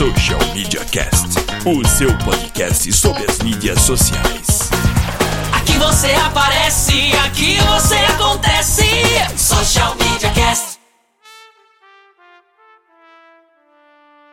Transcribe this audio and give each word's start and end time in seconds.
Social 0.00 0.40
Media 0.54 0.82
Cast, 0.86 1.28
o 1.66 1.86
seu 1.86 2.08
podcast 2.24 2.90
sobre 2.90 3.22
as 3.30 3.38
mídias 3.40 3.82
sociais. 3.82 4.70
Aqui 5.52 5.76
você 5.76 6.10
aparece, 6.12 7.12
aqui 7.26 7.58
você 7.58 7.96
acontece. 7.96 8.86
Social 9.36 9.94
Media 9.96 10.30
Cast. 10.30 10.78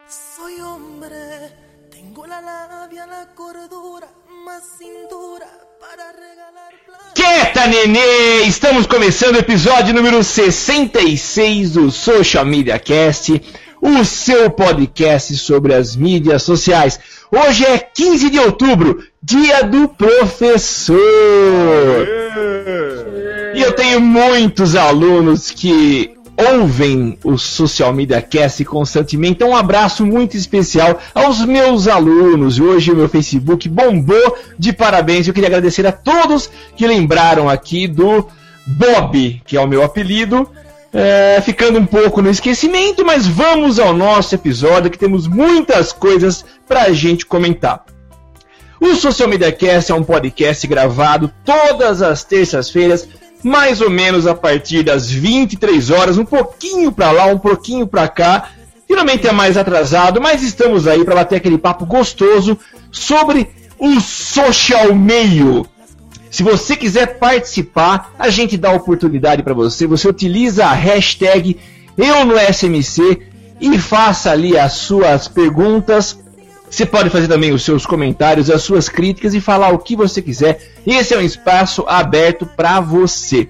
Soy 0.07 0.61
hombre, 0.61 1.51
tengo 1.91 2.25
la 2.25 2.39
labia, 2.39 3.05
la 3.05 3.25
cordura, 3.35 4.07
más 4.45 4.63
cintura 4.77 5.47
para 5.81 6.13
regalar 6.13 6.71
plata. 6.85 7.11
Quieta, 7.13 7.67
nenê! 7.67 8.43
Estamos 8.47 8.87
começando 8.87 9.35
o 9.35 9.39
episódio 9.39 9.93
número 9.93 10.23
66 10.23 11.71
do 11.71 11.91
Social 11.91 12.45
Media 12.45 12.79
Cast, 12.79 13.41
o 13.81 14.03
seu 14.03 14.49
podcast 14.49 15.35
sobre 15.37 15.73
as 15.73 15.95
mídias 15.95 16.43
sociais. 16.43 16.99
Hoje 17.31 17.65
é 17.65 17.77
15 17.77 18.29
de 18.29 18.39
outubro, 18.39 19.03
dia 19.21 19.63
do 19.63 19.87
professor. 19.89 20.97
E 23.53 23.61
eu 23.61 23.73
tenho 23.73 23.99
muitos 23.99 24.75
alunos 24.75 25.51
que 25.51 26.17
ouvem 26.37 27.17
o 27.23 27.37
Social 27.37 27.91
Media 27.91 28.21
Cast 28.21 28.63
constantemente. 28.65 29.33
Então, 29.33 29.49
um 29.49 29.55
abraço 29.55 30.05
muito 30.05 30.37
especial 30.37 30.99
aos 31.13 31.43
meus 31.43 31.87
alunos. 31.87 32.59
Hoje 32.59 32.91
o 32.91 32.95
meu 32.95 33.09
Facebook 33.09 33.67
bombou 33.67 34.37
de 34.57 34.71
parabéns. 34.71 35.27
Eu 35.27 35.33
queria 35.33 35.49
agradecer 35.49 35.85
a 35.87 35.91
todos 35.91 36.49
que 36.75 36.85
lembraram 36.85 37.49
aqui 37.49 37.87
do 37.87 38.27
Bob, 38.67 39.41
que 39.45 39.57
é 39.57 39.61
o 39.61 39.67
meu 39.67 39.83
apelido. 39.83 40.47
É, 40.99 41.39
ficando 41.41 41.77
um 41.77 41.85
pouco 41.85 42.23
no 42.23 42.29
esquecimento, 42.31 43.05
mas 43.05 43.27
vamos 43.27 43.77
ao 43.77 43.93
nosso 43.93 44.33
episódio 44.33 44.89
que 44.89 44.97
temos 44.97 45.27
muitas 45.27 45.93
coisas 45.93 46.43
pra 46.67 46.91
gente 46.91 47.23
comentar. 47.23 47.85
O 48.81 48.95
Social 48.95 49.29
Media 49.29 49.51
Cast 49.51 49.91
é 49.91 49.95
um 49.95 50.03
podcast 50.03 50.65
gravado 50.65 51.31
todas 51.45 52.01
as 52.01 52.23
terças-feiras, 52.23 53.07
mais 53.43 53.79
ou 53.79 53.91
menos 53.91 54.25
a 54.25 54.33
partir 54.33 54.81
das 54.81 55.07
23 55.07 55.91
horas, 55.91 56.17
um 56.17 56.25
pouquinho 56.25 56.91
pra 56.91 57.11
lá, 57.11 57.27
um 57.27 57.37
pouquinho 57.37 57.85
pra 57.85 58.07
cá. 58.07 58.49
Geralmente 58.89 59.27
é 59.27 59.31
mais 59.31 59.55
atrasado, 59.55 60.19
mas 60.19 60.41
estamos 60.41 60.87
aí 60.87 61.05
para 61.05 61.13
bater 61.13 61.35
aquele 61.35 61.59
papo 61.59 61.85
gostoso 61.85 62.57
sobre 62.91 63.51
o 63.77 63.99
social 63.99 64.95
meio. 64.95 65.63
Se 66.29 66.43
você 66.43 66.75
quiser 66.75 67.17
participar, 67.17 68.13
a 68.17 68.29
gente 68.29 68.57
dá 68.57 68.71
oportunidade 68.71 69.43
para 69.43 69.53
você. 69.53 69.87
Você 69.87 70.07
utiliza 70.07 70.65
a 70.65 70.73
hashtag 70.73 71.57
eu 71.97 72.25
no 72.25 72.35
SMC 72.37 73.21
e 73.59 73.77
faça 73.79 74.31
ali 74.31 74.57
as 74.57 74.73
suas 74.73 75.27
perguntas. 75.27 76.19
Você 76.69 76.85
pode 76.85 77.09
fazer 77.09 77.27
também 77.27 77.53
os 77.53 77.63
seus 77.63 77.85
comentários, 77.85 78.49
as 78.49 78.61
suas 78.61 78.87
críticas 78.87 79.33
e 79.33 79.41
falar 79.41 79.69
o 79.69 79.79
que 79.79 79.95
você 79.95 80.21
quiser. 80.21 80.73
Esse 80.85 81.13
é 81.13 81.17
um 81.17 81.21
espaço 81.21 81.83
aberto 81.87 82.45
para 82.45 82.79
você. 82.79 83.49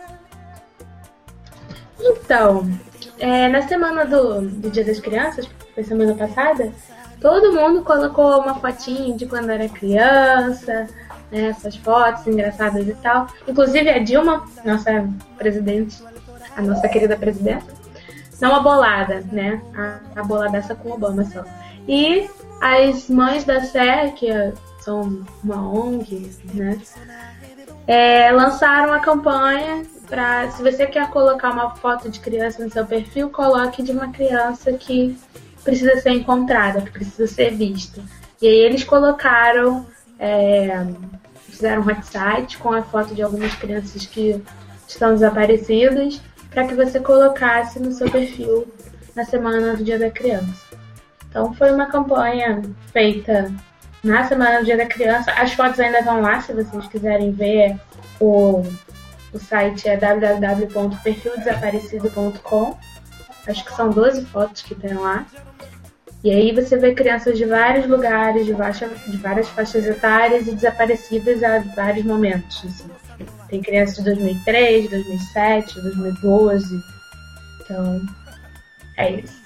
Então, 1.98 2.70
é, 3.18 3.48
na 3.48 3.62
semana 3.62 4.04
do, 4.04 4.42
do 4.42 4.68
Dia 4.68 4.84
das 4.84 5.00
Crianças, 5.00 5.48
foi 5.74 5.82
semana 5.84 6.14
passada, 6.14 6.70
todo 7.18 7.54
mundo 7.54 7.82
colocou 7.82 8.40
uma 8.40 8.56
fotinha 8.56 9.16
de 9.16 9.24
quando 9.24 9.48
era 9.48 9.70
criança, 9.70 10.86
né, 11.30 11.46
essas 11.48 11.76
fotos 11.76 12.26
engraçadas 12.26 12.86
e 12.86 12.94
tal. 12.96 13.26
Inclusive 13.48 13.88
a 13.88 13.98
Dilma, 13.98 14.44
nossa 14.66 15.08
presidente, 15.38 15.96
a 16.54 16.60
nossa 16.60 16.86
querida 16.88 17.16
presidenta, 17.16 17.81
dá 18.42 18.50
uma 18.50 18.60
bolada, 18.60 19.22
né? 19.30 19.62
A, 19.76 20.20
a 20.20 20.24
boladaça 20.24 20.74
com 20.74 20.90
Obama 20.90 21.24
só. 21.24 21.44
E 21.86 22.28
as 22.60 23.08
mães 23.08 23.44
da 23.44 23.60
Sé, 23.60 24.08
que 24.16 24.26
são 24.80 25.24
uma 25.44 25.62
ONG, 25.72 26.28
né? 26.52 26.76
É, 27.86 28.32
lançaram 28.32 28.92
a 28.92 28.98
campanha 28.98 29.84
para 30.08 30.50
se 30.50 30.62
você 30.62 30.86
quer 30.86 31.08
colocar 31.10 31.52
uma 31.52 31.70
foto 31.76 32.10
de 32.10 32.18
criança 32.18 32.64
no 32.64 32.70
seu 32.70 32.84
perfil, 32.84 33.30
coloque 33.30 33.80
de 33.80 33.92
uma 33.92 34.12
criança 34.12 34.72
que 34.72 35.16
precisa 35.62 36.00
ser 36.00 36.10
encontrada, 36.10 36.80
que 36.80 36.90
precisa 36.90 37.28
ser 37.28 37.54
vista. 37.54 38.02
E 38.40 38.48
aí 38.48 38.58
eles 38.58 38.82
colocaram, 38.82 39.86
é, 40.18 40.84
fizeram 41.48 41.82
um 41.82 41.86
website 41.86 42.58
com 42.58 42.72
a 42.72 42.82
foto 42.82 43.14
de 43.14 43.22
algumas 43.22 43.54
crianças 43.54 44.04
que 44.04 44.42
estão 44.88 45.10
desaparecidas 45.10 46.20
para 46.52 46.66
que 46.66 46.74
você 46.74 47.00
colocasse 47.00 47.80
no 47.80 47.92
seu 47.92 48.10
perfil 48.10 48.66
na 49.14 49.24
semana 49.24 49.76
do 49.76 49.84
Dia 49.84 49.98
da 49.98 50.10
Criança. 50.10 50.76
Então 51.28 51.52
foi 51.54 51.70
uma 51.72 51.86
campanha 51.86 52.60
feita 52.92 53.52
na 54.02 54.24
semana 54.24 54.58
do 54.58 54.64
Dia 54.64 54.76
da 54.76 54.86
Criança. 54.86 55.30
As 55.32 55.52
fotos 55.52 55.78
ainda 55.80 56.00
estão 56.00 56.20
lá, 56.20 56.40
se 56.40 56.52
vocês 56.52 56.88
quiserem 56.88 57.30
ver. 57.32 57.78
O, 58.20 58.64
o 59.32 59.38
site 59.38 59.88
é 59.88 59.96
www.perfildesaparecido.com. 59.96 62.76
Acho 63.46 63.64
que 63.64 63.72
são 63.74 63.88
12 63.90 64.26
fotos 64.26 64.62
que 64.62 64.74
tem 64.74 64.94
lá. 64.94 65.24
E 66.22 66.30
aí 66.30 66.54
você 66.54 66.76
vê 66.76 66.94
crianças 66.94 67.36
de 67.36 67.44
vários 67.44 67.88
lugares, 67.88 68.46
de, 68.46 68.54
baixa, 68.54 68.88
de 69.08 69.16
várias 69.16 69.48
faixas 69.48 69.84
etárias 69.86 70.46
e 70.46 70.52
desaparecidas 70.52 71.42
a 71.42 71.58
vários 71.74 72.04
momentos. 72.04 72.64
Assim. 72.64 72.88
Tem 73.48 73.60
crianças 73.60 73.96
de 73.96 74.04
2003, 74.04 74.90
2007, 74.90 75.80
2012. 75.80 76.80
Então, 77.60 78.00
é 78.96 79.20
isso. 79.20 79.42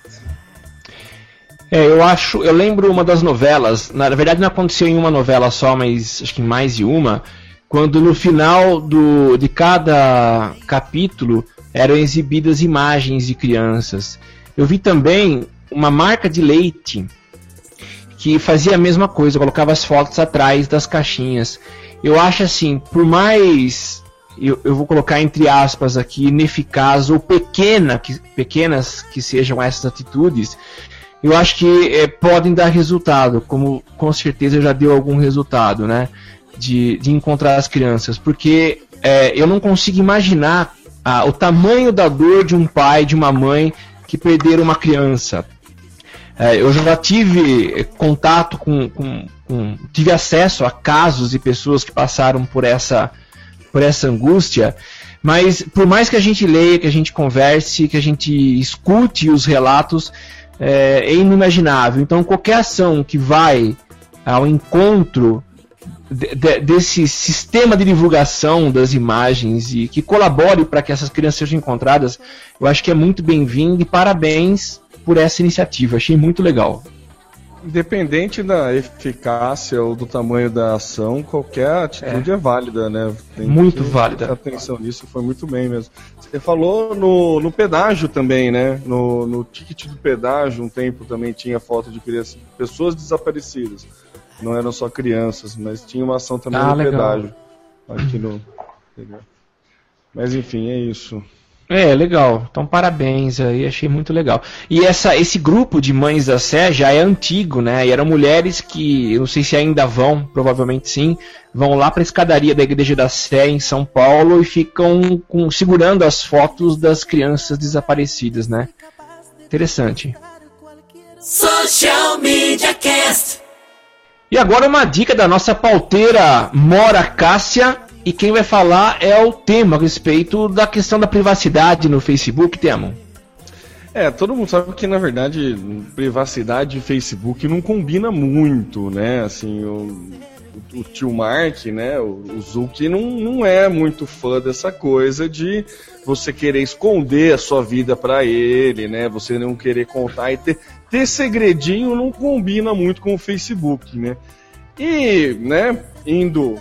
É, 1.71 1.85
eu 1.85 2.03
acho, 2.03 2.45
eu 2.45 2.53
lembro 2.53 2.91
uma 2.91 3.03
das 3.03 3.23
novelas, 3.23 3.91
na 3.91 4.09
verdade 4.11 4.41
não 4.41 4.47
aconteceu 4.47 4.87
em 4.87 4.97
uma 4.97 5.11
novela 5.11 5.51
só, 5.51 5.75
mas 5.75 6.21
acho 6.23 6.33
que 6.33 6.41
em 6.41 6.45
mais 6.45 6.77
de 6.77 6.85
uma, 6.85 7.25
quando 7.69 8.01
no 8.01 8.15
final 8.15 8.81
do, 8.81 9.37
de 9.37 9.49
cada 9.49 10.55
capítulo 10.67 11.45
eram 11.75 11.97
exibidas 11.97 12.63
imagens 12.63 13.27
de 13.27 13.35
crianças. 13.35 14.19
Eu 14.57 14.65
vi 14.65 14.79
também 14.79 15.45
uma 15.71 15.91
marca 15.91 16.31
de 16.31 16.41
leite 16.41 17.05
que 18.17 18.39
fazia 18.39 18.77
a 18.77 18.79
mesma 18.79 19.09
coisa, 19.09 19.39
colocava 19.39 19.73
as 19.73 19.85
fotos 19.85 20.19
atrás 20.19 20.67
das 20.67 20.87
caixinhas. 20.87 21.61
Eu 22.07 22.21
acho 22.21 22.45
assim, 22.45 22.79
por 22.79 23.05
mais 23.05 24.01
eu, 24.41 24.61
eu 24.63 24.77
vou 24.77 24.87
colocar 24.87 25.21
entre 25.21 25.49
aspas 25.49 25.97
aqui, 25.97 26.29
ineficaz 26.29 27.11
ou 27.11 27.19
pequena, 27.19 27.99
que, 27.99 28.17
pequenas 28.37 29.03
que 29.03 29.21
sejam 29.21 29.61
essas 29.61 29.87
atitudes, 29.87 30.57
eu 31.21 31.37
acho 31.37 31.57
que 31.57 31.89
é, 31.93 32.07
podem 32.07 32.55
dar 32.55 32.69
resultado, 32.69 33.41
como 33.41 33.83
com 33.97 34.13
certeza 34.13 34.63
já 34.63 34.73
deu 34.73 34.93
algum 34.93 35.17
resultado, 35.17 35.85
né? 35.85 36.09
De, 36.57 36.97
de 36.99 37.11
encontrar 37.11 37.57
as 37.57 37.67
crianças, 37.67 38.17
porque 38.17 38.83
é, 39.03 39.33
eu 39.35 39.45
não 39.49 39.59
consigo 39.59 39.99
imaginar 39.99 40.77
o 41.27 41.33
tamanho 41.33 41.91
da 41.91 42.09
dor 42.09 42.45
de 42.45 42.55
um 42.55 42.69
pai, 42.69 43.05
de 43.05 43.17
uma 43.17 43.33
mãe 43.33 43.73
que 44.07 44.17
perderam 44.17 44.63
uma 44.63 44.77
criança. 44.77 45.45
É, 46.39 46.57
eu 46.57 46.71
já 46.73 46.97
tive 46.97 47.85
contato 47.97 48.59
com, 48.59 48.91
com, 48.91 49.27
com, 49.47 49.79
tive 49.93 50.13
acesso 50.13 50.65
a 50.65 50.71
casos 50.71 51.35
e 51.35 51.39
pessoas 51.39 51.83
que 51.83 51.91
passaram 51.91 52.45
por 52.45 52.63
essa, 52.63 53.11
por 53.73 53.83
essa 53.83 54.09
angústia, 54.09 54.77
mas 55.23 55.63
por 55.63 55.87
mais 55.87 56.11
que 56.11 56.17
a 56.17 56.21
gente 56.21 56.47
leia, 56.47 56.79
que 56.79 56.87
a 56.87 56.93
gente 56.93 57.13
converse, 57.13 57.89
que 57.89 57.97
a 57.97 58.03
gente 58.03 58.33
escute 58.61 59.31
os 59.31 59.47
relatos, 59.47 60.13
é, 60.61 61.01
é 61.05 61.15
inimaginável. 61.15 62.03
Então, 62.03 62.23
qualquer 62.23 62.57
ação 62.57 63.03
que 63.03 63.17
vai 63.17 63.75
ao 64.25 64.47
encontro 64.47 65.43
de, 66.11 66.35
de, 66.35 66.61
desse 66.61 67.09
sistema 67.09 67.77
de 67.77 67.85
divulgação 67.85 68.71
das 68.71 68.93
imagens 68.93 69.75
e 69.75 69.89
que 69.89 70.03
colabore 70.03 70.65
para 70.65 70.83
que 70.83 70.93
essas 70.93 71.09
crianças 71.09 71.39
sejam 71.39 71.59
encontradas, 71.59 72.19
eu 72.61 72.67
acho 72.67 72.85
que 72.85 72.91
é 72.91 72.95
muito 72.95 73.23
bem-vindo 73.23 73.81
e 73.81 73.85
parabéns 73.85 74.81
por 75.07 75.17
essa 75.17 75.41
iniciativa. 75.41 75.97
Achei 75.97 76.17
muito 76.17 76.43
legal. 76.43 76.83
Independente 77.65 78.43
da 78.43 78.75
eficácia 78.75 79.83
ou 79.83 79.95
do 79.97 80.05
tamanho 80.05 80.51
da 80.51 80.75
ação, 80.75 81.23
qualquer 81.23 81.71
atitude 81.71 82.31
é, 82.31 82.35
é 82.35 82.37
válida, 82.37 82.91
né? 82.91 83.15
Tem 83.37 83.47
muito 83.47 83.83
válida. 83.83 84.33
atenção 84.33 84.79
nisso, 84.79 85.07
foi 85.07 85.23
muito 85.23 85.47
bem 85.47 85.69
mesmo. 85.69 85.93
Você 86.21 86.39
falou 86.41 86.95
no, 86.95 87.41
no 87.41 87.51
pedágio 87.51 88.09
também, 88.09 88.51
né? 88.51 88.81
No, 88.85 89.27
no 89.27 89.45
ticket 89.45 89.87
do 89.87 89.97
pedágio, 89.97 90.65
um 90.65 90.69
tempo 90.69 91.05
também 91.05 91.33
tinha 91.33 91.59
foto 91.59 91.91
de 91.91 92.01
crianças, 92.01 92.37
pessoas 92.59 92.95
desaparecidas. 92.95 93.87
Não 94.43 94.57
eram 94.57 94.71
só 94.71 94.91
crianças, 94.91 95.57
mas 95.57 95.83
tinha 95.83 96.05
uma 96.05 96.17
ação 96.17 96.39
também 96.39 96.61
ah, 96.61 96.71
no 96.71 96.77
legal. 96.77 96.93
pedágio. 96.93 97.35
Aqui 97.89 98.19
no. 98.19 98.41
Mas 100.13 100.35
enfim, 100.35 100.69
é 100.69 100.79
isso. 100.79 101.23
É, 101.69 101.95
legal. 101.95 102.47
Então 102.49 102.65
parabéns 102.65 103.41
aí, 103.41 103.67
achei 103.67 103.89
muito 103.89 104.13
legal. 104.13 104.41
E 104.71 104.85
essa, 104.85 105.17
esse 105.17 105.39
grupo 105.39 105.81
de 105.81 105.93
mães 105.93 106.27
da 106.27 106.39
Sé 106.39 106.73
já 106.73 106.93
é 106.93 107.01
antigo, 107.01 107.61
né? 107.61 107.87
E 107.87 107.91
eram 107.91 108.05
mulheres 108.05 108.61
que, 108.61 109.15
eu 109.15 109.21
não 109.21 109.27
sei 109.27 109.43
se 109.43 109.57
ainda 109.57 109.85
vão, 109.85 110.25
provavelmente 110.33 110.89
sim, 110.89 111.17
vão 111.53 111.75
lá 111.75 111.91
para 111.91 112.03
a 112.03 112.05
escadaria 112.05 112.55
da 112.55 112.63
igreja 112.63 112.95
da 112.95 113.09
Sé 113.09 113.49
em 113.49 113.59
São 113.59 113.85
Paulo 113.85 114.41
e 114.41 114.45
ficam 114.45 115.21
com, 115.27 115.51
segurando 115.51 116.05
as 116.05 116.23
fotos 116.23 116.77
das 116.77 117.03
crianças 117.03 117.59
desaparecidas, 117.59 118.47
né? 118.47 118.69
Interessante. 119.45 120.15
Social 121.19 122.19
Media 122.19 122.75
Cast. 122.75 123.41
E 124.31 124.39
agora 124.39 124.67
uma 124.67 124.85
dica 124.85 125.15
da 125.15 125.27
nossa 125.27 125.55
pauteira 125.55 126.51
Mora 126.53 127.05
Cássia, 127.05 127.77
e 128.07 128.13
quem 128.13 128.31
vai 128.31 128.45
falar 128.45 128.99
é 129.03 129.21
o 129.25 129.33
tema 129.33 129.77
a 129.77 129.81
respeito 129.81 130.49
da 130.49 130.65
questão 130.65 130.97
da 130.97 131.09
privacidade 131.09 131.89
no 131.89 132.01
Facebook, 132.01 132.57
Temo. 132.57 132.95
É, 133.93 134.13
todo 134.13 134.37
mundo 134.37 134.49
sabe 134.49 134.73
que 134.75 134.87
na 134.87 134.97
verdade 134.97 135.59
privacidade 135.97 136.79
e 136.79 136.81
Facebook 136.81 137.49
não 137.49 137.61
combina 137.61 138.13
muito, 138.13 138.91
né? 138.91 139.25
Assim, 139.25 139.65
o, 139.65 140.13
o, 140.73 140.85
tio 140.85 141.13
Mark, 141.13 141.67
né? 141.67 141.99
O, 141.99 142.23
o 142.37 142.41
Zuki 142.41 142.89
não, 142.89 143.01
não 143.01 143.45
é 143.45 143.69
muito 143.69 144.07
fã 144.07 144.41
dessa 144.41 144.71
coisa 144.71 145.29
de 145.29 145.65
você 146.05 146.33
querer 146.33 146.63
esconder 146.63 147.35
a 147.35 147.39
sua 147.39 147.61
vida 147.61 147.97
para 147.97 148.25
ele, 148.25 148.87
né? 148.87 149.09
Você 149.09 149.37
não 149.37 149.57
querer 149.57 149.85
contar 149.87 150.31
e 150.31 150.37
ter, 150.37 150.59
ter 150.89 151.09
segredinho 151.09 151.97
não 151.97 152.13
combina 152.13 152.73
muito 152.73 153.01
com 153.01 153.15
o 153.15 153.19
Facebook, 153.19 153.99
né? 153.99 154.17
E, 154.79 155.37
né, 155.41 155.83
indo 156.07 156.57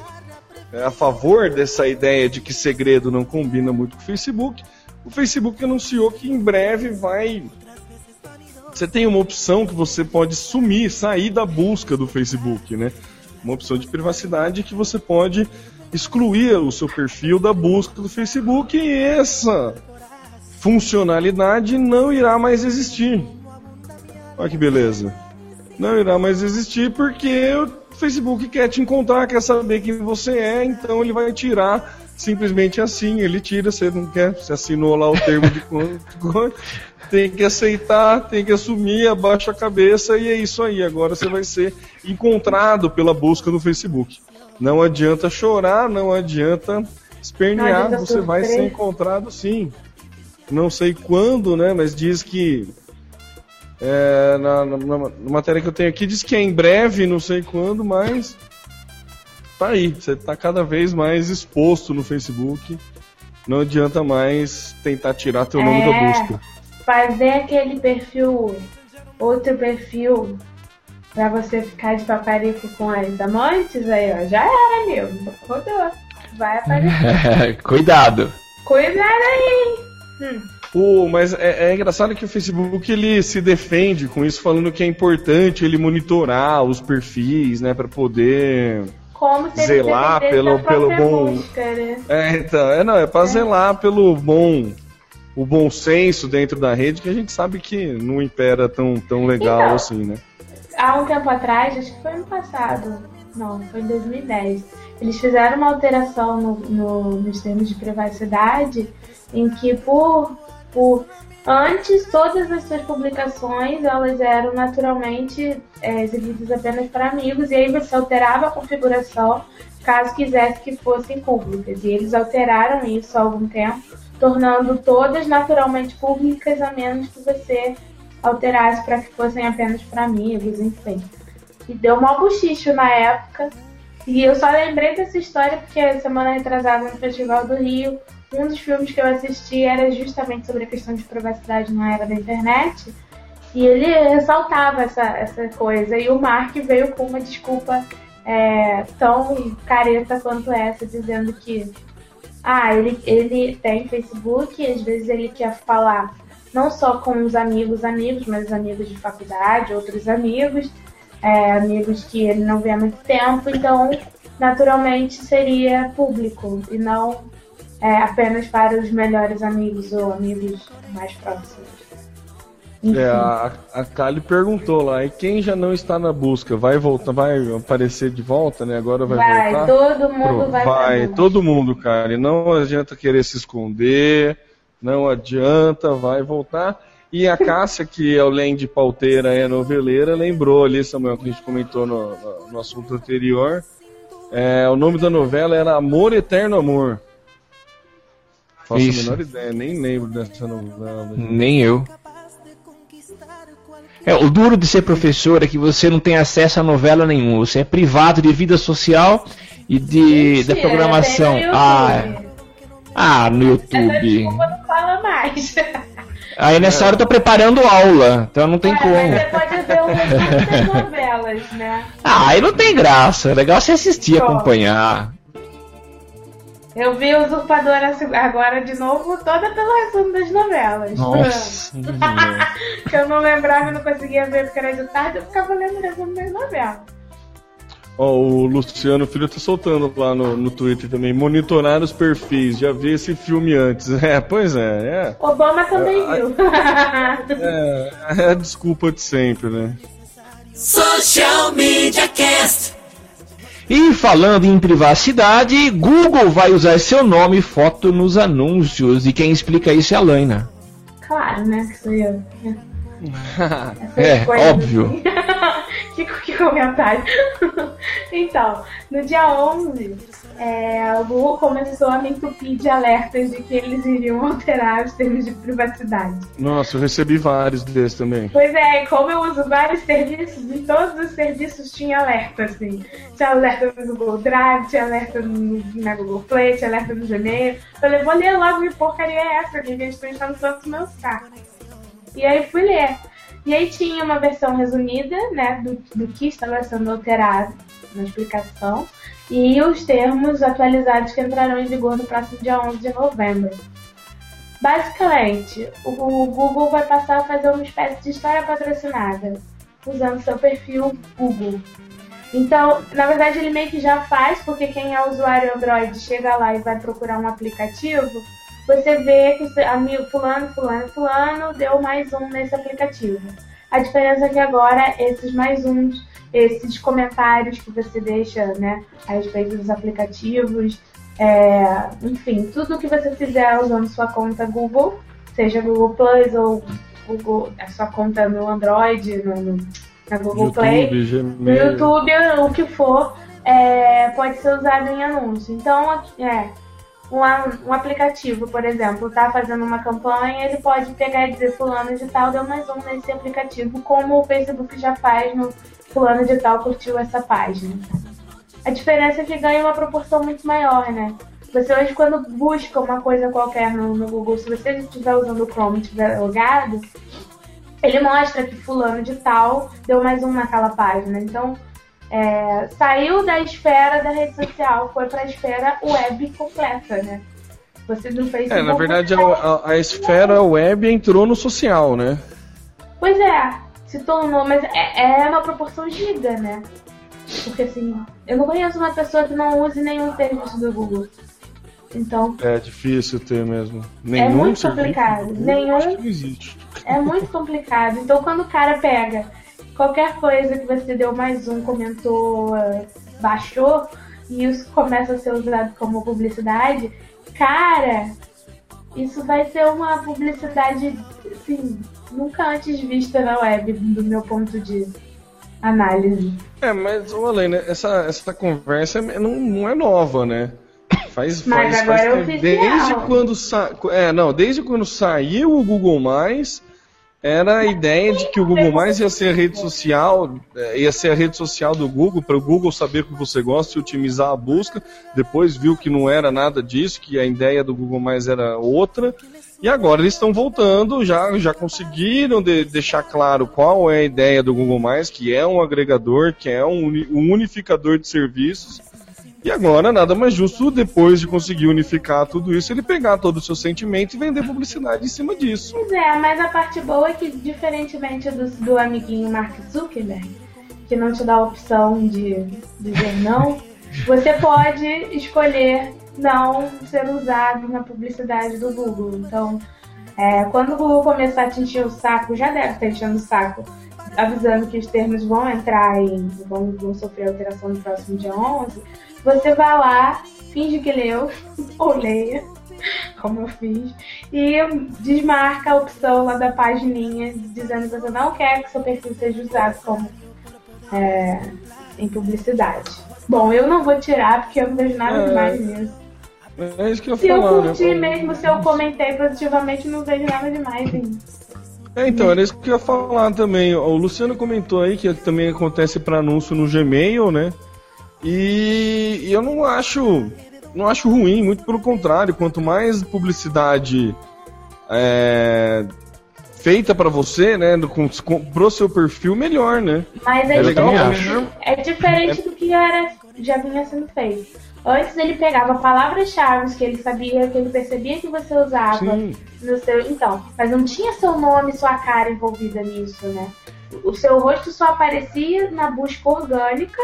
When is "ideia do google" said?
437.25-437.99, 444.03-444.77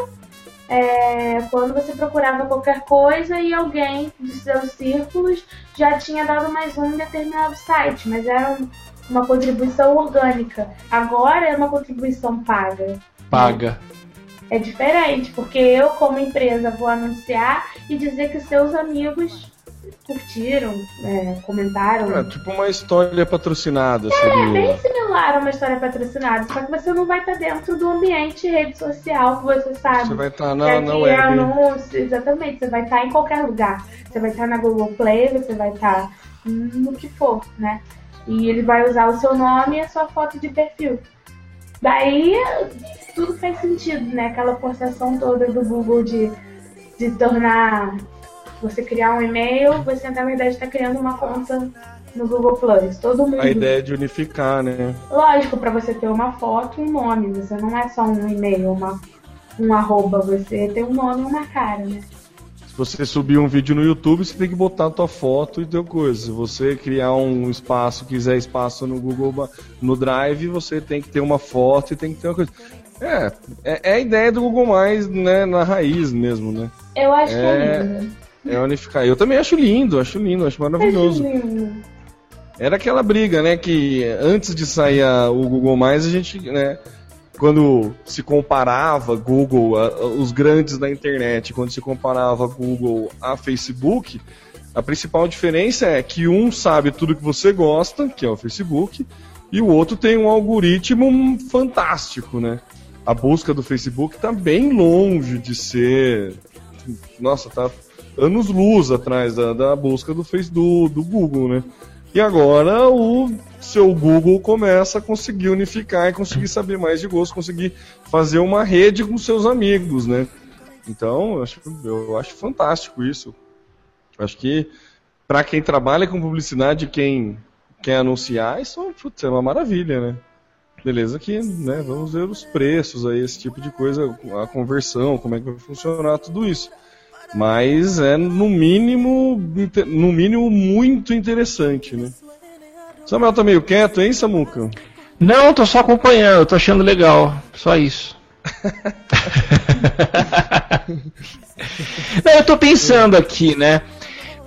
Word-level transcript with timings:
é, 0.71 1.41
quando 1.51 1.73
você 1.73 1.91
procurava 1.91 2.45
qualquer 2.45 2.81
coisa 2.85 3.37
e 3.41 3.53
alguém 3.53 4.11
dos 4.17 4.41
seus 4.41 4.71
círculos 4.71 5.43
já 5.77 5.97
tinha 5.97 6.25
dado 6.25 6.49
mais 6.49 6.77
um 6.77 6.85
em 6.85 6.97
determinado 6.97 7.55
site, 7.57 8.07
mas 8.07 8.25
era 8.25 8.51
um- 8.51 8.69
uma 9.09 9.27
contribuição 9.27 9.97
orgânica. 9.97 10.69
Agora 10.89 11.49
é 11.49 11.57
uma 11.57 11.67
contribuição 11.67 12.41
paga. 12.41 12.97
Paga. 13.29 13.77
É 14.49 14.57
diferente, 14.57 15.31
porque 15.31 15.59
eu, 15.59 15.89
como 15.89 16.17
empresa, 16.19 16.71
vou 16.71 16.87
anunciar 16.87 17.65
e 17.89 17.97
dizer 17.97 18.31
que 18.31 18.39
seus 18.39 18.73
amigos 18.73 19.50
curtiram, 20.05 20.73
é, 21.03 21.37
comentaram. 21.45 22.17
É 22.17 22.23
tipo 22.23 22.51
uma 22.51 22.67
história 22.69 23.25
patrocinada, 23.25 24.07
É 24.07 24.11
seria. 24.11 24.51
bem 24.51 24.77
similar 24.79 25.35
a 25.35 25.39
uma 25.39 25.49
história 25.49 25.79
patrocinada, 25.79 26.43
só 26.51 26.61
que 26.61 26.71
você 26.71 26.93
não 26.93 27.05
vai 27.05 27.19
estar 27.19 27.35
dentro 27.35 27.77
do 27.77 27.89
ambiente 27.89 28.47
rede 28.47 28.77
social 28.77 29.39
que 29.39 29.45
você 29.45 29.75
sabe. 29.75 30.07
Você 30.07 30.13
vai 30.13 30.27
estar 30.27 30.55
na, 30.55 30.81
na 30.81 30.95
web. 30.97 31.21
anúncio, 31.21 31.99
exatamente, 31.99 32.59
você 32.59 32.67
vai 32.67 32.83
estar 32.83 33.05
em 33.05 33.09
qualquer 33.09 33.45
lugar. 33.45 33.85
Você 34.09 34.19
vai 34.19 34.29
estar 34.31 34.47
na 34.47 34.57
Google 34.57 34.93
Play, 34.93 35.29
você 35.29 35.53
vai 35.53 35.69
estar 35.71 36.11
no 36.45 36.93
que 36.93 37.07
for, 37.09 37.41
né? 37.57 37.81
E 38.27 38.49
ele 38.49 38.61
vai 38.61 38.87
usar 38.87 39.07
o 39.07 39.19
seu 39.19 39.35
nome 39.35 39.77
e 39.77 39.81
a 39.81 39.87
sua 39.89 40.07
foto 40.07 40.39
de 40.39 40.49
perfil. 40.49 40.99
Daí 41.81 42.35
tudo 43.15 43.35
faz 43.37 43.59
sentido, 43.59 44.05
né? 44.15 44.27
Aquela 44.27 44.55
forçação 44.57 45.17
toda 45.17 45.47
do 45.47 45.63
Google 45.63 46.03
de, 46.03 46.31
de 46.99 47.11
tornar 47.11 47.95
você 48.61 48.83
criar 48.83 49.13
um 49.17 49.21
e-mail, 49.21 49.81
você 49.83 50.09
na 50.09 50.23
verdade 50.23 50.51
está 50.51 50.67
criando 50.67 50.99
uma 50.99 51.17
conta 51.17 51.69
no 52.15 52.27
Google 52.27 52.57
Plus. 52.57 52.97
Todo 52.97 53.25
mundo. 53.25 53.41
A 53.41 53.49
ideia 53.49 53.81
de 53.81 53.93
unificar, 53.93 54.61
né? 54.61 54.93
Lógico, 55.09 55.57
para 55.57 55.71
você 55.71 55.93
ter 55.93 56.07
uma 56.07 56.33
foto 56.33 56.79
e 56.79 56.83
um 56.83 56.91
nome, 56.91 57.31
você 57.33 57.55
não 57.55 57.77
é 57.77 57.87
só 57.89 58.03
um 58.03 58.27
e-mail, 58.27 58.71
uma, 58.71 58.99
um 59.59 59.73
arroba, 59.73 60.19
você 60.19 60.67
tem 60.67 60.83
um 60.83 60.93
nome 60.93 61.21
e 61.21 61.25
uma 61.25 61.45
cara, 61.47 61.85
né? 61.85 62.01
Se 62.67 62.77
você 62.77 63.05
subir 63.05 63.37
um 63.37 63.47
vídeo 63.49 63.75
no 63.75 63.83
YouTube, 63.83 64.23
você 64.23 64.33
tem 64.33 64.47
que 64.47 64.55
botar 64.55 64.85
a 64.85 64.89
tua 64.89 65.07
foto 65.07 65.61
e 65.61 65.65
teu 65.65 65.83
coisa. 65.83 66.25
Se 66.25 66.31
você 66.31 66.75
criar 66.75 67.13
um 67.13 67.49
espaço, 67.49 68.05
quiser 68.05 68.37
espaço 68.37 68.87
no 68.87 68.99
Google, 68.99 69.49
no 69.81 69.95
Drive, 69.95 70.47
você 70.47 70.79
tem 70.79 71.01
que 71.01 71.09
ter 71.09 71.19
uma 71.19 71.37
foto 71.37 71.91
e 71.91 71.97
tem 71.97 72.13
que 72.13 72.21
ter 72.21 72.29
uma 72.29 72.35
coisa. 72.35 72.51
É, 73.01 73.31
é, 73.63 73.79
é 73.83 73.93
a 73.95 73.99
ideia 73.99 74.31
do 74.31 74.41
Google 74.41 74.67
Mais, 74.67 75.07
né, 75.07 75.45
na 75.45 75.63
raiz 75.63 76.13
mesmo, 76.13 76.51
né? 76.51 76.69
Eu 76.95 77.11
acho 77.13 77.35
É, 77.35 77.39
que 77.39 77.45
é 77.45 77.83
lindo. 77.83 78.11
É 78.45 78.57
unificar. 78.59 79.05
Eu 79.05 79.15
também 79.15 79.37
acho 79.37 79.55
lindo, 79.55 79.99
acho 79.99 80.17
lindo, 80.17 80.45
acho 80.47 80.61
maravilhoso. 80.61 81.23
Acho 81.23 81.37
lindo. 81.37 81.75
era 82.57 82.75
aquela 82.75 83.03
briga, 83.03 83.41
né? 83.41 83.55
Que 83.55 84.03
antes 84.19 84.55
de 84.55 84.65
sair 84.65 85.03
a, 85.03 85.29
o 85.29 85.47
Google 85.47 85.77
Mais, 85.77 86.05
a 86.05 86.09
gente, 86.09 86.39
né? 86.39 86.79
Quando 87.37 87.93
se 88.05 88.21
comparava 88.21 89.15
Google, 89.15 89.77
a, 89.77 90.05
os 90.05 90.31
grandes 90.31 90.77
da 90.77 90.89
internet, 90.89 91.53
quando 91.53 91.71
se 91.71 91.81
comparava 91.81 92.47
Google 92.47 93.11
a 93.21 93.37
Facebook, 93.37 94.19
a 94.73 94.81
principal 94.81 95.27
diferença 95.27 95.85
é 95.85 96.01
que 96.01 96.27
um 96.27 96.51
sabe 96.51 96.91
tudo 96.91 97.15
que 97.15 97.23
você 97.23 97.51
gosta, 97.51 98.07
que 98.09 98.25
é 98.25 98.29
o 98.29 98.37
Facebook, 98.37 99.05
e 99.51 99.61
o 99.61 99.67
outro 99.67 99.97
tem 99.97 100.17
um 100.17 100.29
algoritmo 100.29 101.37
fantástico, 101.49 102.39
né? 102.39 102.59
A 103.05 103.13
busca 103.13 103.53
do 103.53 103.61
Facebook 103.61 104.15
está 104.15 104.31
bem 104.31 104.71
longe 104.71 105.37
de 105.37 105.53
ser. 105.53 106.35
Nossa, 107.19 107.49
tá 107.49 107.69
anos 108.17 108.47
luz 108.47 108.91
atrás 108.91 109.35
da, 109.35 109.53
da 109.53 109.75
busca 109.75 110.13
do, 110.13 110.23
face, 110.23 110.51
do, 110.51 110.89
do 110.89 111.03
Google, 111.03 111.47
né? 111.49 111.63
E 112.13 112.19
agora 112.19 112.89
o 112.89 113.33
seu 113.59 113.93
Google 113.93 114.39
começa 114.39 114.97
a 114.97 115.01
conseguir 115.01 115.49
unificar 115.49 116.09
e 116.09 116.13
conseguir 116.13 116.47
saber 116.47 116.77
mais 116.77 116.99
de 116.99 117.07
gosto, 117.07 117.33
conseguir 117.33 117.73
fazer 118.09 118.39
uma 118.39 118.63
rede 118.63 119.03
com 119.05 119.17
seus 119.17 119.45
amigos, 119.45 120.05
né? 120.05 120.27
Então, 120.87 121.35
eu 121.35 121.43
acho, 121.43 121.61
eu 121.85 122.17
acho 122.17 122.33
fantástico 122.33 123.03
isso. 123.03 123.33
Acho 124.17 124.37
que 124.37 124.69
para 125.25 125.43
quem 125.43 125.61
trabalha 125.61 126.05
com 126.05 126.19
publicidade, 126.19 126.87
quem 126.87 127.37
quer 127.81 127.97
anunciar, 127.97 128.61
isso 128.61 128.93
putz, 129.01 129.23
é 129.23 129.29
uma 129.29 129.41
maravilha, 129.41 130.01
né? 130.01 130.17
Beleza 130.83 131.19
que, 131.19 131.41
né, 131.41 131.81
vamos 131.81 132.13
ver 132.13 132.23
os 132.23 132.43
preços 132.43 133.05
aí, 133.05 133.19
esse 133.19 133.39
tipo 133.39 133.61
de 133.61 133.69
coisa, 133.71 134.17
a 134.41 134.47
conversão, 134.47 135.17
como 135.17 135.35
é 135.35 135.39
que 135.39 135.45
vai 135.45 135.59
funcionar 135.59 136.17
tudo 136.17 136.45
isso. 136.45 136.71
Mas 137.33 137.99
é 137.99 138.17
no 138.17 138.49
mínimo, 138.49 139.41
no 139.87 140.11
mínimo 140.11 140.49
muito 140.49 141.13
interessante, 141.13 141.95
né? 141.95 142.11
Samuel 143.05 143.33
tá 143.33 143.43
meio 143.43 143.61
quieto, 143.61 144.01
hein, 144.01 144.13
Samuca? 144.13 144.69
Não, 145.19 145.53
tô 145.53 145.65
só 145.65 145.79
acompanhando, 145.79 146.45
tô 146.45 146.55
achando 146.55 146.83
legal, 146.83 147.35
só 147.53 147.77
isso. 147.77 148.17
Não, 152.25 152.31
eu 152.33 152.43
tô 152.43 152.57
pensando 152.57 153.15
aqui, 153.15 153.55
né? 153.55 153.81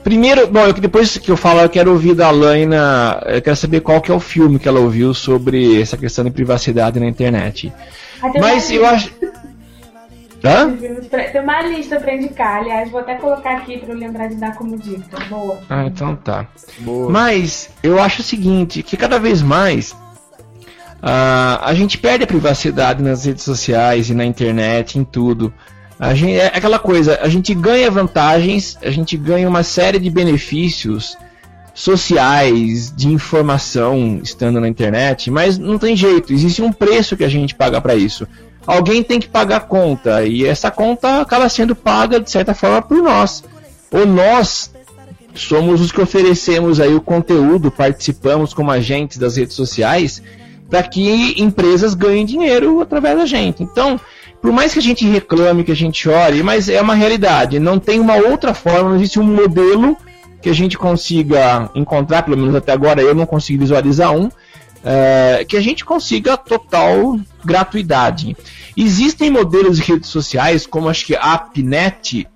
Primeiro, 0.02 0.46
bom, 0.48 0.66
eu, 0.66 0.72
depois 0.72 1.16
que 1.16 1.30
eu 1.30 1.36
falo, 1.36 1.60
eu 1.60 1.68
quero 1.68 1.90
ouvir 1.90 2.14
da 2.14 2.30
Laina, 2.30 3.22
eu 3.26 3.40
quero 3.40 3.56
saber 3.56 3.80
qual 3.80 4.00
que 4.00 4.10
é 4.10 4.14
o 4.14 4.20
filme 4.20 4.58
que 4.58 4.68
ela 4.68 4.80
ouviu 4.80 5.14
sobre 5.14 5.80
essa 5.80 5.96
questão 5.96 6.24
de 6.24 6.30
privacidade 6.30 7.00
na 7.00 7.06
internet. 7.06 7.72
Mas 8.38 8.70
eu 8.70 8.84
acho. 8.84 9.10
Hã? 10.44 10.76
Tem 11.32 11.40
uma 11.40 11.62
lista 11.62 11.98
pra 11.98 12.14
indicar, 12.14 12.58
aliás, 12.58 12.90
vou 12.90 13.00
até 13.00 13.14
colocar 13.14 13.56
aqui 13.56 13.78
pra 13.78 13.94
eu 13.94 13.98
lembrar 13.98 14.28
de 14.28 14.34
dar 14.34 14.54
como 14.54 14.76
dica. 14.76 15.18
Boa. 15.28 15.58
Ah, 15.70 15.86
então 15.86 16.14
tá. 16.14 16.46
Boa. 16.80 17.10
Mas 17.10 17.70
eu 17.82 17.98
acho 17.98 18.20
o 18.20 18.24
seguinte, 18.24 18.82
que 18.82 18.94
cada 18.94 19.18
vez 19.18 19.40
mais 19.40 19.92
uh, 19.92 21.62
a 21.62 21.72
gente 21.72 21.96
perde 21.96 22.24
a 22.24 22.26
privacidade 22.26 23.02
nas 23.02 23.24
redes 23.24 23.42
sociais 23.42 24.10
e 24.10 24.14
na 24.14 24.26
internet, 24.26 24.98
em 24.98 25.04
tudo. 25.04 25.50
A 25.98 26.12
gente, 26.12 26.38
é 26.38 26.46
aquela 26.46 26.78
coisa, 26.78 27.18
a 27.22 27.28
gente 27.28 27.54
ganha 27.54 27.90
vantagens, 27.90 28.76
a 28.82 28.90
gente 28.90 29.16
ganha 29.16 29.48
uma 29.48 29.62
série 29.62 29.98
de 29.98 30.10
benefícios 30.10 31.16
sociais, 31.72 32.92
de 32.94 33.08
informação 33.08 34.20
estando 34.22 34.60
na 34.60 34.68
internet, 34.68 35.30
mas 35.30 35.56
não 35.56 35.78
tem 35.78 35.96
jeito, 35.96 36.32
existe 36.32 36.62
um 36.62 36.72
preço 36.72 37.16
que 37.16 37.24
a 37.24 37.28
gente 37.28 37.54
paga 37.54 37.80
para 37.80 37.94
isso 37.94 38.28
alguém 38.66 39.02
tem 39.02 39.20
que 39.20 39.28
pagar 39.28 39.56
a 39.56 39.60
conta 39.60 40.24
e 40.24 40.44
essa 40.44 40.70
conta 40.70 41.20
acaba 41.20 41.48
sendo 41.48 41.74
paga 41.74 42.20
de 42.20 42.30
certa 42.30 42.54
forma 42.54 42.82
por 42.82 43.02
nós. 43.02 43.44
Ou 43.90 44.06
nós 44.06 44.72
somos 45.34 45.80
os 45.80 45.92
que 45.92 46.00
oferecemos 46.00 46.80
aí 46.80 46.94
o 46.94 47.00
conteúdo, 47.00 47.70
participamos 47.70 48.54
como 48.54 48.70
agentes 48.70 49.18
das 49.18 49.36
redes 49.36 49.56
sociais 49.56 50.22
para 50.68 50.82
que 50.82 51.40
empresas 51.40 51.94
ganhem 51.94 52.24
dinheiro 52.24 52.80
através 52.80 53.16
da 53.16 53.26
gente. 53.26 53.62
Então, 53.62 54.00
por 54.40 54.52
mais 54.52 54.72
que 54.72 54.78
a 54.78 54.82
gente 54.82 55.06
reclame, 55.06 55.64
que 55.64 55.72
a 55.72 55.76
gente 55.76 56.02
chore, 56.02 56.42
mas 56.42 56.68
é 56.68 56.80
uma 56.80 56.94
realidade. 56.94 57.58
Não 57.58 57.78
tem 57.78 58.00
uma 58.00 58.16
outra 58.16 58.54
forma, 58.54 58.90
não 58.90 58.96
existe 58.96 59.18
um 59.18 59.24
modelo 59.24 59.96
que 60.42 60.50
a 60.50 60.52
gente 60.52 60.76
consiga 60.76 61.70
encontrar, 61.74 62.22
pelo 62.22 62.36
menos 62.36 62.54
até 62.54 62.72
agora 62.72 63.00
eu 63.00 63.14
não 63.14 63.24
consigo 63.24 63.60
visualizar 63.60 64.14
um, 64.14 64.28
é, 64.84 65.44
que 65.48 65.56
a 65.56 65.60
gente 65.60 65.84
consiga 65.84 66.36
total 66.36 67.18
gratuidade. 67.44 68.36
Existem 68.76 69.30
modelos 69.30 69.76
de 69.76 69.82
redes 69.82 70.08
sociais, 70.08 70.66
como 70.66 70.88
acho 70.88 71.06
que 71.06 71.14
a 71.14 71.34
AppNet, 71.34 72.26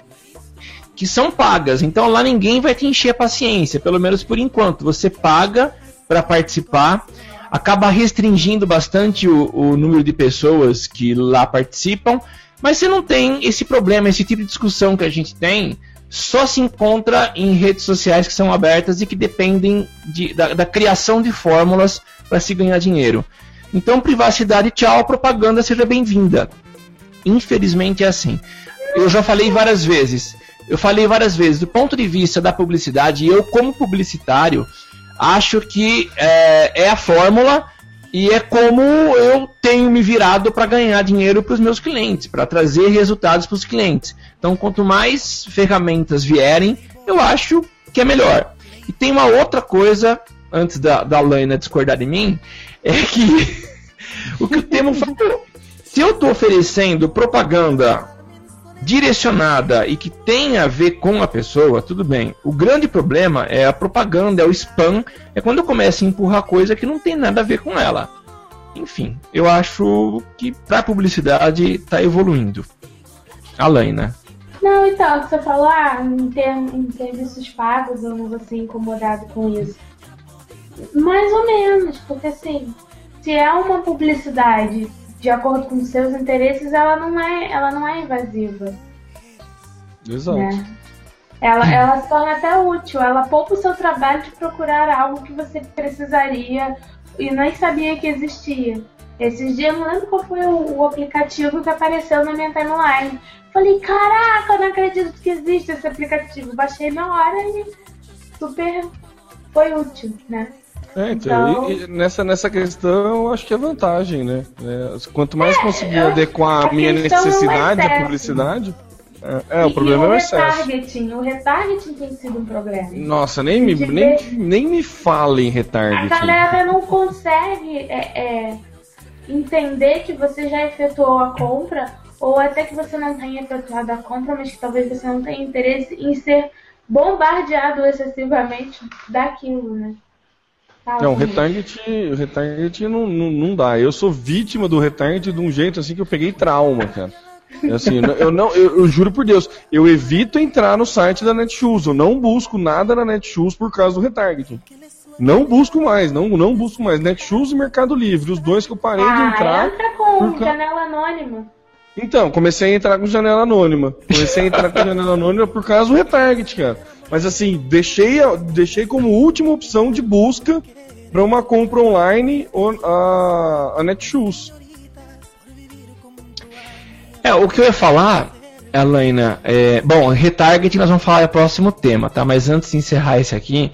que 0.94 1.06
são 1.06 1.30
pagas, 1.30 1.82
então 1.82 2.08
lá 2.08 2.22
ninguém 2.22 2.60
vai 2.60 2.74
te 2.74 2.86
encher 2.86 3.10
a 3.10 3.14
paciência, 3.14 3.78
pelo 3.78 4.00
menos 4.00 4.22
por 4.22 4.38
enquanto. 4.38 4.84
Você 4.84 5.08
paga 5.08 5.74
para 6.08 6.22
participar, 6.22 7.06
acaba 7.50 7.90
restringindo 7.90 8.66
bastante 8.66 9.28
o, 9.28 9.50
o 9.54 9.76
número 9.76 10.02
de 10.02 10.12
pessoas 10.12 10.86
que 10.86 11.14
lá 11.14 11.46
participam, 11.46 12.20
mas 12.60 12.78
você 12.78 12.88
não 12.88 13.02
tem 13.02 13.44
esse 13.44 13.64
problema, 13.64 14.08
esse 14.08 14.24
tipo 14.24 14.42
de 14.42 14.48
discussão 14.48 14.96
que 14.96 15.04
a 15.04 15.10
gente 15.10 15.34
tem 15.34 15.78
só 16.10 16.46
se 16.46 16.60
encontra 16.60 17.32
em 17.36 17.52
redes 17.52 17.84
sociais 17.84 18.26
que 18.26 18.32
são 18.32 18.52
abertas 18.52 19.00
e 19.00 19.06
que 19.06 19.14
dependem 19.14 19.86
de, 20.06 20.32
da, 20.32 20.54
da 20.54 20.66
criação 20.66 21.20
de 21.20 21.30
fórmulas 21.30 22.00
para 22.28 22.40
se 22.40 22.54
ganhar 22.54 22.78
dinheiro. 22.78 23.24
Então, 23.72 24.00
privacidade, 24.00 24.70
tchau, 24.70 25.04
propaganda, 25.04 25.62
seja 25.62 25.84
bem-vinda. 25.84 26.48
Infelizmente 27.24 28.02
é 28.02 28.06
assim. 28.06 28.40
Eu 28.94 29.08
já 29.08 29.22
falei 29.22 29.50
várias 29.50 29.84
vezes. 29.84 30.36
Eu 30.68 30.78
falei 30.78 31.06
várias 31.06 31.36
vezes, 31.36 31.60
do 31.60 31.66
ponto 31.66 31.96
de 31.96 32.06
vista 32.06 32.40
da 32.40 32.52
publicidade, 32.52 33.26
eu, 33.26 33.42
como 33.42 33.72
publicitário, 33.72 34.66
acho 35.18 35.60
que 35.60 36.10
é, 36.16 36.82
é 36.84 36.90
a 36.90 36.96
fórmula 36.96 37.66
e 38.12 38.30
é 38.30 38.40
como 38.40 38.82
eu 38.82 39.48
tenho 39.60 39.90
me 39.90 40.02
virado 40.02 40.52
para 40.52 40.66
ganhar 40.66 41.02
dinheiro 41.02 41.42
para 41.42 41.54
os 41.54 41.60
meus 41.60 41.80
clientes, 41.80 42.26
para 42.26 42.46
trazer 42.46 42.88
resultados 42.88 43.46
para 43.46 43.54
os 43.54 43.64
clientes. 43.64 44.14
Então, 44.38 44.56
quanto 44.56 44.84
mais 44.84 45.44
ferramentas 45.46 46.24
vierem, 46.24 46.78
eu 47.06 47.20
acho 47.20 47.64
que 47.92 48.00
é 48.00 48.04
melhor. 48.04 48.54
E 48.88 48.92
tem 48.92 49.10
uma 49.10 49.26
outra 49.26 49.60
coisa 49.60 50.20
antes 50.50 50.78
da, 50.78 51.04
da 51.04 51.20
Laina 51.20 51.58
discordar 51.58 51.98
de 51.98 52.06
mim, 52.06 52.38
é 52.88 53.02
que 53.06 53.68
o 54.42 54.48
que 54.48 54.58
o 54.58 54.62
Temo 54.62 54.94
falou. 54.94 55.44
Se 55.84 56.00
eu 56.00 56.10
estou 56.10 56.30
oferecendo 56.30 57.08
propaganda 57.08 58.08
direcionada 58.80 59.86
e 59.86 59.96
que 59.96 60.08
tem 60.08 60.56
a 60.56 60.66
ver 60.66 60.92
com 60.92 61.22
a 61.22 61.28
pessoa, 61.28 61.82
tudo 61.82 62.04
bem. 62.04 62.34
O 62.44 62.52
grande 62.52 62.86
problema 62.86 63.44
é 63.46 63.66
a 63.66 63.72
propaganda, 63.72 64.42
é 64.42 64.46
o 64.46 64.50
spam, 64.50 65.04
é 65.34 65.40
quando 65.40 65.58
eu 65.58 65.64
começo 65.64 66.04
a 66.04 66.08
empurrar 66.08 66.42
coisa 66.44 66.76
que 66.76 66.86
não 66.86 66.98
tem 66.98 67.16
nada 67.16 67.40
a 67.40 67.44
ver 67.44 67.60
com 67.60 67.78
ela. 67.78 68.08
Enfim, 68.74 69.18
eu 69.34 69.48
acho 69.48 70.22
que 70.36 70.52
para 70.52 70.82
publicidade 70.82 71.74
está 71.74 72.02
evoluindo. 72.02 72.64
Além, 73.58 73.92
né? 73.92 74.14
Não, 74.62 74.86
então, 74.86 75.22
você 75.22 75.38
falou, 75.38 75.68
ah, 75.68 76.00
em, 76.02 76.30
ter, 76.30 76.48
em 76.48 76.90
serviços 76.90 77.48
pagos 77.48 78.02
eu 78.02 78.14
não 78.14 78.28
vou 78.28 78.40
ser 78.40 78.56
incomodado 78.56 79.26
com 79.26 79.48
isso. 79.50 79.76
Mais 80.94 81.32
ou 81.32 81.46
menos, 81.46 81.98
porque 82.00 82.28
assim, 82.28 82.74
se 83.22 83.32
é 83.32 83.52
uma 83.52 83.82
publicidade 83.82 84.90
de 85.20 85.30
acordo 85.30 85.66
com 85.66 85.84
seus 85.84 86.14
interesses, 86.14 86.72
ela 86.72 86.96
não 86.96 87.18
é, 87.20 87.50
ela 87.50 87.70
não 87.70 87.86
é 87.86 88.00
invasiva. 88.00 88.74
Exato. 90.08 90.38
Né? 90.38 90.76
Ela, 91.40 91.70
ela 91.72 92.00
se 92.00 92.08
torna 92.08 92.32
até 92.32 92.58
útil, 92.58 93.00
ela 93.00 93.28
poupa 93.28 93.54
o 93.54 93.56
seu 93.56 93.74
trabalho 93.74 94.22
de 94.22 94.30
procurar 94.32 94.88
algo 94.90 95.22
que 95.22 95.32
você 95.32 95.60
precisaria 95.60 96.76
e 97.18 97.30
nem 97.30 97.54
sabia 97.54 97.96
que 97.98 98.08
existia. 98.08 98.82
Esses 99.20 99.56
dias 99.56 99.74
eu 99.74 99.80
não 99.80 99.92
lembro 99.92 100.06
qual 100.06 100.24
foi 100.24 100.40
o, 100.40 100.76
o, 100.76 100.84
aplicativo 100.84 101.62
que 101.62 101.68
apareceu 101.68 102.24
na 102.24 102.32
minha 102.32 102.52
timeline. 102.52 103.20
Falei, 103.52 103.80
caraca, 103.80 104.52
eu 104.52 104.58
não 104.60 104.66
acredito 104.68 105.20
que 105.20 105.30
existe 105.30 105.72
esse 105.72 105.86
aplicativo. 105.86 106.54
Baixei 106.54 106.90
na 106.90 107.06
hora 107.06 107.36
e 107.36 107.72
super 108.38 108.86
foi 109.52 109.74
útil, 109.74 110.16
né? 110.28 110.52
É, 110.96 111.12
então, 111.12 111.50
então... 111.50 111.70
E, 111.70 111.84
e 111.84 111.86
nessa, 111.86 112.24
nessa 112.24 112.50
questão, 112.50 113.24
eu 113.24 113.32
acho 113.32 113.46
que 113.46 113.54
é 113.54 113.56
vantagem, 113.56 114.24
né? 114.24 114.44
É, 114.62 115.10
quanto 115.12 115.36
mais 115.36 115.56
é, 115.56 115.62
conseguir 115.62 115.98
adequar 115.98 116.68
a, 116.68 116.72
minha 116.72 116.92
necessidade 116.92 117.80
à 117.80 118.00
publicidade. 118.02 118.74
É, 119.22 119.62
é 119.62 119.64
o 119.66 119.72
problema 119.72 120.04
é 120.04 120.08
o 120.08 120.14
excesso. 120.14 120.58
Retargeting, 120.58 121.12
o 121.12 121.20
retargeting 121.20 121.94
tem 121.94 122.12
sido 122.12 122.38
um 122.38 122.44
problema. 122.44 122.88
Nossa, 122.92 123.42
nem 123.42 123.60
me, 123.60 123.74
nem, 123.74 124.16
nem 124.32 124.66
me 124.66 124.82
fala 124.82 125.40
em 125.40 125.48
retargeting. 125.50 126.14
A 126.14 126.18
galera 126.20 126.64
não 126.64 126.80
consegue 126.82 127.78
é, 127.78 128.12
é, 128.14 128.58
entender 129.28 130.04
que 130.04 130.12
você 130.12 130.48
já 130.48 130.66
efetuou 130.66 131.18
a 131.18 131.30
compra, 131.30 131.92
ou 132.20 132.38
até 132.38 132.64
que 132.64 132.74
você 132.74 132.96
não 132.96 133.16
tenha 133.16 133.42
efetuado 133.42 133.92
a 133.92 133.96
compra, 133.98 134.36
mas 134.36 134.50
que 134.52 134.58
talvez 134.58 134.88
você 134.88 135.06
não 135.06 135.22
tenha 135.22 135.42
interesse 135.42 135.94
em 135.94 136.14
ser 136.14 136.50
bombardeado 136.88 137.84
excessivamente 137.84 138.80
daquilo, 139.08 139.74
né? 139.74 139.94
Não, 141.00 141.12
o 141.12 141.16
retarget, 141.16 141.78
o 141.86 142.88
não, 142.88 143.06
não, 143.06 143.30
não 143.30 143.54
dá. 143.54 143.78
Eu 143.78 143.92
sou 143.92 144.10
vítima 144.10 144.66
do 144.68 144.78
retarget 144.78 145.32
de 145.32 145.40
um 145.40 145.50
jeito 145.50 145.80
assim 145.80 145.94
que 145.94 146.00
eu 146.00 146.06
peguei 146.06 146.32
trauma, 146.32 146.86
cara. 146.86 147.12
É 147.62 147.72
assim, 147.72 148.00
eu 148.18 148.30
não, 148.30 148.54
eu, 148.54 148.78
eu, 148.78 148.88
juro 148.88 149.10
por 149.10 149.24
Deus, 149.24 149.48
eu 149.72 149.88
evito 149.88 150.38
entrar 150.38 150.76
no 150.76 150.86
site 150.86 151.24
da 151.24 151.34
Netshoes. 151.34 151.86
Eu 151.86 151.94
não 151.94 152.18
busco 152.18 152.56
nada 152.56 152.94
na 152.94 153.04
Netshoes 153.04 153.54
por 153.54 153.70
causa 153.70 153.96
do 153.96 154.00
retargeting. 154.00 154.60
Não 155.18 155.44
busco 155.44 155.80
mais, 155.80 156.12
não, 156.12 156.28
não 156.28 156.54
busco 156.54 156.82
mais. 156.82 157.00
Netshoes 157.00 157.50
e 157.50 157.54
Mercado 157.54 157.94
Livre, 157.94 158.32
os 158.32 158.38
dois 158.38 158.66
que 158.66 158.72
eu 158.72 158.76
parei 158.76 159.04
ah, 159.04 159.14
de 159.14 159.22
entrar. 159.22 159.66
entra 159.66 159.90
com 159.96 160.32
por 160.32 160.38
janela 160.38 160.82
anônima. 160.82 161.46
Então, 161.96 162.30
comecei 162.30 162.72
a 162.72 162.76
entrar 162.76 162.98
com 162.98 163.06
janela 163.06 163.42
anônima. 163.42 163.92
Comecei 164.06 164.44
a 164.44 164.46
entrar 164.46 164.70
com 164.70 164.78
janela 164.78 165.14
anônima 165.14 165.46
por 165.46 165.64
causa 165.64 165.90
do 165.90 165.96
retarget, 165.96 166.54
cara. 166.54 166.78
Mas 167.10 167.24
assim, 167.24 167.56
deixei, 167.68 168.18
deixei 168.52 168.86
como 168.86 169.08
última 169.08 169.50
opção 169.50 169.90
de 169.90 170.02
busca 170.02 170.62
para 171.10 171.24
uma 171.24 171.42
compra 171.42 171.80
online 171.80 172.46
a, 172.84 173.74
a 173.78 173.82
Netshoes. 173.82 174.52
É, 177.22 177.34
o 177.34 177.48
que 177.48 177.60
eu 177.60 177.64
ia 177.64 177.72
falar, 177.72 178.34
Alaina, 178.72 179.38
é, 179.42 179.80
bom, 179.80 180.08
retarget 180.08 180.76
nós 180.78 180.88
vamos 180.88 181.02
falar 181.02 181.22
no 181.22 181.28
próximo 181.28 181.72
tema, 181.72 182.08
tá? 182.10 182.24
Mas 182.24 182.48
antes 182.48 182.70
de 182.70 182.76
encerrar 182.76 183.18
esse 183.18 183.34
aqui, 183.34 183.70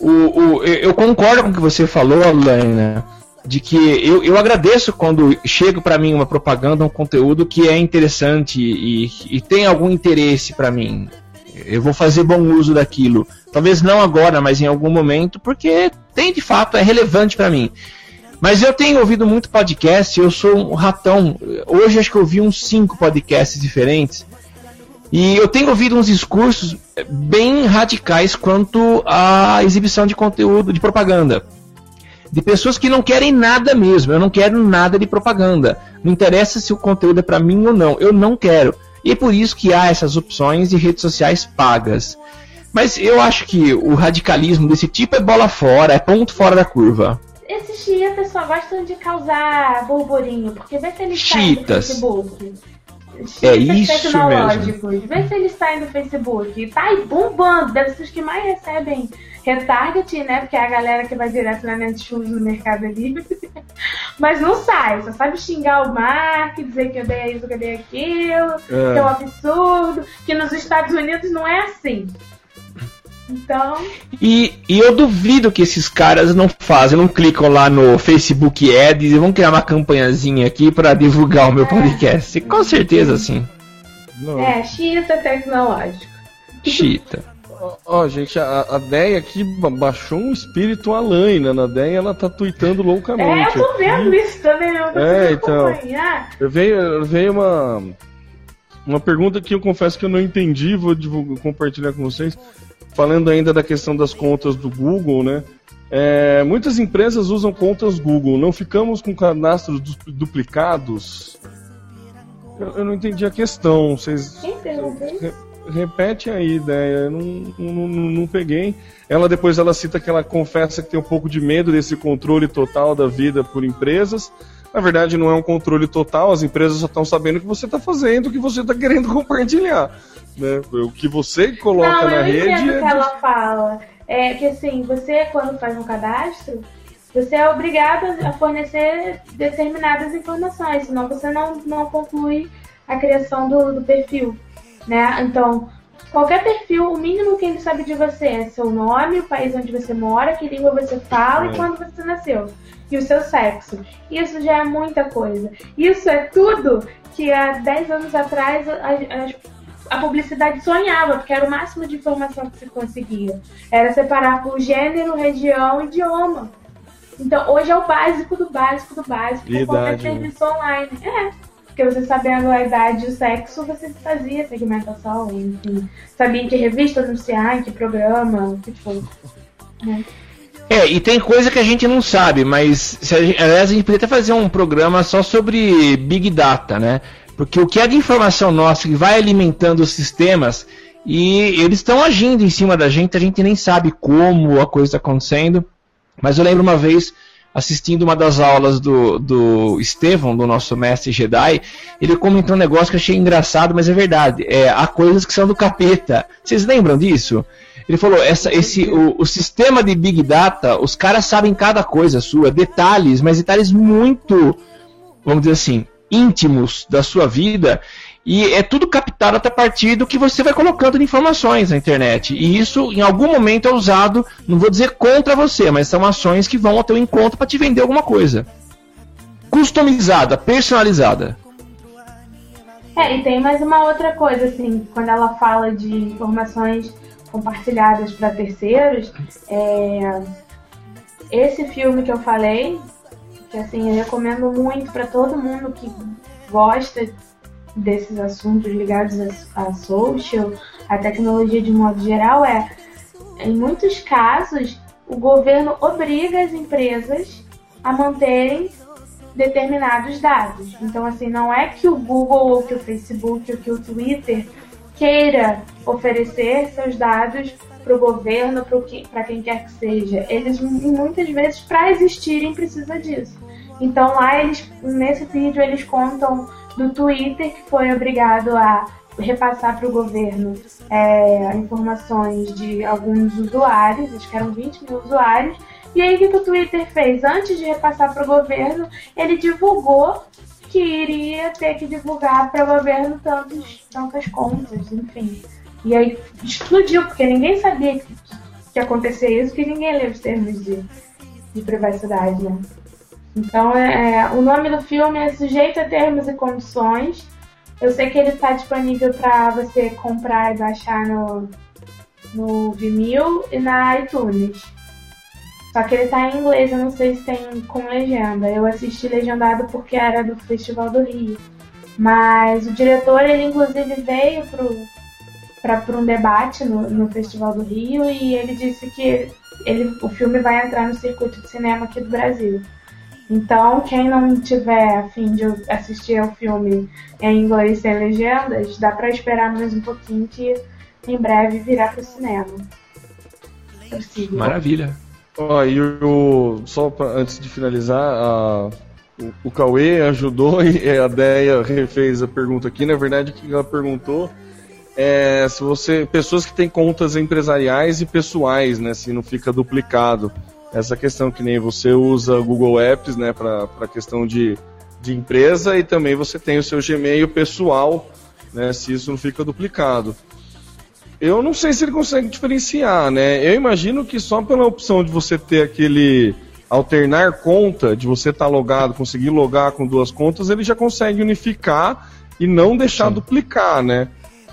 o, 0.00 0.10
o- 0.10 0.64
eu 0.64 0.74
eu 0.74 0.94
concordo 0.94 1.44
com 1.44 1.50
o 1.50 1.54
que 1.54 1.60
você 1.60 1.86
falou, 1.86 2.22
Alaina, 2.22 3.04
de 3.46 3.60
que 3.60 3.76
eu, 4.06 4.22
eu 4.22 4.36
agradeço 4.36 4.92
quando 4.92 5.36
chega 5.44 5.80
para 5.80 5.98
mim 5.98 6.14
uma 6.14 6.26
propaganda, 6.26 6.84
um 6.84 6.88
conteúdo 6.88 7.46
que 7.46 7.68
é 7.68 7.76
interessante 7.76 8.60
e, 8.60 9.10
e 9.30 9.40
tem 9.40 9.66
algum 9.66 9.90
interesse 9.90 10.52
para 10.54 10.70
mim. 10.70 11.08
Eu 11.54 11.82
vou 11.82 11.92
fazer 11.92 12.22
bom 12.22 12.40
uso 12.40 12.74
daquilo. 12.74 13.26
Talvez 13.52 13.82
não 13.82 14.00
agora, 14.00 14.40
mas 14.40 14.60
em 14.60 14.66
algum 14.66 14.90
momento, 14.90 15.38
porque 15.38 15.90
tem 16.14 16.32
de 16.32 16.40
fato, 16.40 16.76
é 16.76 16.82
relevante 16.82 17.36
para 17.36 17.50
mim. 17.50 17.70
Mas 18.40 18.62
eu 18.62 18.72
tenho 18.72 18.98
ouvido 18.98 19.24
muito 19.24 19.48
podcast, 19.48 20.18
eu 20.18 20.30
sou 20.30 20.56
um 20.56 20.74
ratão. 20.74 21.38
Hoje 21.66 21.98
acho 21.98 22.10
que 22.10 22.16
eu 22.16 22.22
ouvi 22.22 22.40
uns 22.40 22.64
cinco 22.66 22.98
podcasts 22.98 23.60
diferentes. 23.60 24.26
E 25.12 25.36
eu 25.36 25.46
tenho 25.46 25.68
ouvido 25.68 25.96
uns 25.96 26.06
discursos 26.06 26.76
bem 27.08 27.66
radicais 27.66 28.34
quanto 28.34 29.02
à 29.06 29.62
exibição 29.62 30.06
de 30.06 30.16
conteúdo, 30.16 30.72
de 30.72 30.80
propaganda. 30.80 31.44
De 32.32 32.40
pessoas 32.40 32.78
que 32.78 32.88
não 32.88 33.02
querem 33.02 33.30
nada 33.30 33.74
mesmo. 33.74 34.12
Eu 34.12 34.18
não 34.18 34.30
quero 34.30 34.66
nada 34.66 34.98
de 34.98 35.06
propaganda. 35.06 35.78
Não 36.02 36.10
interessa 36.10 36.58
se 36.58 36.72
o 36.72 36.78
conteúdo 36.78 37.20
é 37.20 37.22
para 37.22 37.38
mim 37.38 37.66
ou 37.66 37.74
não. 37.74 37.98
Eu 38.00 38.12
não 38.12 38.36
quero. 38.36 38.74
E 39.04 39.12
é 39.12 39.14
por 39.14 39.34
isso 39.34 39.56
que 39.56 39.72
há 39.72 39.86
essas 39.86 40.16
opções 40.16 40.70
de 40.70 40.76
redes 40.76 41.02
sociais 41.02 41.44
pagas. 41.44 42.16
Mas 42.72 42.96
eu 42.96 43.20
acho 43.20 43.46
que 43.46 43.74
o 43.74 43.94
radicalismo 43.94 44.68
desse 44.68 44.88
tipo 44.88 45.16
é 45.16 45.20
bola 45.20 45.48
fora, 45.48 45.92
é 45.92 45.98
ponto 45.98 46.32
fora 46.32 46.56
da 46.56 46.64
curva. 46.64 47.20
Esses 47.46 47.84
chiitas 47.84 48.30
só 48.30 48.46
gostam 48.46 48.84
de 48.84 48.94
causar 48.94 49.86
burburinho, 49.86 50.52
porque 50.52 50.78
vê 50.78 50.90
se 50.92 51.02
eles 51.02 51.28
saem 51.28 51.54
do. 51.56 51.64
Facebook. 51.66 52.54
É 53.42 53.54
isso 53.54 54.02
tecnológicos. 54.02 55.04
Vê 55.04 55.28
se 55.28 55.34
eles 55.34 55.52
saem 55.52 55.80
do 55.80 55.86
Facebook. 55.86 56.66
Tá 56.68 56.82
aí 56.84 57.04
bombando, 57.04 57.72
deve 57.72 57.90
ser 57.90 58.04
os 58.04 58.10
que 58.10 58.22
mais 58.22 58.42
recebem 58.44 59.10
retarget, 59.44 60.24
né? 60.24 60.40
Porque 60.40 60.56
é 60.56 60.64
a 60.64 60.70
galera 60.70 61.06
que 61.06 61.14
vai 61.14 61.28
direto 61.28 61.64
na 61.64 61.76
Netshoes 61.76 62.28
no 62.28 62.40
Mercado 62.40 62.86
Livre. 62.86 63.24
Mas 64.18 64.40
não 64.40 64.54
sai, 64.54 65.02
só 65.02 65.12
sabe 65.12 65.40
xingar 65.40 65.82
o 65.82 65.94
Mark, 65.94 66.56
dizer 66.56 66.90
que 66.90 66.98
eu 66.98 67.06
dei 67.06 67.32
isso, 67.32 67.46
que 67.46 67.54
eu 67.54 67.58
dei 67.58 67.74
aquilo, 67.74 68.58
que 68.66 68.74
é 68.74 69.02
um 69.02 69.08
absurdo, 69.08 70.04
que 70.24 70.34
nos 70.34 70.52
Estados 70.52 70.94
Unidos 70.94 71.30
não 71.32 71.46
é 71.46 71.60
assim. 71.64 72.06
Então, 73.28 73.78
E, 74.20 74.52
e 74.68 74.78
eu 74.78 74.94
duvido 74.94 75.50
que 75.50 75.62
esses 75.62 75.88
caras 75.88 76.34
não 76.34 76.48
fazem, 76.48 76.98
não 76.98 77.08
clicam 77.08 77.48
lá 77.48 77.70
no 77.70 77.98
Facebook 77.98 78.76
Ads 78.76 79.10
e 79.10 79.18
vão 79.18 79.32
criar 79.32 79.50
uma 79.50 79.62
campanhazinha 79.62 80.46
aqui 80.46 80.70
para 80.70 80.92
divulgar 80.92 81.48
o 81.48 81.52
meu 81.52 81.66
podcast. 81.66 82.40
Com 82.42 82.62
certeza 82.62 83.16
sim. 83.16 83.46
Não. 84.18 84.38
é, 84.38 84.62
chita 84.62 85.16
tecnológico. 85.16 86.12
Chita. 86.64 87.31
Ó, 87.62 87.76
ó, 87.86 88.08
gente, 88.08 88.38
a, 88.40 88.62
a 88.68 88.78
Deia 88.78 89.18
aqui 89.18 89.44
ba- 89.60 89.70
baixou 89.70 90.18
um 90.18 90.32
espírito 90.32 90.92
Alaina. 90.92 91.54
Na 91.54 91.66
Deia 91.68 91.98
ela 91.98 92.12
tá 92.12 92.28
tweetando 92.28 92.82
É, 92.82 92.84
loucamente. 92.84 93.56
eu 93.56 93.64
tô 93.64 93.70
aqui. 93.72 93.78
vendo 93.84 94.14
isso 94.14 94.42
também, 94.42 94.74
eu 94.76 94.84
É, 94.86 94.90
preciso 94.92 95.32
então. 95.34 95.66
acompanhar. 95.68 96.30
Veio, 96.40 97.04
veio 97.04 97.32
uma, 97.32 97.82
uma 98.84 98.98
pergunta 98.98 99.40
que 99.40 99.54
eu 99.54 99.60
confesso 99.60 99.96
que 99.96 100.04
eu 100.04 100.08
não 100.08 100.20
entendi, 100.20 100.74
vou 100.76 100.92
divulgar, 100.94 101.38
compartilhar 101.38 101.92
com 101.92 102.02
vocês. 102.02 102.36
Falando 102.94 103.30
ainda 103.30 103.52
da 103.54 103.62
questão 103.62 103.94
das 103.96 104.12
contas 104.12 104.56
do 104.56 104.68
Google, 104.68 105.22
né? 105.22 105.44
É, 105.88 106.42
muitas 106.42 106.78
empresas 106.80 107.28
usam 107.30 107.52
contas 107.52 107.98
Google. 107.98 108.36
Não 108.38 108.50
ficamos 108.52 109.00
com 109.00 109.14
cadastros 109.14 109.80
du- 109.80 109.96
duplicados? 110.12 111.38
Eu, 112.58 112.78
eu 112.78 112.84
não 112.84 112.94
entendi 112.94 113.24
a 113.24 113.30
questão. 113.30 113.96
Vocês 113.96 114.38
Quem 114.40 114.58
perguntou 114.58 115.06
isso? 115.06 115.51
Re- 115.66 115.80
repete 115.80 116.30
aí 116.30 116.52
a 116.52 116.54
ideia. 116.54 116.96
Eu 117.04 117.10
não, 117.10 117.20
não, 117.58 117.88
não, 117.88 118.10
não 118.10 118.26
peguei. 118.26 118.74
Ela 119.08 119.28
depois 119.28 119.58
ela 119.58 119.74
cita 119.74 120.00
que 120.00 120.08
ela 120.08 120.24
confessa 120.24 120.82
que 120.82 120.90
tem 120.90 121.00
um 121.00 121.02
pouco 121.02 121.28
de 121.28 121.40
medo 121.40 121.70
desse 121.72 121.96
controle 121.96 122.48
total 122.48 122.94
da 122.94 123.06
vida 123.06 123.42
por 123.44 123.64
empresas. 123.64 124.32
Na 124.72 124.80
verdade, 124.80 125.18
não 125.18 125.30
é 125.30 125.34
um 125.34 125.42
controle 125.42 125.86
total, 125.86 126.32
as 126.32 126.42
empresas 126.42 126.78
só 126.78 126.86
estão 126.86 127.04
sabendo 127.04 127.36
o 127.36 127.40
que 127.40 127.46
você 127.46 127.66
está 127.66 127.78
fazendo, 127.78 128.28
o 128.28 128.32
que 128.32 128.38
você 128.38 128.62
está 128.62 128.74
querendo 128.74 129.08
compartilhar. 129.12 129.90
Né? 130.36 130.62
O 130.72 130.90
que 130.90 131.06
você 131.08 131.52
coloca 131.52 131.90
Não, 131.90 132.04
na 132.08 132.16
eu 132.16 132.24
rede 132.24 132.48
entendo 132.48 132.68
o 132.68 132.72
é 132.72 132.78
que 132.78 132.84
ela 132.86 133.10
fala. 133.18 133.80
É 134.08 134.34
que 134.34 134.46
assim, 134.46 134.82
você 134.82 135.26
quando 135.26 135.58
faz 135.58 135.76
um 135.76 135.82
cadastro, 135.82 136.62
você 137.14 137.36
é 137.36 137.48
obrigado 137.50 138.06
a 138.26 138.32
fornecer 138.32 139.20
determinadas 139.34 140.14
informações, 140.14 140.86
senão 140.86 141.06
você 141.06 141.30
não, 141.30 141.56
não 141.66 141.86
conclui 141.86 142.50
a 142.88 142.96
criação 142.96 143.48
do, 143.50 143.74
do 143.74 143.82
perfil. 143.82 144.36
Né? 144.86 145.16
Então, 145.22 145.68
qualquer 146.10 146.42
perfil, 146.42 146.92
o 146.92 146.98
mínimo 146.98 147.36
que 147.38 147.44
ele 147.46 147.60
sabe 147.60 147.84
de 147.84 147.94
você 147.94 148.26
é 148.26 148.44
seu 148.48 148.68
nome, 148.70 149.20
o 149.20 149.24
país 149.28 149.54
onde 149.54 149.70
você 149.72 149.94
mora, 149.94 150.36
que 150.36 150.48
língua 150.48 150.72
você 150.72 150.98
fala 151.00 151.46
e 151.46 151.56
quando 151.56 151.78
você 151.78 152.02
nasceu. 152.04 152.46
E 152.90 152.98
o 152.98 153.02
seu 153.02 153.22
sexo. 153.22 153.78
Isso 154.10 154.40
já 154.42 154.58
é 154.58 154.64
muita 154.64 155.04
coisa. 155.04 155.50
Isso 155.78 156.10
é 156.10 156.24
tudo 156.26 156.86
que 157.14 157.32
há 157.32 157.52
10 157.52 157.90
anos 157.90 158.14
atrás 158.14 158.68
a- 158.68 158.74
as 159.24 159.34
a 159.90 159.98
publicidade 159.98 160.62
sonhava, 160.64 161.18
porque 161.18 161.34
era 161.34 161.46
o 161.46 161.50
máximo 161.50 161.86
de 161.86 161.96
informação 161.96 162.48
que 162.48 162.56
se 162.58 162.66
conseguia. 162.66 163.38
Era 163.70 163.92
separar 163.92 164.42
por 164.42 164.58
gênero, 164.58 165.14
região 165.14 165.82
e 165.82 165.84
idioma. 165.86 166.50
Então, 167.20 167.52
hoje 167.52 167.70
é 167.70 167.76
o 167.76 167.86
básico 167.86 168.34
do 168.36 168.48
básico 168.50 168.94
do 168.94 169.02
básico 169.06 169.44
por 169.66 169.66
qualquer 169.66 169.98
serviço 170.00 170.44
online. 170.44 170.88
É. 171.02 171.30
Porque 171.74 171.84
você 171.86 172.04
sabendo 172.04 172.50
a 172.50 172.62
idade 172.62 173.06
e 173.06 173.08
o 173.08 173.16
sexo, 173.16 173.64
você 173.64 173.90
fazia 174.04 174.46
segmentação, 174.46 175.30
enfim. 175.30 175.88
Sabia 176.16 176.42
em 176.42 176.48
que 176.48 176.56
revista 176.56 177.00
anunciar, 177.00 177.58
em 177.58 177.62
que 177.62 177.70
programa, 177.70 178.50
o 178.50 178.58
que 178.58 178.72
for. 178.72 179.02
Né? 179.82 180.04
É, 180.68 180.86
e 180.86 181.00
tem 181.00 181.18
coisa 181.18 181.50
que 181.50 181.58
a 181.58 181.62
gente 181.62 181.88
não 181.88 182.02
sabe, 182.02 182.44
mas 182.44 182.98
se 183.00 183.14
a 183.14 183.22
gente, 183.22 183.42
aliás, 183.42 183.70
a 183.70 183.72
gente 183.72 183.84
podia 183.84 183.96
até 183.96 184.06
fazer 184.06 184.34
um 184.34 184.50
programa 184.50 185.02
só 185.02 185.22
sobre 185.22 185.96
Big 185.96 186.28
Data, 186.30 186.78
né? 186.78 187.00
Porque 187.36 187.58
o 187.58 187.66
que 187.66 187.80
é 187.80 187.86
de 187.86 187.96
informação 187.96 188.52
nossa 188.52 188.86
que 188.86 188.94
vai 188.94 189.14
alimentando 189.14 189.80
os 189.80 189.92
sistemas 189.92 190.66
e 191.06 191.40
eles 191.60 191.78
estão 191.78 192.02
agindo 192.02 192.44
em 192.44 192.50
cima 192.50 192.76
da 192.76 192.90
gente, 192.90 193.16
a 193.16 193.20
gente 193.20 193.42
nem 193.42 193.56
sabe 193.56 193.92
como 193.98 194.60
a 194.60 194.66
coisa 194.66 194.88
está 194.88 194.98
acontecendo. 194.98 195.64
Mas 196.20 196.36
eu 196.36 196.44
lembro 196.44 196.62
uma 196.62 196.76
vez 196.76 197.14
assistindo 197.54 198.02
uma 198.02 198.16
das 198.16 198.40
aulas 198.40 198.80
do, 198.80 199.18
do 199.18 199.80
Estevão, 199.80 200.36
do 200.36 200.46
nosso 200.46 200.76
mestre 200.76 201.12
Jedi, 201.12 201.60
ele 202.00 202.16
comentou 202.16 202.56
um 202.56 202.58
negócio 202.58 202.86
que 202.86 202.96
eu 202.96 203.00
achei 203.00 203.16
engraçado, 203.16 203.74
mas 203.74 203.88
é 203.88 203.92
verdade. 203.92 204.44
É, 204.48 204.70
há 204.70 204.86
coisas 204.86 205.24
que 205.24 205.34
são 205.34 205.46
do 205.46 205.54
capeta. 205.54 206.26
Vocês 206.42 206.64
lembram 206.64 206.96
disso? 206.96 207.44
Ele 207.88 207.98
falou, 207.98 208.22
essa, 208.22 208.52
esse, 208.52 208.84
o, 208.84 209.16
o 209.18 209.26
sistema 209.26 209.82
de 209.82 209.94
Big 209.94 210.22
Data, 210.22 210.80
os 210.80 210.94
caras 210.94 211.26
sabem 211.26 211.52
cada 211.52 211.82
coisa 211.82 212.20
sua, 212.20 212.50
detalhes, 212.50 213.20
mas 213.20 213.38
detalhes 213.38 213.70
muito, 213.70 214.56
vamos 215.24 215.42
dizer 215.42 215.52
assim, 215.52 215.86
íntimos 216.10 216.86
da 216.88 217.02
sua 217.02 217.26
vida, 217.26 217.80
e 218.24 218.54
é 218.54 218.62
tudo 218.62 218.86
captado 218.86 219.36
a 219.36 219.50
partir 219.50 219.96
do 219.96 220.06
que 220.06 220.16
você 220.16 220.42
vai 220.42 220.54
colocando 220.54 220.96
de 220.96 221.04
informações 221.04 221.70
na 221.70 221.76
internet. 221.76 222.34
E 222.34 222.56
isso, 222.58 222.92
em 222.92 223.00
algum 223.00 223.26
momento, 223.26 223.68
é 223.68 223.72
usado, 223.72 224.24
não 224.46 224.58
vou 224.58 224.70
dizer 224.70 224.92
contra 224.92 225.34
você, 225.34 225.70
mas 225.70 225.88
são 225.88 226.04
ações 226.04 226.46
que 226.46 226.56
vão 226.56 226.76
ao 226.76 226.84
teu 226.84 226.96
encontro 226.96 227.36
para 227.36 227.46
te 227.46 227.58
vender 227.58 227.80
alguma 227.80 228.02
coisa. 228.02 228.46
Customizada, 229.50 230.38
personalizada. 230.38 231.36
É, 232.94 233.16
e 233.16 233.24
tem 233.24 233.40
mais 233.40 233.60
uma 233.60 233.84
outra 233.84 234.12
coisa, 234.12 234.44
assim, 234.44 234.86
quando 234.94 235.08
ela 235.08 235.34
fala 235.34 235.74
de 235.74 235.92
informações 235.92 236.94
compartilhadas 237.32 238.12
para 238.12 238.30
terceiros, 238.30 239.12
é, 239.48 240.22
esse 241.30 241.66
filme 241.68 242.02
que 242.02 242.12
eu 242.12 242.18
falei, 242.18 242.78
que 243.50 243.58
assim, 243.58 243.88
eu 243.88 243.94
recomendo 243.96 244.52
muito 244.52 244.92
para 244.92 245.06
todo 245.06 245.36
mundo 245.36 245.72
que 245.72 245.90
gosta 246.50 247.10
desses 247.74 248.18
assuntos 248.18 248.70
ligados 248.70 249.18
a, 249.20 249.62
a 249.62 249.74
social, 249.74 250.52
a 250.88 250.98
tecnologia 250.98 251.62
de 251.62 251.70
modo 251.70 252.00
geral, 252.00 252.44
é, 252.44 252.70
em 253.38 253.56
muitos 253.56 254.00
casos, 254.00 254.78
o 255.06 255.16
governo 255.16 255.76
obriga 255.80 256.42
as 256.42 256.52
empresas 256.52 257.44
a 257.82 257.92
manterem 257.92 258.70
determinados 259.34 260.20
dados. 260.20 260.76
Então, 260.80 261.04
assim, 261.04 261.28
não 261.28 261.52
é 261.52 261.68
que 261.68 261.88
o 261.88 261.96
Google 261.96 262.48
ou 262.48 262.62
que 262.62 262.74
o 262.74 262.78
Facebook 262.78 263.50
ou 263.50 263.58
que 263.58 263.70
o 263.70 263.82
Twitter 263.82 264.46
queira 264.96 265.62
oferecer 265.86 266.68
seus 266.68 266.96
dados 266.96 267.54
pro 267.82 267.98
governo, 267.98 268.64
pro 268.64 268.82
que, 268.82 269.06
quem 269.26 269.42
quer 269.42 269.64
que 269.64 269.72
seja. 269.72 270.26
Eles 270.28 270.60
muitas 270.60 271.28
vezes, 271.28 271.60
para 271.60 271.90
existirem, 271.90 272.54
precisa 272.54 272.98
disso. 272.98 273.36
Então 273.80 274.14
lá 274.14 274.40
eles, 274.40 274.70
nesse 274.82 275.24
vídeo, 275.24 275.60
eles 275.60 275.82
contam 275.82 276.48
do 276.76 276.90
Twitter 276.90 277.54
que 277.54 277.62
foi 277.70 277.92
obrigado 277.92 278.56
a 278.56 278.86
repassar 279.18 279.78
para 279.78 279.88
o 279.88 279.92
governo 279.92 280.54
é, 280.88 281.54
informações 281.56 282.54
de 282.54 282.84
alguns 282.84 283.36
usuários, 283.38 284.14
acho 284.14 284.28
que 284.28 284.36
eram 284.36 284.52
20 284.52 284.84
mil 284.84 284.98
usuários. 284.98 285.56
E 285.94 286.00
aí 286.00 286.14
o 286.14 286.18
que 286.18 286.36
o 286.36 286.44
Twitter 286.44 286.86
fez? 286.90 287.22
Antes 287.22 287.58
de 287.58 287.64
repassar 287.64 288.14
para 288.14 288.24
o 288.24 288.26
governo, 288.26 288.88
ele 289.16 289.36
divulgou 289.36 290.24
que 290.70 290.78
iria 290.78 291.50
ter 291.50 291.74
que 291.74 291.86
divulgar 291.86 292.50
para 292.50 292.64
o 292.64 292.78
governo 292.78 293.20
tantos, 293.22 293.86
tantas 293.90 294.26
contas, 294.28 294.90
enfim. 294.90 295.42
E 295.84 295.94
aí 295.94 296.18
explodiu, 296.42 297.04
porque 297.06 297.26
ninguém 297.26 297.60
sabia 297.60 297.98
que, 297.98 298.16
que 298.72 298.78
acontecia 298.78 299.28
isso, 299.28 299.54
que 299.54 299.66
ninguém 299.66 299.98
leu 299.98 300.10
os 300.10 300.20
termos 300.20 300.64
de, 300.64 300.82
de 301.54 301.60
privacidade, 301.60 302.42
né? 302.42 302.58
Então, 303.34 303.76
é, 303.76 304.16
é, 304.16 304.30
o 304.30 304.42
nome 304.42 304.68
do 304.70 304.82
filme 304.82 305.18
é 305.18 305.32
Sujeito 305.32 305.80
a 305.80 305.84
Termos 305.84 306.28
e 306.28 306.34
Condições. 306.34 307.26
Eu 307.80 307.90
sei 307.90 308.10
que 308.10 308.18
ele 308.18 308.28
está 308.28 308.52
disponível 308.52 309.12
para 309.14 309.50
você 309.50 309.90
comprar 309.90 310.54
e 310.54 310.58
baixar 310.58 311.06
no, 311.06 311.48
no 312.34 312.72
Vimeo 312.72 313.44
e 313.50 313.58
na 313.58 314.00
iTunes. 314.00 314.62
Só 315.72 315.82
que 315.84 315.94
ele 315.94 316.08
tá 316.08 316.28
em 316.28 316.38
inglês, 316.38 316.70
eu 316.70 316.78
não 316.78 316.90
sei 316.90 317.16
se 317.16 317.24
tem 317.24 317.62
com 317.62 317.88
legenda. 317.88 318.48
Eu 318.48 318.66
assisti 318.66 319.08
legendado 319.08 319.66
porque 319.72 319.96
era 319.96 320.22
do 320.22 320.36
Festival 320.36 320.90
do 320.90 321.02
Rio. 321.02 321.38
Mas 321.98 322.66
o 322.66 322.72
diretor, 322.72 323.22
ele 323.22 323.44
inclusive 323.44 323.94
veio 324.02 324.44
para 325.62 325.98
um 325.98 326.04
debate 326.04 326.64
no, 326.64 326.90
no 326.90 327.10
Festival 327.10 327.54
do 327.54 327.62
Rio 327.62 328.04
e 328.04 328.34
ele 328.34 328.54
disse 328.54 328.90
que 328.90 329.30
ele, 329.64 329.96
o 330.02 330.08
filme 330.10 330.40
vai 330.40 330.66
entrar 330.66 330.88
no 330.88 330.94
circuito 330.94 331.40
de 331.40 331.48
cinema 331.48 331.86
aqui 331.86 332.00
do 332.02 332.10
Brasil. 332.10 332.60
Então, 333.32 333.80
quem 333.80 334.10
não 334.10 334.38
tiver 334.38 334.98
afim 334.98 335.34
de 335.34 335.44
assistir 335.70 336.18
ao 336.18 336.34
filme 336.34 336.86
em 337.18 337.40
inglês 337.40 337.78
sem 337.78 337.98
legendas, 337.98 338.76
dá 338.76 338.92
para 338.92 339.08
esperar 339.08 339.54
mais 339.54 339.72
um 339.72 339.80
pouquinho 339.80 340.28
que 340.28 340.54
em 341.08 341.16
breve 341.16 341.60
virá 341.60 341.88
para 341.88 342.02
o 342.02 342.04
cinema. 342.04 342.54
Maravilha. 344.32 344.94
Ó, 345.38 345.64
e 345.64 345.80
o, 345.80 346.60
só 346.66 346.90
pra, 346.90 347.06
antes 347.06 347.38
de 347.38 347.48
finalizar, 347.48 348.02
a, 348.02 348.68
o, 349.18 349.32
o 349.44 349.50
Cauê 349.50 350.02
ajudou 350.02 350.62
e 350.62 350.90
a 350.98 351.08
Deia 351.08 351.62
refez 351.62 352.22
a 352.22 352.28
pergunta 352.28 352.68
aqui. 352.68 352.84
Na 352.84 352.96
verdade, 352.96 353.30
o 353.30 353.34
que 353.34 353.50
ela 353.50 353.64
perguntou 353.64 354.30
é 354.94 355.46
se 355.48 355.64
você. 355.64 356.06
Pessoas 356.10 356.44
que 356.44 356.52
têm 356.52 356.68
contas 356.68 357.16
empresariais 357.16 358.02
e 358.02 358.06
pessoais, 358.06 358.78
né? 358.78 358.92
Se 358.92 359.10
não 359.10 359.22
fica 359.22 359.50
duplicado. 359.50 360.30
Essa 360.72 360.96
questão 360.96 361.30
que 361.30 361.42
nem 361.42 361.58
você 361.58 361.92
usa 361.92 362.40
Google 362.40 362.80
Apps, 362.80 363.16
né, 363.16 363.32
para 363.32 363.86
questão 363.92 364.26
de, 364.26 364.56
de 365.00 365.14
empresa 365.14 365.76
e 365.76 365.84
também 365.84 366.14
você 366.14 366.38
tem 366.38 366.58
o 366.58 366.62
seu 366.62 366.80
Gmail 366.80 367.28
pessoal, 367.28 368.10
né, 368.54 368.72
se 368.72 368.92
isso 368.92 369.10
não 369.10 369.18
fica 369.18 369.44
duplicado. 369.44 370.16
Eu 371.20 371.42
não 371.42 371.54
sei 371.54 371.72
se 371.72 371.84
ele 371.84 371.92
consegue 371.92 372.28
diferenciar, 372.28 373.08
né? 373.08 373.46
Eu 373.46 373.54
imagino 373.54 374.04
que 374.04 374.18
só 374.18 374.42
pela 374.42 374.66
opção 374.66 375.04
de 375.04 375.12
você 375.12 375.38
ter 375.38 375.62
aquele 375.62 376.34
alternar 376.68 377.34
conta, 377.42 377.94
de 377.94 378.08
você 378.08 378.30
estar 378.30 378.46
tá 378.46 378.50
logado, 378.50 378.94
conseguir 378.94 379.30
logar 379.30 379.70
com 379.70 379.86
duas 379.86 380.10
contas, 380.10 380.50
ele 380.50 380.64
já 380.64 380.74
consegue 380.74 381.22
unificar 381.22 382.10
e 382.40 382.46
não 382.46 382.76
deixar 382.76 383.06
Sim. 383.06 383.14
duplicar, 383.14 383.84
né? 383.84 384.08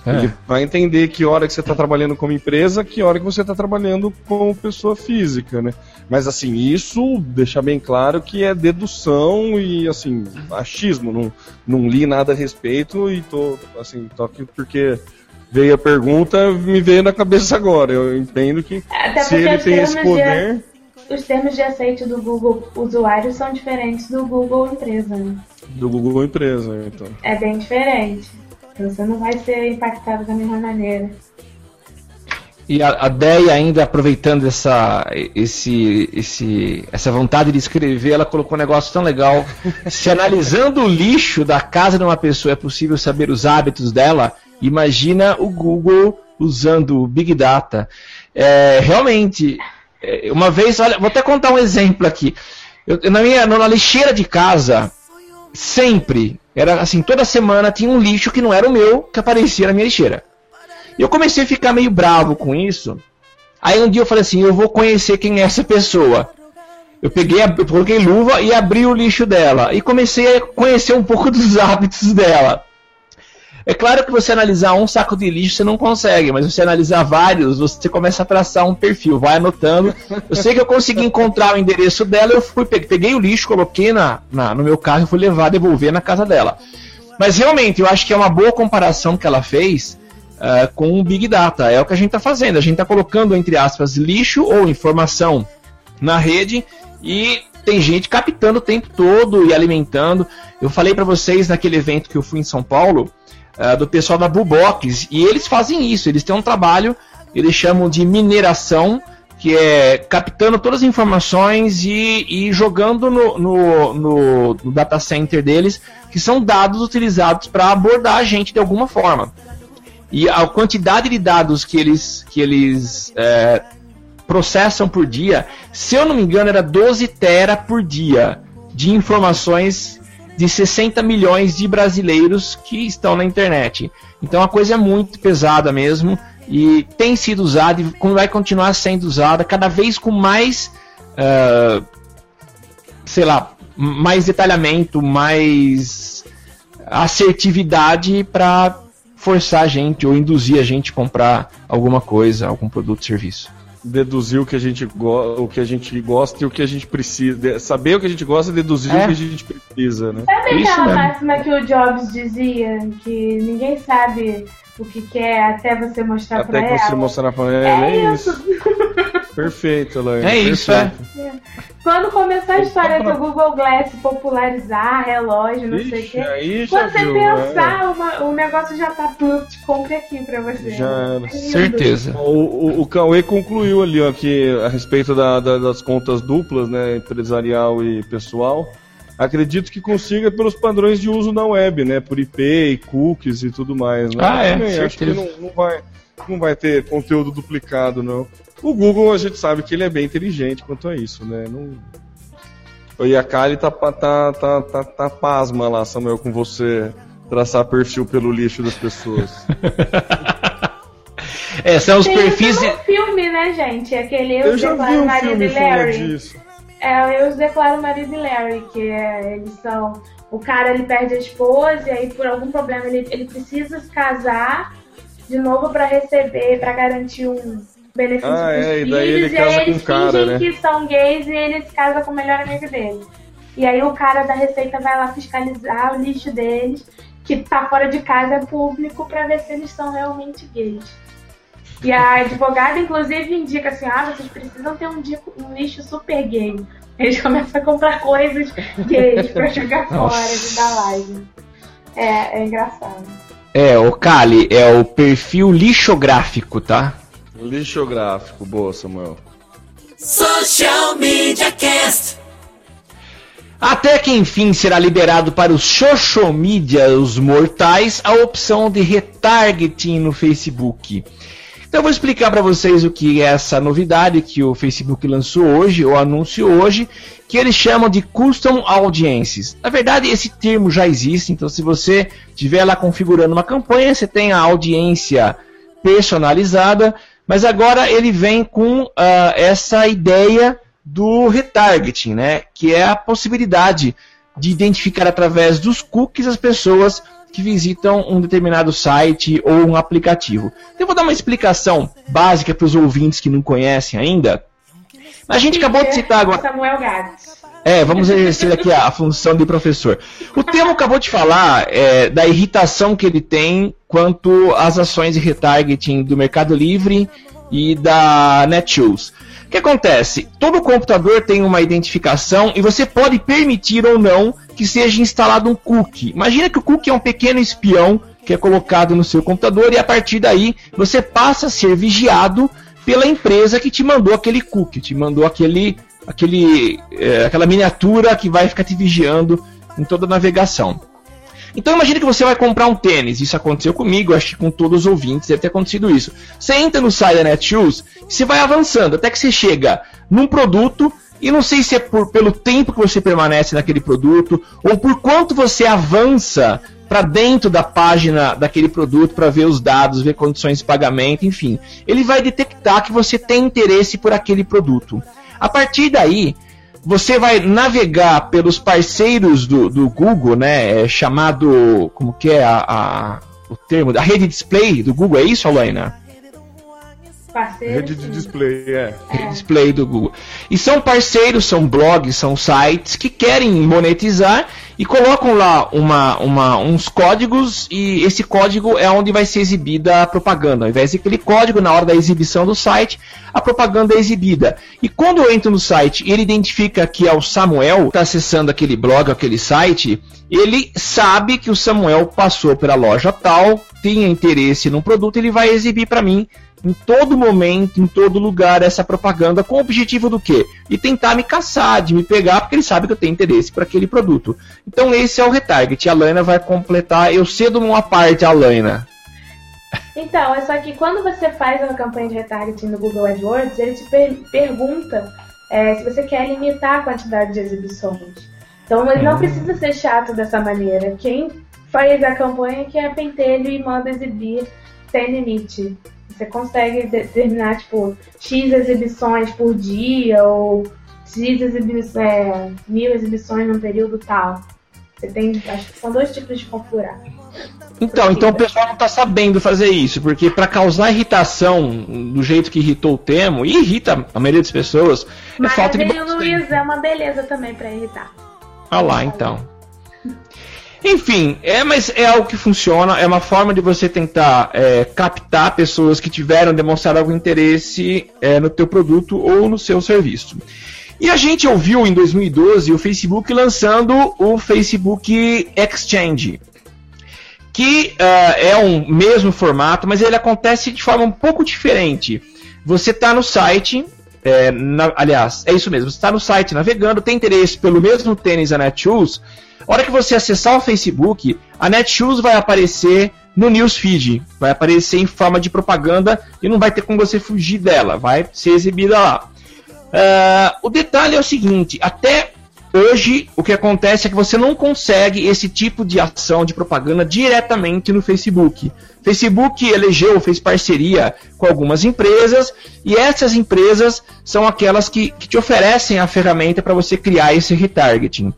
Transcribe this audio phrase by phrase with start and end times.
[0.05, 0.11] É.
[0.11, 3.41] Ele vai entender que hora que você está trabalhando como empresa, que hora que você
[3.41, 5.73] está trabalhando como pessoa física, né?
[6.09, 11.11] Mas assim, isso deixa bem claro que é dedução e assim, achismo.
[11.11, 11.31] Não,
[11.67, 14.99] não li nada a respeito e tô assim, tô aqui porque
[15.51, 17.93] veio a pergunta, me veio na cabeça agora.
[17.93, 20.63] Eu entendo que Até se ele tem esse poder.
[21.07, 25.15] De, os termos de aceite do Google usuário são diferentes do Google empresa.
[25.15, 25.35] Né?
[25.69, 27.07] Do Google empresa, então.
[27.23, 28.29] É bem diferente.
[28.79, 31.09] Você não vai ser impactado da mesma maneira.
[32.69, 38.55] E a, a Deia ainda aproveitando essa, esse, esse, essa vontade de escrever, ela colocou
[38.55, 39.43] um negócio tão legal.
[39.89, 44.35] Se analisando o lixo da casa de uma pessoa é possível saber os hábitos dela,
[44.61, 47.87] Imagina o Google usando o Big Data.
[48.35, 49.57] É, realmente,
[50.01, 52.35] é, uma vez, olha, vou até contar um exemplo aqui.
[52.85, 54.91] Eu, na minha na lixeira de casa,
[55.53, 59.67] sempre, era assim, toda semana tinha um lixo que não era o meu que aparecia
[59.67, 60.23] na minha lixeira.
[60.99, 62.99] E eu comecei a ficar meio bravo com isso.
[63.61, 66.29] Aí um dia eu falei assim, eu vou conhecer quem é essa pessoa.
[67.01, 69.73] Eu peguei, eu coloquei luva e abri o lixo dela.
[69.73, 72.65] E comecei a conhecer um pouco dos hábitos dela.
[73.65, 77.03] É claro que você analisar um saco de lixo você não consegue, mas você analisar
[77.03, 79.95] vários, você começa a traçar um perfil, vai anotando.
[80.29, 83.93] Eu sei que eu consegui encontrar o endereço dela, eu fui peguei o lixo, coloquei
[83.93, 86.57] na, na no meu carro e fui levar, devolver na casa dela.
[87.17, 89.98] Mas realmente, eu acho que é uma boa comparação que ela fez
[90.39, 91.71] uh, com o Big Data.
[91.71, 92.57] É o que a gente está fazendo.
[92.57, 95.47] A gente está colocando, entre aspas, lixo ou informação
[96.01, 96.63] na rede
[97.03, 100.25] e tem gente captando o tempo todo e alimentando.
[100.61, 103.11] Eu falei para vocês naquele evento que eu fui em São Paulo,
[103.57, 105.07] uh, do pessoal da Bubox.
[105.11, 106.95] E eles fazem isso, eles têm um trabalho,
[107.35, 109.01] eles chamam de mineração,
[109.37, 115.41] que é captando todas as informações e, e jogando no, no, no, no, data center
[115.41, 119.31] deles, que são dados utilizados para abordar a gente de alguma forma.
[120.11, 123.61] E a quantidade de dados que eles, que eles é,
[124.27, 128.41] processam por dia, se eu não me engano, era 12 tera por dia
[128.73, 129.99] de informações
[130.37, 133.91] de 60 milhões de brasileiros que estão na internet.
[134.21, 136.17] Então a coisa é muito pesada mesmo
[136.47, 140.71] e tem sido usada e vai continuar sendo usada cada vez com mais,
[141.11, 141.85] uh,
[143.05, 146.23] sei lá, mais detalhamento, mais
[146.85, 148.79] assertividade para
[149.19, 153.51] forçar a gente ou induzir a gente a comprar alguma coisa, algum produto ou serviço
[153.81, 156.85] deduzir o que a gente o que a gente gosta e o que a gente
[156.85, 157.59] precisa.
[157.59, 159.03] Saber o que a gente gosta e deduzir é.
[159.03, 160.23] o que a gente precisa, né?
[160.25, 162.77] Sabe Isso aquela máxima que o Jobs dizia?
[163.01, 164.45] Que ninguém sabe
[164.77, 166.67] o que quer até você mostrar até pra ela.
[166.67, 167.85] Até que você mostrar pra ela.
[167.85, 168.43] É, é isso.
[169.35, 170.25] Perfeito, Elaine.
[170.25, 170.91] É isso, é.
[171.81, 176.67] Quando começou a história do Google Glass popularizar relógio, não sei o Ixi, quê.
[176.69, 180.71] Quando você viu, pensar, uma- o negócio já tá pronto, compre aqui pra você.
[180.71, 181.25] Já era.
[181.25, 181.29] É.
[181.29, 182.11] Certeza.
[182.17, 182.31] O,
[182.79, 186.97] o, o Cauê concluiu ali ó, que a respeito da- da- das contas duplas, né,
[186.97, 188.69] empresarial e pessoal,
[189.17, 193.51] acredito que consiga pelos padrões de uso na web, né, por IP e cookies e
[193.51, 194.13] tudo mais.
[194.13, 194.21] Né?
[194.23, 195.29] Ah, é, Também acho que certeza.
[195.37, 195.79] não, não vai,
[196.27, 198.27] não vai ter conteúdo duplicado, não.
[198.61, 201.45] O Google a gente sabe que ele é bem inteligente quanto a isso, né?
[201.49, 201.71] Não...
[203.05, 206.93] E a Kali tá, tá, tá, tá, tá pasma lá, Samuel, com você
[207.29, 209.31] traçar perfil pelo lixo das pessoas.
[211.63, 212.55] É, são os Tem perfis.
[212.55, 213.93] isso no filme, né, gente?
[213.95, 215.97] Aquele Eu, Eu já vi Declaro um Marido filme e falando Larry.
[215.97, 216.35] disso.
[216.81, 220.01] É, eu os declaro marido e Larry, que é, eles são.
[220.31, 223.89] O cara ele perde a esposa e aí por algum problema ele, ele precisa se
[223.89, 224.73] casar
[225.27, 227.61] de novo pra receber, pra garantir um
[227.99, 228.89] benefício Ah, pros é, e filhos.
[228.97, 230.39] daí ele e casa aí com eles cara, fingem né?
[230.39, 233.01] que são gays e ele se casa com o melhor amigo dele.
[233.57, 236.85] E aí o cara da Receita vai lá fiscalizar o lixo deles,
[237.25, 240.85] que tá fora de casa, é público, pra ver se eles são realmente gays.
[241.83, 246.21] E a advogada, inclusive, indica assim: ah, vocês precisam ter um, dico- um lixo super
[246.27, 246.55] gay.
[246.97, 248.51] Eles começam a comprar coisas
[248.87, 251.27] gays pra jogar fora de da live.
[251.95, 253.03] É, é engraçado.
[253.53, 256.93] É, o Kali é o perfil lixográfico, tá?
[257.41, 259.17] Lixográfico, boa, Samuel.
[259.97, 262.17] Social Media Cast.
[263.59, 269.99] Até que enfim será liberado para os social media, os mortais, a opção de retargeting
[269.99, 271.03] no Facebook.
[271.67, 275.43] Então eu vou explicar para vocês o que é essa novidade que o Facebook lançou
[275.43, 276.87] hoje, ou anunciou hoje,
[277.27, 279.57] que eles chamam de Custom Audiences.
[279.61, 284.07] Na verdade, esse termo já existe, então se você estiver lá configurando uma campanha, você
[284.07, 285.35] tem a audiência
[285.83, 286.95] personalizada,
[287.29, 292.41] mas agora ele vem com ah, essa ideia do retargeting, né?
[292.55, 293.95] Que é a possibilidade
[294.35, 300.51] de identificar através dos cookies as pessoas que visitam um determinado site ou um aplicativo.
[300.79, 304.43] Eu vou dar uma explicação básica para os ouvintes que não conhecem ainda.
[305.27, 306.41] A gente acabou de citar agora.
[306.41, 307.43] Samuel Gades.
[307.63, 309.99] É, vamos exercer aqui a, a função de professor.
[310.35, 315.19] O Temo acabou de falar é, da irritação que ele tem quanto às ações de
[315.19, 317.09] retargeting do Mercado Livre
[317.51, 319.09] e da Netshoes.
[319.47, 320.27] O que acontece?
[320.39, 325.55] Todo computador tem uma identificação e você pode permitir ou não que seja instalado um
[325.55, 326.11] cookie.
[326.11, 329.79] Imagina que o cookie é um pequeno espião que é colocado no seu computador e
[329.79, 332.47] a partir daí você passa a ser vigiado
[332.85, 338.29] pela empresa que te mandou aquele cookie, te mandou aquele, aquele, é, aquela miniatura que
[338.29, 339.43] vai ficar te vigiando
[339.79, 340.79] em toda a navegação.
[341.59, 343.19] Então imagine que você vai comprar um tênis.
[343.19, 346.13] Isso aconteceu comigo, acho que com todos os ouvintes deve ter acontecido isso.
[346.39, 350.25] Você entra no site da Netshoes e você vai avançando até que você chega num
[350.25, 350.91] produto
[351.21, 355.01] e não sei se é por, pelo tempo que você permanece naquele produto ou por
[355.01, 360.59] quanto você avança para dentro da página daquele produto para ver os dados, ver condições
[360.59, 361.59] de pagamento, enfim.
[361.85, 365.03] Ele vai detectar que você tem interesse por aquele produto.
[365.37, 366.37] A partir daí,
[366.85, 370.81] você vai navegar pelos parceiros do, do Google, né?
[370.83, 371.91] É chamado.
[371.93, 373.19] Como que é a, a-
[373.49, 373.97] o termo?
[373.97, 375.98] A rede display do Google, é isso, Alaina?
[377.33, 377.73] Parceiro.
[377.75, 378.09] Rede de sim.
[378.11, 378.93] display, é.
[379.29, 380.11] display do Google.
[380.49, 386.57] E são parceiros, são blogs, são sites que querem monetizar e colocam lá uma, uma-
[386.57, 390.65] uns códigos e esse código é onde vai ser exibida a propaganda.
[390.65, 392.99] Ao invés daquele código, na hora da exibição do site,
[393.33, 394.57] a propaganda é exibida.
[394.81, 398.01] E quando eu entro no site e ele identifica que é o Samuel, que está
[398.01, 400.01] acessando aquele blog, aquele site,
[400.31, 405.49] ele sabe que o Samuel passou pela loja tal, tinha interesse num produto, ele vai
[405.49, 406.27] exibir para mim
[406.63, 410.45] em todo momento, em todo lugar, essa propaganda com o objetivo do quê?
[410.69, 413.63] De tentar me caçar, de me pegar, porque ele sabe que eu tenho interesse por
[413.63, 414.37] aquele produto.
[414.67, 415.87] Então esse é o retarget.
[415.87, 418.87] A Lana vai completar, eu cedo uma parte a Lana.
[419.95, 423.75] Então, é só que quando você faz uma campanha de retargeting no Google AdWords, ele
[423.75, 425.11] te per- pergunta
[425.51, 428.29] é, se você quer limitar a quantidade de exibições.
[428.65, 430.95] Então, ele não precisa ser chato dessa maneira.
[430.97, 431.29] Quem
[431.71, 434.47] faz a campanha que é pentelho e manda exibir
[434.91, 435.77] sem limite.
[436.09, 440.63] Você consegue determinar, tipo, X exibições por dia ou
[441.05, 444.41] X exibições, é, mil exibições num período tal.
[444.97, 446.99] Você tem, acho que são dois tipos de configurar.
[447.79, 452.51] Então, então o pessoal não está sabendo fazer isso, porque para causar irritação do jeito
[452.51, 455.07] que irritou o Temo, e irrita a maioria das pessoas,
[455.41, 456.35] é falta de Magazine bom senso.
[456.35, 458.11] Luiza é uma beleza também pra irritar.
[458.69, 459.39] Ah lá, então.
[460.83, 465.55] Enfim, é, mas é algo que funciona, é uma forma de você tentar é, captar
[465.55, 470.37] pessoas que tiveram demonstrado algum interesse é, no teu produto ou no seu serviço.
[470.99, 476.41] E a gente ouviu em 2012 o Facebook lançando o Facebook Exchange,
[477.53, 482.21] que uh, é um mesmo formato, mas ele acontece de forma um pouco diferente.
[482.65, 483.85] Você está no site,
[484.23, 488.49] é, na, aliás, é isso mesmo, está no site navegando, tem interesse pelo mesmo tênis
[488.49, 489.21] da Netshoes,
[489.67, 494.97] a hora que você acessar o Facebook, a Netshoes vai aparecer no newsfeed, vai aparecer
[494.97, 498.97] em forma de propaganda e não vai ter como você fugir dela, vai ser exibida
[498.99, 499.29] lá.
[499.89, 502.31] Uh, o detalhe é o seguinte: até
[502.73, 507.05] hoje o que acontece é que você não consegue esse tipo de ação de propaganda
[507.05, 508.71] diretamente no Facebook.
[509.01, 515.37] Facebook elegeu, fez parceria com algumas empresas e essas empresas são aquelas que, que te
[515.37, 518.33] oferecem a ferramenta para você criar esse retargeting.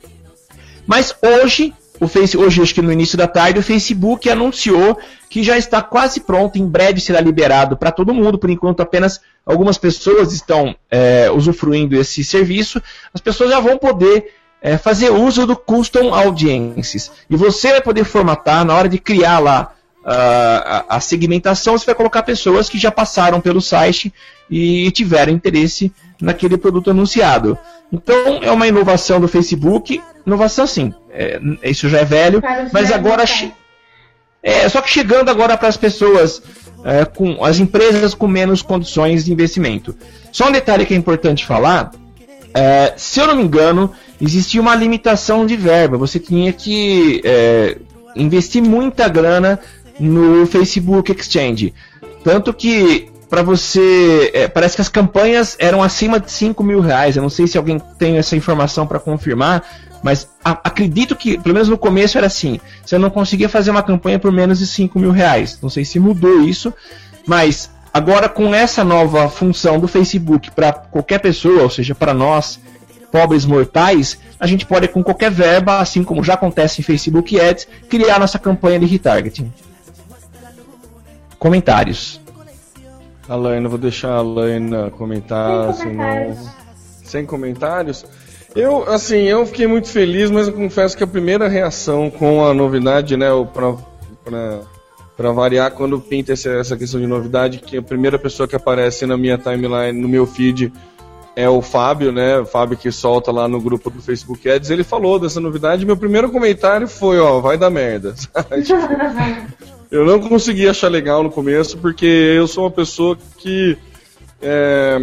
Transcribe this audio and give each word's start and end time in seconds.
Mas 0.86 1.16
hoje 1.22 1.74
o 2.02 2.08
Face, 2.08 2.36
hoje, 2.36 2.64
acho 2.64 2.74
que 2.74 2.82
no 2.82 2.92
início 2.92 3.16
da 3.16 3.28
tarde, 3.28 3.60
o 3.60 3.64
Facebook 3.64 4.28
anunciou 4.28 4.98
que 5.30 5.44
já 5.44 5.56
está 5.56 5.84
quase 5.84 6.22
pronto, 6.22 6.58
em 6.58 6.68
breve 6.68 7.00
será 7.00 7.22
liberado 7.22 7.78
para 7.78 7.92
todo 7.92 8.12
mundo, 8.12 8.40
por 8.40 8.50
enquanto 8.50 8.82
apenas 8.82 9.22
algumas 9.46 9.78
pessoas 9.78 10.34
estão 10.34 10.76
é, 10.90 11.30
usufruindo 11.30 11.96
esse 11.96 12.24
serviço, 12.24 12.82
as 13.14 13.22
pessoas 13.22 13.52
já 13.52 13.60
vão 13.60 13.78
poder 13.78 14.34
é, 14.64 14.80
fazer 14.80 15.12
uso 15.12 15.46
do 15.46 15.56
Custom 15.56 16.12
Audiences. 16.12 17.12
E 17.30 17.36
você 17.36 17.70
vai 17.70 17.82
poder 17.82 18.04
formatar, 18.04 18.66
na 18.66 18.74
hora 18.74 18.90
de 18.90 18.98
criar 18.98 19.38
lá 19.38 19.72
a, 20.04 20.86
a 20.96 21.00
segmentação, 21.00 21.78
você 21.78 21.86
vai 21.86 21.96
colocar 21.96 22.24
pessoas 22.24 22.70
que 22.70 22.78
já 22.78 22.92
passaram 22.92 23.40
pelo 23.40 23.62
site 23.62 24.14
e 24.50 24.90
tiveram 24.92 25.32
interesse 25.32 25.92
naquele 26.20 26.58
produto 26.58 26.92
anunciado. 26.92 27.58
Então 27.92 28.40
é 28.42 28.52
uma 28.52 28.68
inovação 28.68 29.20
do 29.20 29.28
Facebook, 29.28 30.02
inovação 30.26 30.66
sim, 30.66 30.94
é, 31.12 31.40
isso 31.64 31.90
já 31.90 32.00
é 32.00 32.06
velho, 32.06 32.42
mas 32.72 32.92
agora 32.92 33.24
é 34.44 34.70
só 34.70 34.82
que 34.82 34.90
chegando 34.90 35.30
agora 35.30 35.56
para 35.56 35.68
as 35.68 35.78
pessoas 35.78 36.42
é, 36.84 37.06
com 37.06 37.44
as 37.46 37.60
empresas 37.60 38.14
com 38.14 38.28
menos 38.28 38.62
condições 38.62 39.26
de 39.26 39.32
investimento. 39.32 39.96
Só 40.32 40.48
um 40.48 40.52
detalhe 40.52 40.86
que 40.86 40.94
é 40.94 40.98
importante 40.98 41.46
falar, 41.46 41.92
é, 42.54 42.94
se 42.98 43.20
eu 43.20 43.28
não 43.28 43.36
me 43.36 43.44
engano, 43.44 43.92
existia 44.20 44.62
uma 44.62 44.76
limitação 44.76 45.46
de 45.46 45.56
verba. 45.56 45.98
Você 45.98 46.20
tinha 46.20 46.52
que 46.52 47.22
é, 47.24 47.78
investir 48.16 48.62
muita 48.62 49.08
grana 49.08 49.60
no 50.00 50.46
Facebook 50.46 51.12
Exchange, 51.12 51.74
tanto 52.24 52.54
que 52.54 53.12
para 53.32 53.44
você. 53.44 54.30
É, 54.34 54.48
parece 54.50 54.76
que 54.76 54.82
as 54.82 54.90
campanhas 54.90 55.56
eram 55.58 55.82
acima 55.82 56.20
de 56.20 56.30
5 56.30 56.62
mil 56.62 56.82
reais. 56.82 57.16
Eu 57.16 57.24
não 57.24 57.30
sei 57.30 57.48
se 57.48 57.58
alguém 57.58 57.80
tem 57.98 58.18
essa 58.18 58.36
informação 58.36 58.86
para 58.86 59.00
confirmar, 59.00 59.64
mas 60.04 60.28
a, 60.44 60.52
acredito 60.52 61.16
que, 61.16 61.38
pelo 61.38 61.54
menos 61.54 61.70
no 61.70 61.78
começo, 61.78 62.18
era 62.18 62.28
assim: 62.28 62.60
você 62.86 62.98
não 62.98 63.10
conseguia 63.10 63.48
fazer 63.48 63.72
uma 63.72 63.82
campanha 63.82 64.20
por 64.20 64.34
menos 64.34 64.60
de 64.60 64.68
5 64.68 65.00
mil 65.00 65.12
reais. 65.12 65.58
Não 65.62 65.70
sei 65.70 65.86
se 65.86 65.98
mudou 65.98 66.42
isso, 66.42 66.74
mas 67.26 67.72
agora 67.94 68.28
com 68.28 68.54
essa 68.54 68.84
nova 68.84 69.30
função 69.30 69.80
do 69.80 69.88
Facebook 69.88 70.52
para 70.52 70.74
qualquer 70.74 71.20
pessoa, 71.20 71.64
ou 71.64 71.70
seja, 71.70 71.96
para 71.96 72.14
nós, 72.14 72.60
pobres 73.14 73.46
mortais, 73.46 74.18
a 74.38 74.46
gente 74.46 74.66
pode, 74.66 74.90
com 74.90 75.02
qualquer 75.02 75.32
verba, 75.32 75.80
assim 75.80 76.04
como 76.04 76.22
já 76.22 76.34
acontece 76.34 76.82
em 76.82 76.84
Facebook 76.84 77.40
Ads, 77.40 77.66
criar 77.88 78.20
nossa 78.20 78.38
campanha 78.38 78.80
de 78.80 78.86
retargeting. 78.86 79.52
Comentários. 81.42 82.22
A 83.28 83.36
Laina, 83.36 83.68
vou 83.68 83.80
deixar 83.80 84.12
a 84.12 84.22
Laina 84.22 84.92
comentar. 84.92 85.74
Sem 85.74 85.96
comentários. 85.96 86.38
Senão... 86.38 86.54
Sem 87.04 87.26
comentários? 87.26 88.06
Eu, 88.56 88.88
assim, 88.88 89.24
eu 89.24 89.44
fiquei 89.48 89.66
muito 89.66 89.88
feliz, 89.88 90.30
mas 90.30 90.48
eu 90.48 90.54
confesso 90.54 90.96
que 90.96 91.04
a 91.04 91.08
primeira 91.08 91.48
reação 91.48 92.12
com 92.12 92.46
a 92.46 92.54
novidade, 92.54 93.18
né, 93.18 93.26
pra, 93.52 93.74
pra, 94.24 94.60
pra 95.18 95.32
variar, 95.32 95.72
quando 95.72 96.00
pinta 96.00 96.34
essa, 96.34 96.50
essa 96.52 96.78
questão 96.78 97.02
de 97.02 97.08
novidade, 97.08 97.58
que 97.58 97.76
a 97.76 97.82
primeira 97.82 98.20
pessoa 98.20 98.48
que 98.48 98.56
aparece 98.56 99.08
na 99.08 99.18
minha 99.18 99.36
timeline, 99.36 100.00
no 100.00 100.08
meu 100.08 100.28
feed, 100.28 100.72
é 101.36 101.50
o 101.50 101.60
Fábio, 101.60 102.12
né? 102.12 102.38
O 102.38 102.46
Fábio 102.46 102.78
que 102.78 102.92
solta 102.92 103.32
lá 103.32 103.48
no 103.48 103.60
grupo 103.60 103.90
do 103.90 104.00
Facebook 104.00 104.48
Ads, 104.48 104.70
ele 104.70 104.84
falou 104.84 105.18
dessa 105.18 105.40
novidade. 105.40 105.88
Meu 105.88 105.98
primeiro 105.98 106.30
comentário 106.30 106.88
foi, 106.88 107.20
ó, 107.20 107.40
vai 107.40 107.58
dar 107.58 107.72
merda. 107.72 108.14
Eu 109.92 110.06
não 110.06 110.22
consegui 110.22 110.70
achar 110.70 110.88
legal 110.88 111.22
no 111.22 111.30
começo, 111.30 111.78
porque 111.78 112.06
eu 112.06 112.48
sou 112.48 112.64
uma 112.64 112.72
pessoa 112.72 113.18
que 113.38 113.78
é, 114.42 114.98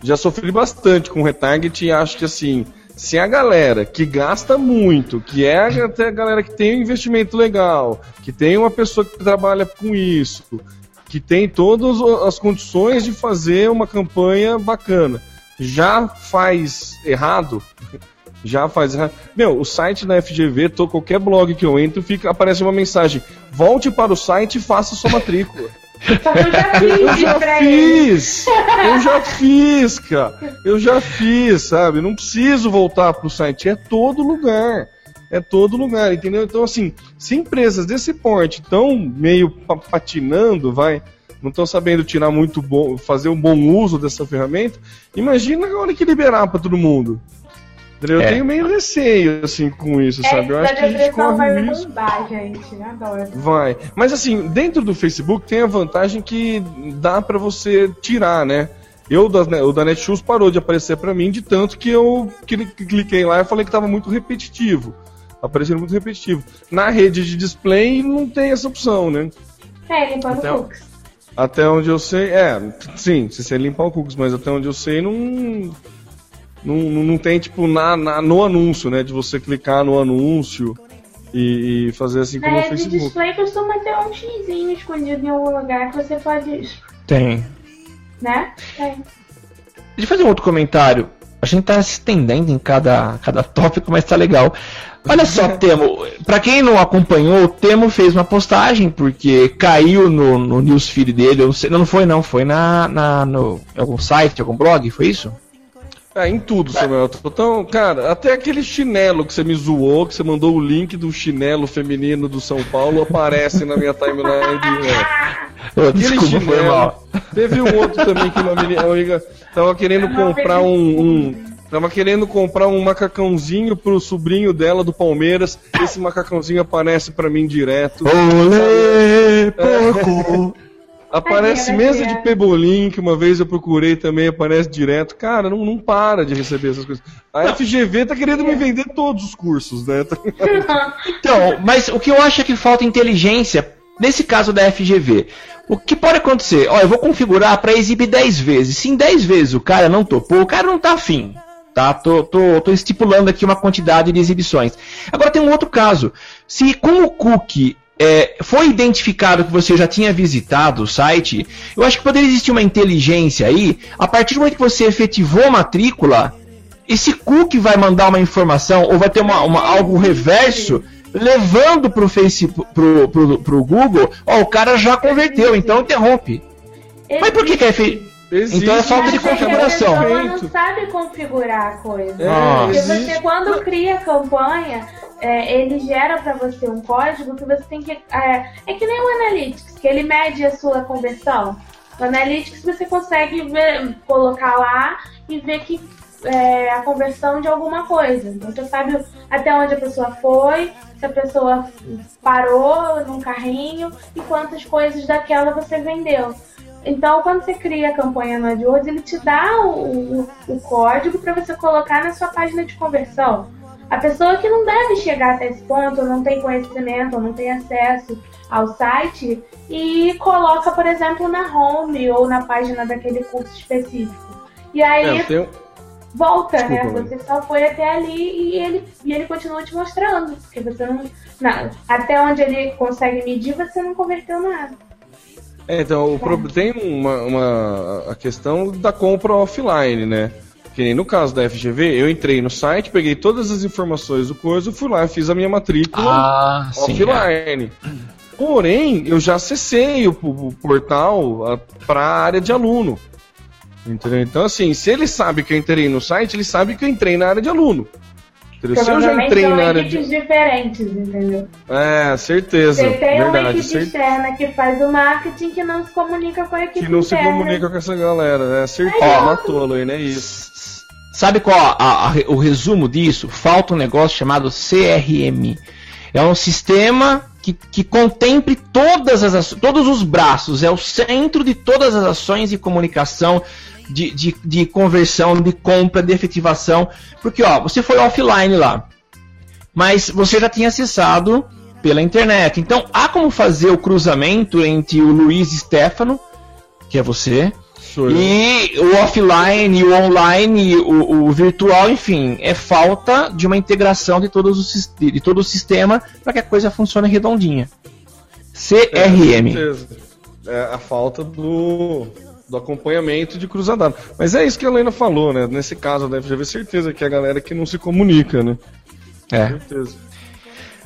já 0.00 0.16
sofri 0.16 0.52
bastante 0.52 1.10
com 1.10 1.22
retarget 1.22 1.84
e 1.84 1.90
acho 1.90 2.16
que 2.16 2.24
assim, 2.24 2.64
se 2.94 3.18
a 3.18 3.26
galera 3.26 3.84
que 3.84 4.06
gasta 4.06 4.56
muito, 4.56 5.20
que 5.20 5.44
é 5.44 5.58
até 5.82 6.06
a 6.06 6.12
galera 6.12 6.40
que 6.40 6.56
tem 6.56 6.78
um 6.78 6.82
investimento 6.82 7.36
legal, 7.36 8.00
que 8.22 8.30
tem 8.30 8.56
uma 8.56 8.70
pessoa 8.70 9.04
que 9.04 9.18
trabalha 9.18 9.66
com 9.66 9.92
isso, 9.92 10.44
que 11.08 11.18
tem 11.18 11.48
todas 11.48 12.00
as 12.22 12.38
condições 12.38 13.04
de 13.04 13.10
fazer 13.10 13.68
uma 13.70 13.88
campanha 13.88 14.56
bacana, 14.56 15.20
já 15.58 16.06
faz 16.06 16.94
errado, 17.04 17.60
já 18.46 18.68
faz 18.68 18.94
errado. 18.94 19.12
Meu, 19.34 19.58
o 19.58 19.64
site 19.64 20.06
da 20.06 20.20
FGV, 20.20 20.68
tô, 20.68 20.88
qualquer 20.88 21.18
blog 21.18 21.54
que 21.54 21.66
eu 21.66 21.78
entro, 21.78 22.02
fica, 22.02 22.30
aparece 22.30 22.62
uma 22.62 22.72
mensagem: 22.72 23.22
volte 23.52 23.90
para 23.90 24.12
o 24.12 24.16
site 24.16 24.58
e 24.58 24.60
faça 24.60 24.94
sua 24.94 25.10
matrícula. 25.10 25.68
eu 26.82 27.16
já 27.16 27.38
fiz, 27.58 28.46
eu 28.84 29.00
já 29.00 29.20
fiz, 29.20 29.98
cara. 29.98 30.58
Eu 30.64 30.78
já 30.78 31.00
fiz, 31.00 31.62
sabe? 31.62 32.00
Não 32.00 32.14
preciso 32.14 32.70
voltar 32.70 33.12
pro 33.14 33.30
site, 33.30 33.68
é 33.68 33.74
todo 33.74 34.22
lugar. 34.22 34.88
É 35.30 35.40
todo 35.40 35.76
lugar, 35.76 36.14
entendeu? 36.14 36.44
Então, 36.44 36.62
assim, 36.62 36.92
se 37.18 37.34
empresas 37.34 37.84
desse 37.84 38.14
porte 38.14 38.60
estão 38.60 38.96
meio 38.96 39.50
patinando, 39.90 40.72
vai, 40.72 41.02
não 41.42 41.50
estão 41.50 41.66
sabendo 41.66 42.04
tirar 42.04 42.30
muito 42.30 42.62
bom, 42.62 42.96
fazer 42.96 43.28
um 43.28 43.40
bom 43.40 43.58
uso 43.76 43.98
dessa 43.98 44.24
ferramenta, 44.24 44.78
imagina 45.16 45.66
agora 45.66 45.92
que 45.94 46.04
liberar 46.04 46.46
para 46.46 46.60
todo 46.60 46.76
mundo. 46.76 47.20
Eu 48.02 48.20
é. 48.20 48.28
tenho 48.28 48.44
meio 48.44 48.66
receio, 48.68 49.40
assim, 49.42 49.70
com 49.70 50.00
isso, 50.00 50.24
é, 50.24 50.28
sabe? 50.28 50.50
Eu 50.50 50.58
acho 50.58 50.74
que 50.74 50.84
a 50.84 50.90
gente 50.90 51.12
corre 51.12 51.36
vai 51.36 51.62
risco. 51.62 51.92
gente, 52.28 52.82
adoro. 52.82 53.30
Vai. 53.34 53.76
Mas, 53.94 54.12
assim, 54.12 54.48
dentro 54.48 54.82
do 54.82 54.94
Facebook 54.94 55.46
tem 55.46 55.62
a 55.62 55.66
vantagem 55.66 56.20
que 56.20 56.62
dá 56.94 57.22
para 57.22 57.38
você 57.38 57.90
tirar, 58.00 58.44
né? 58.44 58.68
Eu, 59.08 59.28
da, 59.28 59.42
o 59.64 59.72
da 59.72 59.84
Netshoes 59.84 60.20
parou 60.20 60.50
de 60.50 60.58
aparecer 60.58 60.96
para 60.96 61.14
mim 61.14 61.30
de 61.30 61.40
tanto 61.40 61.78
que 61.78 61.90
eu 61.90 62.32
cliquei 62.44 63.24
lá 63.24 63.40
e 63.40 63.44
falei 63.44 63.64
que 63.64 63.70
tava 63.70 63.86
muito 63.86 64.10
repetitivo. 64.10 64.94
Aparecendo 65.40 65.78
muito 65.78 65.92
repetitivo. 65.92 66.42
Na 66.70 66.90
rede 66.90 67.24
de 67.24 67.36
display 67.36 68.02
não 68.02 68.28
tem 68.28 68.50
essa 68.50 68.66
opção, 68.66 69.10
né? 69.10 69.30
É, 69.88 70.14
limpar 70.14 70.38
o 70.38 70.40
cookies. 70.40 70.84
Até 71.36 71.68
onde 71.68 71.88
eu 71.88 71.98
sei, 71.98 72.30
é, 72.30 72.60
sim, 72.96 73.28
se 73.30 73.44
você 73.44 73.56
limpar 73.58 73.84
o 73.84 73.90
cookies, 73.92 74.16
mas 74.16 74.34
até 74.34 74.50
onde 74.50 74.66
eu 74.66 74.72
sei 74.72 75.00
não 75.00 75.70
não, 76.66 77.04
não 77.04 77.18
tem, 77.18 77.38
tipo, 77.38 77.68
na, 77.68 77.96
na, 77.96 78.20
no 78.20 78.44
anúncio, 78.44 78.90
né? 78.90 79.02
De 79.02 79.12
você 79.12 79.38
clicar 79.38 79.84
no 79.84 80.00
anúncio 80.00 80.76
e, 81.32 81.88
e 81.88 81.92
fazer 81.92 82.20
assim 82.20 82.40
como 82.40 82.56
é, 82.56 82.62
no 82.62 82.68
Facebook. 82.68 82.98
display 82.98 83.34
costuma 83.34 83.78
ter 83.78 83.96
um 83.96 84.12
xizinho 84.12 84.72
escondido 84.72 85.24
em 85.24 85.28
algum 85.28 85.56
lugar 85.56 85.90
que 85.90 85.96
você 85.96 86.16
pode... 86.16 86.68
Tem. 87.06 87.44
Né? 88.20 88.52
Tem. 88.76 88.94
Deixa 88.96 89.04
eu 89.98 90.06
fazer 90.06 90.24
um 90.24 90.28
outro 90.28 90.42
comentário. 90.42 91.08
A 91.40 91.46
gente 91.46 91.64
tá 91.64 91.80
se 91.80 91.92
estendendo 91.92 92.50
em 92.50 92.58
cada, 92.58 93.18
cada 93.22 93.42
tópico, 93.42 93.92
mas 93.92 94.04
tá 94.04 94.16
legal. 94.16 94.52
Olha 95.08 95.24
só, 95.24 95.46
Temo, 95.56 96.04
para 96.24 96.40
quem 96.40 96.62
não 96.62 96.78
acompanhou, 96.78 97.44
o 97.44 97.48
Temo 97.48 97.88
fez 97.88 98.14
uma 98.14 98.24
postagem 98.24 98.90
porque 98.90 99.50
caiu 99.50 100.10
no, 100.10 100.38
no 100.38 100.60
newsfeed 100.60 101.12
dele, 101.12 101.42
eu 101.42 101.46
não, 101.46 101.52
sei, 101.52 101.70
não 101.70 101.86
foi 101.86 102.04
não, 102.04 102.22
foi 102.22 102.44
na, 102.44 102.88
na 102.88 103.24
no 103.24 103.60
algum 103.76 103.98
site, 103.98 104.40
algum 104.40 104.56
blog, 104.56 104.90
foi 104.90 105.06
isso? 105.06 105.32
É, 106.16 106.26
em 106.30 106.40
tudo, 106.40 106.72
Samuel. 106.72 107.10
Então, 107.22 107.62
cara, 107.62 108.10
até 108.10 108.32
aquele 108.32 108.62
chinelo 108.62 109.22
que 109.22 109.34
você 109.34 109.44
me 109.44 109.54
zoou, 109.54 110.06
que 110.06 110.14
você 110.14 110.22
mandou 110.22 110.56
o 110.56 110.60
link 110.60 110.96
do 110.96 111.12
chinelo 111.12 111.66
feminino 111.66 112.26
do 112.26 112.40
São 112.40 112.64
Paulo, 112.64 113.02
aparece 113.02 113.66
na 113.66 113.76
minha 113.76 113.92
timeline. 113.92 114.56
De, 115.76 115.82
é. 115.82 115.88
Aquele 115.88 116.18
Desculpa, 116.18 116.40
chinelo. 116.40 116.92
Teve 117.34 117.60
um 117.60 117.76
outro 117.76 118.02
também 118.02 118.30
que 118.30 118.40
uma 118.40 118.54
menina 118.54 118.80
amiga 118.80 119.22
tava 119.54 119.74
querendo 119.74 120.08
comprar 120.14 120.60
um, 120.60 121.00
um, 121.00 121.34
Tava 121.70 121.90
querendo 121.90 122.26
comprar 122.26 122.68
um 122.68 122.80
macacãozinho 122.80 123.76
pro 123.76 124.00
sobrinho 124.00 124.54
dela 124.54 124.82
do 124.82 124.94
Palmeiras. 124.94 125.58
Esse 125.82 125.98
macacãozinho 125.98 126.62
aparece 126.62 127.10
para 127.10 127.28
mim 127.28 127.46
direto. 127.46 128.04
Olê, 128.06 129.50
porco! 129.50 130.54
É. 130.62 130.65
Aparece 131.16 131.70
Tadinha, 131.70 131.92
mesa 131.92 132.06
de 132.06 132.22
pebolim, 132.22 132.90
que 132.90 133.00
uma 133.00 133.16
vez 133.16 133.40
eu 133.40 133.46
procurei 133.46 133.96
também, 133.96 134.28
aparece 134.28 134.68
direto. 134.68 135.16
Cara, 135.16 135.48
não, 135.48 135.64
não 135.64 135.78
para 135.78 136.26
de 136.26 136.34
receber 136.34 136.72
essas 136.72 136.84
coisas. 136.84 137.02
A 137.32 137.54
FGV 137.54 138.04
tá 138.04 138.14
querendo 138.14 138.44
me 138.44 138.54
vender 138.54 138.84
todos 138.94 139.24
os 139.24 139.34
cursos, 139.34 139.86
né? 139.86 140.04
Então, 141.18 141.58
mas 141.64 141.88
o 141.88 141.98
que 141.98 142.10
eu 142.10 142.20
acho 142.20 142.40
é 142.40 142.44
que 142.44 142.54
falta 142.54 142.84
inteligência 142.84 143.72
nesse 143.98 144.24
caso 144.24 144.52
da 144.52 144.70
FGV. 144.70 145.28
O 145.68 145.78
que 145.78 145.96
pode 145.96 146.18
acontecer? 146.18 146.68
Ó, 146.68 146.80
eu 146.80 146.88
vou 146.88 146.98
configurar 146.98 147.58
para 147.60 147.72
exibir 147.72 148.06
10 148.06 148.38
vezes. 148.38 148.76
Se 148.76 148.88
em 148.88 148.96
10 148.96 149.24
vezes 149.24 149.54
o 149.54 149.60
cara 149.60 149.88
não 149.88 150.04
topou, 150.04 150.42
o 150.42 150.46
cara 150.46 150.66
não 150.66 150.78
tá 150.78 150.92
afim. 150.92 151.34
Tá? 151.74 151.92
Tô, 151.94 152.22
tô, 152.22 152.60
tô 152.60 152.72
estipulando 152.72 153.30
aqui 153.30 153.44
uma 153.44 153.56
quantidade 153.56 154.12
de 154.12 154.20
exibições. 154.20 154.78
Agora 155.10 155.30
tem 155.30 155.42
um 155.42 155.50
outro 155.50 155.68
caso. 155.68 156.12
Se 156.46 156.74
com 156.74 157.04
o 157.04 157.10
cookie 157.10 157.76
é, 157.98 158.36
foi 158.42 158.68
identificado 158.68 159.44
que 159.44 159.52
você 159.52 159.76
já 159.76 159.86
tinha 159.86 160.12
visitado 160.12 160.82
o 160.82 160.86
site, 160.86 161.46
eu 161.76 161.82
acho 161.82 161.98
que 161.98 162.04
poderia 162.04 162.28
existir 162.28 162.50
uma 162.50 162.62
inteligência 162.62 163.46
aí. 163.46 163.78
A 163.98 164.06
partir 164.06 164.34
do 164.34 164.40
momento 164.40 164.54
que 164.56 164.62
você 164.62 164.84
efetivou 164.84 165.44
a 165.44 165.50
matrícula, 165.50 166.34
esse 166.88 167.12
cookie 167.14 167.58
vai 167.58 167.76
mandar 167.76 168.08
uma 168.08 168.20
informação 168.20 168.82
ou 168.84 168.98
vai 168.98 169.08
ter 169.10 169.20
uma, 169.20 169.40
uma- 169.42 169.66
algo 169.66 169.96
reverso 169.98 170.82
levando 171.12 171.88
pro 171.90 172.08
Facebook, 172.08 172.68
pro, 172.74 173.08
pro, 173.08 173.38
pro 173.38 173.64
Google, 173.64 174.10
ó, 174.26 174.40
o 174.40 174.46
cara 174.46 174.76
já 174.76 174.96
converteu, 174.98 175.56
então 175.56 175.80
interrompe. 175.80 176.42
Mas 177.20 177.30
por 177.30 177.44
que 177.44 177.56
que 177.56 177.64
é 177.64 177.72
feito? 177.72 178.04
Então 178.30 178.74
é 178.76 178.82
falta 178.82 179.10
de 179.12 179.18
configuração. 179.20 179.94
A 179.96 180.02
pessoa 180.02 180.22
não 180.24 180.50
sabe 180.50 180.86
configurar 180.88 181.66
a 181.68 181.70
coisa. 181.76 182.16
É, 182.22 182.64
Porque 182.64 182.78
existe. 182.78 183.04
você, 183.14 183.20
quando 183.20 183.60
cria 183.62 183.94
a 183.94 183.98
campanha, 183.98 184.86
é, 185.20 185.60
ele 185.60 185.78
gera 185.80 186.20
para 186.20 186.34
você 186.34 186.68
um 186.68 186.80
código 186.80 187.34
que 187.36 187.44
você 187.44 187.62
tem 187.64 187.82
que. 187.82 187.92
É, 187.92 188.52
é 188.66 188.74
que 188.74 188.86
nem 188.86 189.00
o 189.00 189.08
Analytics, 189.16 189.78
que 189.78 189.88
ele 189.88 190.02
mede 190.02 190.44
a 190.44 190.56
sua 190.56 190.82
conversão. 190.82 191.56
O 191.98 192.04
Analytics 192.04 192.62
você 192.62 192.84
consegue 192.84 193.42
ver- 193.42 193.96
colocar 194.06 194.56
lá 194.56 194.98
e 195.28 195.38
ver 195.40 195.60
que 195.60 195.80
é, 196.24 196.70
a 196.70 196.82
conversão 196.82 197.40
de 197.40 197.48
alguma 197.48 197.86
coisa. 197.86 198.28
Então 198.28 198.50
você 198.50 198.64
sabe 198.64 199.02
até 199.30 199.54
onde 199.54 199.74
a 199.74 199.80
pessoa 199.80 200.10
foi, 200.16 200.72
se 200.98 201.06
a 201.06 201.08
pessoa 201.08 201.70
parou 202.22 203.04
num 203.06 203.20
carrinho 203.20 203.90
e 204.14 204.20
quantas 204.20 204.64
coisas 204.64 205.06
daquela 205.06 205.52
você 205.52 205.80
vendeu. 205.80 206.34
Então, 206.84 207.20
quando 207.22 207.42
você 207.42 207.54
cria 207.54 207.90
a 207.90 207.94
campanha 207.94 208.38
no 208.38 208.46
AdWords, 208.46 208.86
ele 208.86 209.00
te 209.00 209.18
dá 209.18 209.60
o, 209.62 210.20
o, 210.20 210.30
o 210.46 210.60
código 210.60 211.18
para 211.18 211.32
você 211.32 211.52
colocar 211.56 212.04
na 212.04 212.14
sua 212.14 212.28
página 212.28 212.64
de 212.64 212.76
conversão. 212.76 213.50
A 213.90 213.98
pessoa 213.98 214.36
que 214.38 214.48
não 214.48 214.64
deve 214.64 214.96
chegar 214.96 215.34
até 215.34 215.48
esse 215.48 215.62
ponto, 215.62 216.02
não 216.02 216.22
tem 216.22 216.40
conhecimento, 216.42 217.20
não 217.20 217.32
tem 217.32 217.52
acesso 217.52 218.18
ao 218.50 218.68
site, 218.68 219.42
e 219.70 220.14
coloca, 220.14 220.70
por 220.72 220.86
exemplo, 220.86 221.28
na 221.28 221.56
home 221.56 222.10
ou 222.10 222.28
na 222.28 222.44
página 222.44 222.84
daquele 222.84 223.22
curso 223.24 223.52
específico. 223.56 224.46
E 224.74 224.82
aí 224.82 225.18
É, 225.28 225.40
um- 225.40 225.46
volta, 226.14 226.56
Desculpa, 226.58 227.00
né? 227.00 227.08
Você 227.08 227.18
só 227.20 227.42
foi 227.42 227.64
até 227.64 227.96
ali 227.96 228.14
e 228.52 228.56
ele, 228.58 228.84
e 229.04 229.12
ele 229.12 229.26
continua 229.26 229.62
te 229.62 229.74
mostrando. 229.74 230.36
Porque 230.36 230.60
você 230.60 230.86
não, 230.86 231.04
não. 231.40 231.70
Até 231.88 232.20
onde 232.20 232.42
ele 232.42 232.72
consegue 232.72 233.24
medir, 233.24 233.54
você 233.54 233.82
não 233.82 233.94
converteu 233.94 234.40
nada. 234.40 234.74
É, 235.68 235.80
então, 235.80 236.14
o 236.14 236.18
pro- 236.18 236.38
tem 236.48 236.72
uma, 236.72 237.22
uma- 237.22 238.04
a 238.10 238.14
questão 238.14 238.70
da 238.70 238.92
compra 238.92 239.32
offline, 239.34 240.06
né? 240.06 240.30
Que 240.76 240.82
nem 240.84 240.94
no 240.94 241.04
caso 241.06 241.34
da 241.34 241.48
FGV, 241.48 241.98
eu 241.98 242.08
entrei 242.08 242.40
no 242.42 242.50
site, 242.50 242.90
peguei 242.90 243.14
todas 243.16 243.50
as 243.50 243.64
informações 243.64 244.28
do 244.28 244.34
coisa, 244.34 244.70
fui 244.70 244.88
lá 244.90 245.04
e 245.04 245.08
fiz 245.08 245.30
a 245.30 245.34
minha 245.34 245.48
matrícula 245.48 246.06
Ah, 246.06 246.70
sim. 246.70 246.92
offline. 247.02 247.72
Porém, 248.36 249.04
eu 249.06 249.18
já 249.18 249.36
acessei 249.36 250.06
o, 250.06 250.10
o 250.10 250.52
portal 250.60 251.58
para 251.86 252.00
a 252.00 252.20
área 252.24 252.40
de 252.42 252.52
aluno. 252.52 252.98
Entendeu? 253.86 254.20
Então, 254.20 254.44
assim, 254.44 254.74
se 254.74 254.90
ele 254.90 255.06
sabe 255.06 255.42
que 255.42 255.54
eu 255.54 255.58
entrei 255.58 255.88
no 255.88 256.00
site, 256.00 256.36
ele 256.36 256.44
sabe 256.44 256.76
que 256.76 256.84
eu 256.84 256.88
entrei 256.90 257.16
na 257.16 257.28
área 257.28 257.40
de 257.40 257.48
aluno. 257.48 257.88
Entendeu? 258.58 258.84
Se 258.84 258.90
eu 258.90 259.00
já 259.00 259.24
entrei 259.24 259.44
são 259.44 259.56
na 259.56 259.64
área 259.68 259.84
de. 259.84 260.04
diferentes, 260.08 260.80
entendeu? 260.80 261.46
É, 261.68 262.16
certeza. 262.18 262.82
Você 262.82 262.96
tem 262.98 263.22
uma 263.22 263.30
verdade. 263.30 263.58
equipe 263.58 263.72
cer- 263.72 263.82
externa 263.82 264.36
que 264.36 264.48
faz 264.48 264.80
o 264.82 264.90
marketing 264.92 265.50
que 265.50 265.62
não 265.64 265.86
se 265.86 265.92
comunica 265.92 266.44
com 266.44 266.56
a 266.56 266.64
equipe 266.64 266.84
Que 266.84 266.92
não 266.92 267.02
se 267.02 267.14
interna. 267.14 267.32
comunica 267.32 267.70
com 267.70 267.76
essa 267.76 267.94
galera, 267.94 268.60
né? 268.60 268.66
Certeza, 268.66 269.04
Ó. 269.20 269.24
matou, 269.26 269.68
né? 269.68 269.94
É 269.94 269.98
isso. 270.00 270.50
Sabe 271.16 271.40
qual 271.40 271.58
a- 271.58 272.10
a- 272.10 272.14
o 272.28 272.36
resumo 272.36 272.86
disso? 272.86 273.26
Falta 273.26 273.72
um 273.72 273.76
negócio 273.78 274.18
chamado 274.18 274.50
CRM. 274.50 275.56
É 276.12 276.20
um 276.20 276.34
sistema 276.34 277.24
que, 277.40 277.54
que 277.54 277.82
contemple 277.82 278.54
todas 278.54 279.22
as, 279.22 279.48
todos 279.58 279.88
os 279.88 280.02
braços, 280.02 280.62
é 280.62 280.70
o 280.70 280.76
centro 280.76 281.42
de 281.42 281.54
todas 281.54 281.94
as 281.94 282.04
ações 282.04 282.50
de 282.50 282.58
comunicação, 282.58 283.40
de, 283.88 284.10
de, 284.10 284.36
de 284.44 284.66
conversão, 284.66 285.40
de 285.40 285.54
compra, 285.54 286.02
de 286.02 286.12
efetivação. 286.12 286.86
Porque 287.22 287.42
ó, 287.42 287.60
você 287.62 287.82
foi 287.82 287.96
offline 287.96 288.54
lá, 288.54 288.86
mas 289.74 290.10
você 290.10 290.38
já 290.38 290.50
tinha 290.50 290.68
acessado 290.68 291.46
pela 291.80 292.02
internet. 292.02 292.60
Então 292.60 292.84
há 292.92 293.08
como 293.08 293.30
fazer 293.30 293.70
o 293.70 293.78
cruzamento 293.78 294.62
entre 294.62 295.00
o 295.00 295.10
Luiz 295.10 295.48
Stefano, 295.48 296.20
que 296.90 296.98
é 296.98 297.02
você, 297.02 297.50
Eu. 297.96 298.10
e 298.10 298.78
o 298.78 298.96
offline, 298.96 299.84
o 299.84 299.94
online, 299.94 300.76
o, 300.76 301.24
o 301.24 301.32
virtual, 301.32 301.90
enfim, 301.90 302.38
é 302.40 302.54
falta 302.54 303.28
de 303.28 303.46
uma 303.46 303.56
integração 303.56 304.20
de, 304.20 304.28
todos 304.28 304.58
os, 304.58 304.92
de 304.98 305.20
todo 305.20 305.38
o 305.38 305.44
sistema 305.44 306.02
para 306.22 306.32
que 306.32 306.38
a 306.38 306.42
coisa 306.42 306.70
funcione 306.70 307.08
redondinha. 307.08 307.68
É, 308.92 309.08
CRM. 309.08 309.52
certeza. 309.52 309.88
É 310.46 310.68
a 310.72 310.78
falta 310.78 311.24
do, 311.24 312.06
do 312.48 312.56
acompanhamento 312.56 313.36
de 313.36 313.48
cruzadado. 313.48 313.94
Mas 314.18 314.34
é 314.34 314.44
isso 314.44 314.58
que 314.58 314.64
a 314.64 314.68
Helena 314.68 314.92
falou, 314.92 315.32
né? 315.32 315.46
Nesse 315.46 315.74
caso 315.74 316.08
da 316.08 316.22
FGV, 316.22 316.44
certeza 316.44 316.92
que 316.92 317.02
é 317.02 317.06
a 317.06 317.10
galera 317.10 317.40
que 317.40 317.54
não 317.54 317.66
se 317.66 317.78
comunica, 317.78 318.42
né? 318.42 318.56
É. 319.30 319.48
Certeza. 319.48 319.96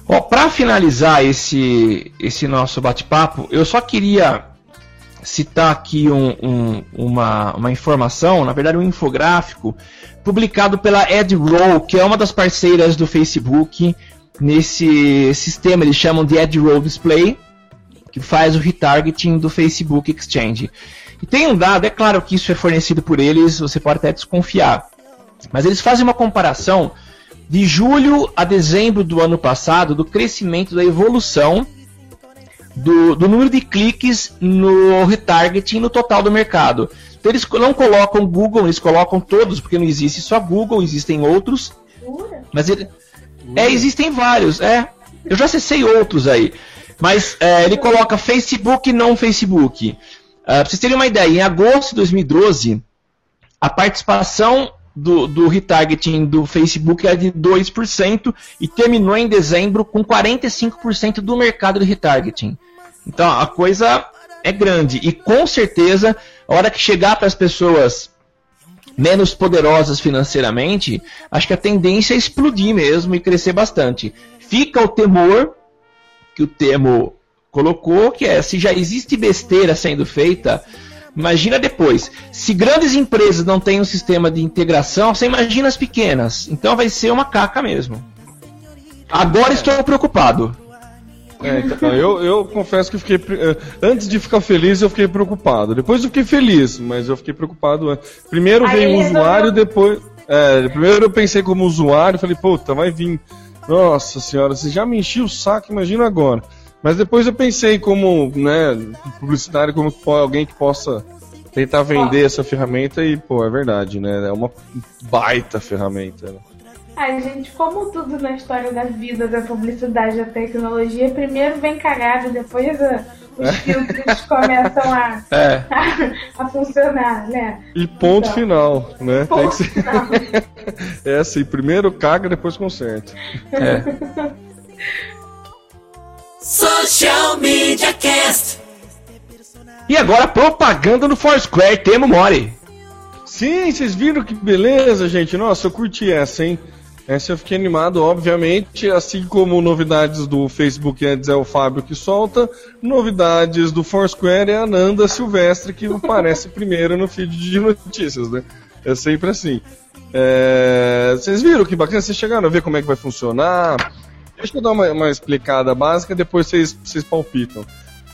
Ó, 0.09 0.20
para 0.20 0.51
finalizar 0.51 1.24
esse, 1.24 2.11
esse 2.18 2.48
nosso 2.48 2.80
bate-papo, 2.80 3.46
eu 3.51 3.64
só 3.64 3.80
queria 3.80 4.44
citar 5.22 5.70
aqui 5.72 6.10
um- 6.10 6.36
um- 6.42 6.84
uma, 6.92 7.54
uma 7.56 7.70
informação, 7.72 8.44
na 8.44 8.52
verdade 8.52 8.78
um 8.78 8.82
infográfico, 8.82 9.76
publicado 10.24 10.78
pela 10.78 11.02
AdRoll, 11.02 11.80
que 11.80 11.98
é 11.98 12.04
uma 12.04 12.16
das 12.16 12.32
parceiras 12.32 12.96
do 12.96 13.06
Facebook 13.06 13.94
nesse 14.40 15.34
sistema, 15.34 15.84
eles 15.84 15.96
chamam 15.96 16.24
de 16.24 16.38
AdRoll 16.38 16.80
Display, 16.80 17.36
que 18.10 18.20
faz 18.20 18.56
o 18.56 18.58
retargeting 18.58 19.38
do 19.38 19.48
Facebook 19.48 20.10
Exchange. 20.10 20.70
E 21.22 21.26
tem 21.26 21.46
um 21.46 21.54
dado, 21.56 21.84
é 21.84 21.90
claro 21.90 22.20
que 22.22 22.34
isso 22.34 22.50
é 22.50 22.54
fornecido 22.54 23.02
por 23.02 23.20
eles, 23.20 23.58
você 23.60 23.78
pode 23.78 23.98
até 23.98 24.12
desconfiar, 24.12 24.86
mas 25.52 25.64
eles 25.66 25.80
fazem 25.80 26.02
uma 26.02 26.14
comparação 26.14 26.90
de 27.48 27.66
julho 27.66 28.30
a 28.36 28.44
dezembro 28.44 29.02
do 29.04 29.20
ano 29.20 29.36
passado 29.36 29.94
do 29.94 30.04
crescimento 30.04 30.74
da 30.74 30.84
evolução 30.84 31.66
do, 32.74 33.14
do 33.14 33.28
número 33.28 33.50
de 33.50 33.60
cliques 33.60 34.32
no 34.40 35.04
retargeting 35.04 35.80
no 35.80 35.90
total 35.90 36.22
do 36.22 36.30
mercado. 36.30 36.90
Então 37.18 37.30
eles 37.30 37.46
não 37.50 37.74
colocam 37.74 38.26
Google, 38.26 38.64
eles 38.64 38.78
colocam 38.78 39.20
todos, 39.20 39.60
porque 39.60 39.78
não 39.78 39.84
existe 39.84 40.20
só 40.20 40.40
Google, 40.40 40.82
existem 40.82 41.20
outros. 41.20 41.72
Jura? 42.00 42.44
Mas 42.52 42.68
ele, 42.68 42.88
é, 43.56 43.70
existem 43.70 44.10
vários, 44.10 44.60
é. 44.60 44.88
Eu 45.24 45.36
já 45.36 45.44
acessei 45.44 45.84
outros 45.84 46.26
aí. 46.26 46.52
Mas 46.98 47.36
é, 47.40 47.64
ele 47.64 47.76
coloca 47.76 48.16
Facebook 48.16 48.88
e 48.88 48.92
não 48.92 49.16
Facebook. 49.16 49.96
Ah, 50.46 50.60
pra 50.60 50.64
vocês 50.64 50.80
terem 50.80 50.96
uma 50.96 51.06
ideia, 51.06 51.28
em 51.28 51.42
agosto 51.42 51.90
de 51.90 51.96
2012, 51.96 52.82
a 53.60 53.68
participação 53.68 54.72
do, 54.95 55.26
do 55.26 55.49
retargeting 55.49 56.24
do 56.24 56.45
Facebook 56.45 57.07
era 57.07 57.16
de 57.16 57.30
2% 57.30 58.34
e 58.61 58.68
terminou 58.68 59.16
em 59.16 59.28
dezembro 59.28 59.84
com 59.84 60.05
45% 60.05 61.20
do 61.20 61.36
mercado 61.36 61.78
de 61.78 61.86
retargeting. 61.86 62.57
Então 63.07 63.30
a 63.30 63.47
coisa 63.47 64.05
é 64.43 64.53
grande 64.53 64.99
e 65.03 65.12
com 65.12 65.47
certeza 65.47 66.16
a 66.49 66.55
hora 66.55 66.70
que 66.70 66.78
chegar 66.78 67.16
para 67.16 67.26
as 67.26 67.34
pessoas 67.34 68.11
menos 68.97 69.34
poderosas 69.34 70.01
financeiramente, 70.01 71.01
acho 71.30 71.47
que 71.47 71.55
a 71.55 71.57
tendência 71.57 72.14
é 72.14 72.16
explodir 72.16 72.74
mesmo 72.74 73.14
e 73.14 73.20
crescer 73.20 73.53
bastante. 73.53 74.12
Fica 74.38 74.82
o 74.82 74.88
temor 74.88 75.55
que 76.34 76.43
o 76.43 76.47
Temo 76.47 77.14
colocou, 77.51 78.11
que 78.11 78.24
é 78.24 78.43
se 78.43 78.59
já 78.59 78.72
existe 78.72 79.16
besteira 79.16 79.74
sendo 79.74 80.05
feita, 80.05 80.62
imagina 81.16 81.58
depois. 81.58 82.11
Se 82.32 82.52
grandes 82.54 82.94
empresas 82.94 83.44
não 83.44 83.58
têm 83.61 83.80
um 83.80 83.84
sistema 83.84 84.30
de 84.30 84.42
integração, 84.42 85.14
você 85.14 85.26
imagina 85.26 85.68
as 85.68 85.76
pequenas. 85.76 86.48
Então 86.50 86.76
vai 86.76 86.88
ser 86.88 87.11
uma 87.11 87.24
caca 87.24 87.61
mesmo. 87.62 88.02
Agora 89.11 89.52
estou 89.52 89.82
preocupado. 89.82 90.56
É, 91.42 91.61
então, 91.61 91.94
eu, 91.94 92.22
eu 92.22 92.44
confesso 92.44 92.90
que 92.90 92.98
fiquei. 92.98 93.16
pre- 93.18 93.40
eh, 93.40 93.56
Antes 93.80 94.06
de 94.06 94.18
ficar 94.18 94.40
feliz, 94.42 94.82
eu 94.82 94.90
fiquei 94.90 95.08
preocupado. 95.08 95.74
Depois 95.74 96.02
eu 96.02 96.11
fiquei 96.11 96.22
feliz, 96.24 96.78
mas 96.78 97.08
eu 97.08 97.16
fiquei 97.16 97.32
preocupado 97.32 97.88
antes. 97.88 98.08
Primeiro 98.28 98.66
Aí 98.66 98.76
veio 98.76 98.96
o 98.98 99.06
usuário, 99.06 99.50
depois. 99.50 99.98
É, 100.28 100.68
primeiro 100.68 101.06
eu 101.06 101.11
pensei 101.11 101.42
como 101.42 101.64
usuário, 101.64 102.18
falei, 102.18 102.36
puta, 102.36 102.74
vai 102.74 102.90
vir. 102.90 103.18
Nossa 103.66 104.20
senhora, 104.20 104.54
você 104.54 104.68
já 104.68 104.84
me 104.84 104.98
encheu 104.98 105.24
o 105.24 105.28
saco, 105.28 105.72
imagina 105.72 106.06
agora. 106.06 106.42
Mas 106.83 106.97
depois 106.97 107.26
eu 107.26 107.33
pensei 107.33 107.78
como, 107.78 108.33
né, 108.35 108.76
publicitário, 109.18 109.74
como 109.74 109.93
alguém 110.07 110.47
que 110.47 110.55
possa 110.55 111.05
tentar 111.53 111.83
vender 111.83 112.24
essa 112.24 112.43
ferramenta 112.43 113.05
e, 113.05 113.16
pô, 113.16 113.45
é 113.45 113.51
verdade, 113.51 114.01
né? 114.01 114.28
É 114.28 114.33
uma 114.33 114.51
baita 115.03 115.61
ferramenta. 115.61 116.33
Né? 116.33 116.39
Ai, 116.97 117.20
gente, 117.20 117.51
como 117.53 117.91
tudo 117.91 118.18
na 118.18 118.33
história 118.33 118.72
da 118.72 118.85
vida, 118.85 119.26
da 119.26 119.41
publicidade, 119.41 120.16
da 120.16 120.24
tecnologia, 120.24 121.11
primeiro 121.11 121.61
vem 121.61 121.78
cagado, 121.78 122.31
depois 122.31 122.81
a, 122.81 123.05
os 123.37 123.49
é. 123.49 123.53
filtros 123.53 124.20
começam 124.22 124.93
a, 124.93 125.22
é. 125.31 125.64
a, 125.70 126.43
a, 126.43 126.49
funcionar, 126.49 127.28
né? 127.28 127.62
E 127.74 127.87
ponto 127.87 128.28
então, 128.28 128.35
final, 128.35 128.91
né? 129.01 129.24
Ponto 129.24 129.57
Tem 129.57 129.68
que 129.68 129.72
ser... 129.72 130.45
é 131.16 131.18
assim, 131.18 131.45
primeiro 131.45 131.91
caga, 131.91 132.28
depois 132.28 132.57
conserta. 132.57 133.12
É. 133.53 134.41
Social 136.43 137.36
Media 137.36 137.93
Cast. 137.93 138.59
E 139.88 139.97
agora 139.97 140.26
propaganda 140.26 141.07
no 141.07 141.14
Foursquare, 141.14 141.76
temo 141.76 142.09
more. 142.09 142.51
Sim, 143.26 143.70
vocês 143.70 143.95
viram 143.95 144.24
que 144.24 144.34
beleza, 144.34 145.07
gente? 145.07 145.36
Nossa, 145.36 145.66
eu 145.66 145.70
curti 145.70 146.11
essa, 146.11 146.45
hein? 146.45 146.59
Essa 147.07 147.32
eu 147.32 147.38
fiquei 147.38 147.59
animado, 147.59 148.03
obviamente, 148.03 148.88
assim 148.88 149.24
como 149.24 149.61
novidades 149.61 150.26
do 150.26 150.49
Facebook 150.49 151.05
antes 151.05 151.28
é 151.28 151.34
o 151.34 151.45
Fábio 151.45 151.82
que 151.82 151.95
solta, 151.95 152.49
novidades 152.80 153.70
do 153.70 153.82
Foursquare 153.82 154.51
é 154.51 154.59
a 154.59 154.66
Nanda 154.66 155.09
Silvestre 155.09 155.74
que 155.74 155.86
aparece 155.86 156.49
primeiro 156.55 156.97
no 156.97 157.07
feed 157.07 157.36
de 157.36 157.61
notícias, 157.61 158.30
né? 158.30 158.43
É 158.82 158.95
sempre 158.95 159.28
assim. 159.28 159.61
É... 160.14 161.12
Vocês 161.16 161.43
viram 161.43 161.66
que 161.66 161.76
bacana? 161.76 162.01
Vocês 162.01 162.16
chegaram 162.16 162.47
a 162.47 162.51
ver 162.51 162.62
como 162.62 162.78
é 162.78 162.80
que 162.80 162.86
vai 162.86 162.97
funcionar? 162.97 163.76
Deixa 164.41 164.57
eu 164.57 164.62
dar 164.62 164.72
uma, 164.72 164.91
uma 164.91 165.11
explicada 165.11 165.74
básica, 165.74 166.14
depois 166.14 166.47
vocês, 166.47 167.05
palpitam. 167.09 167.64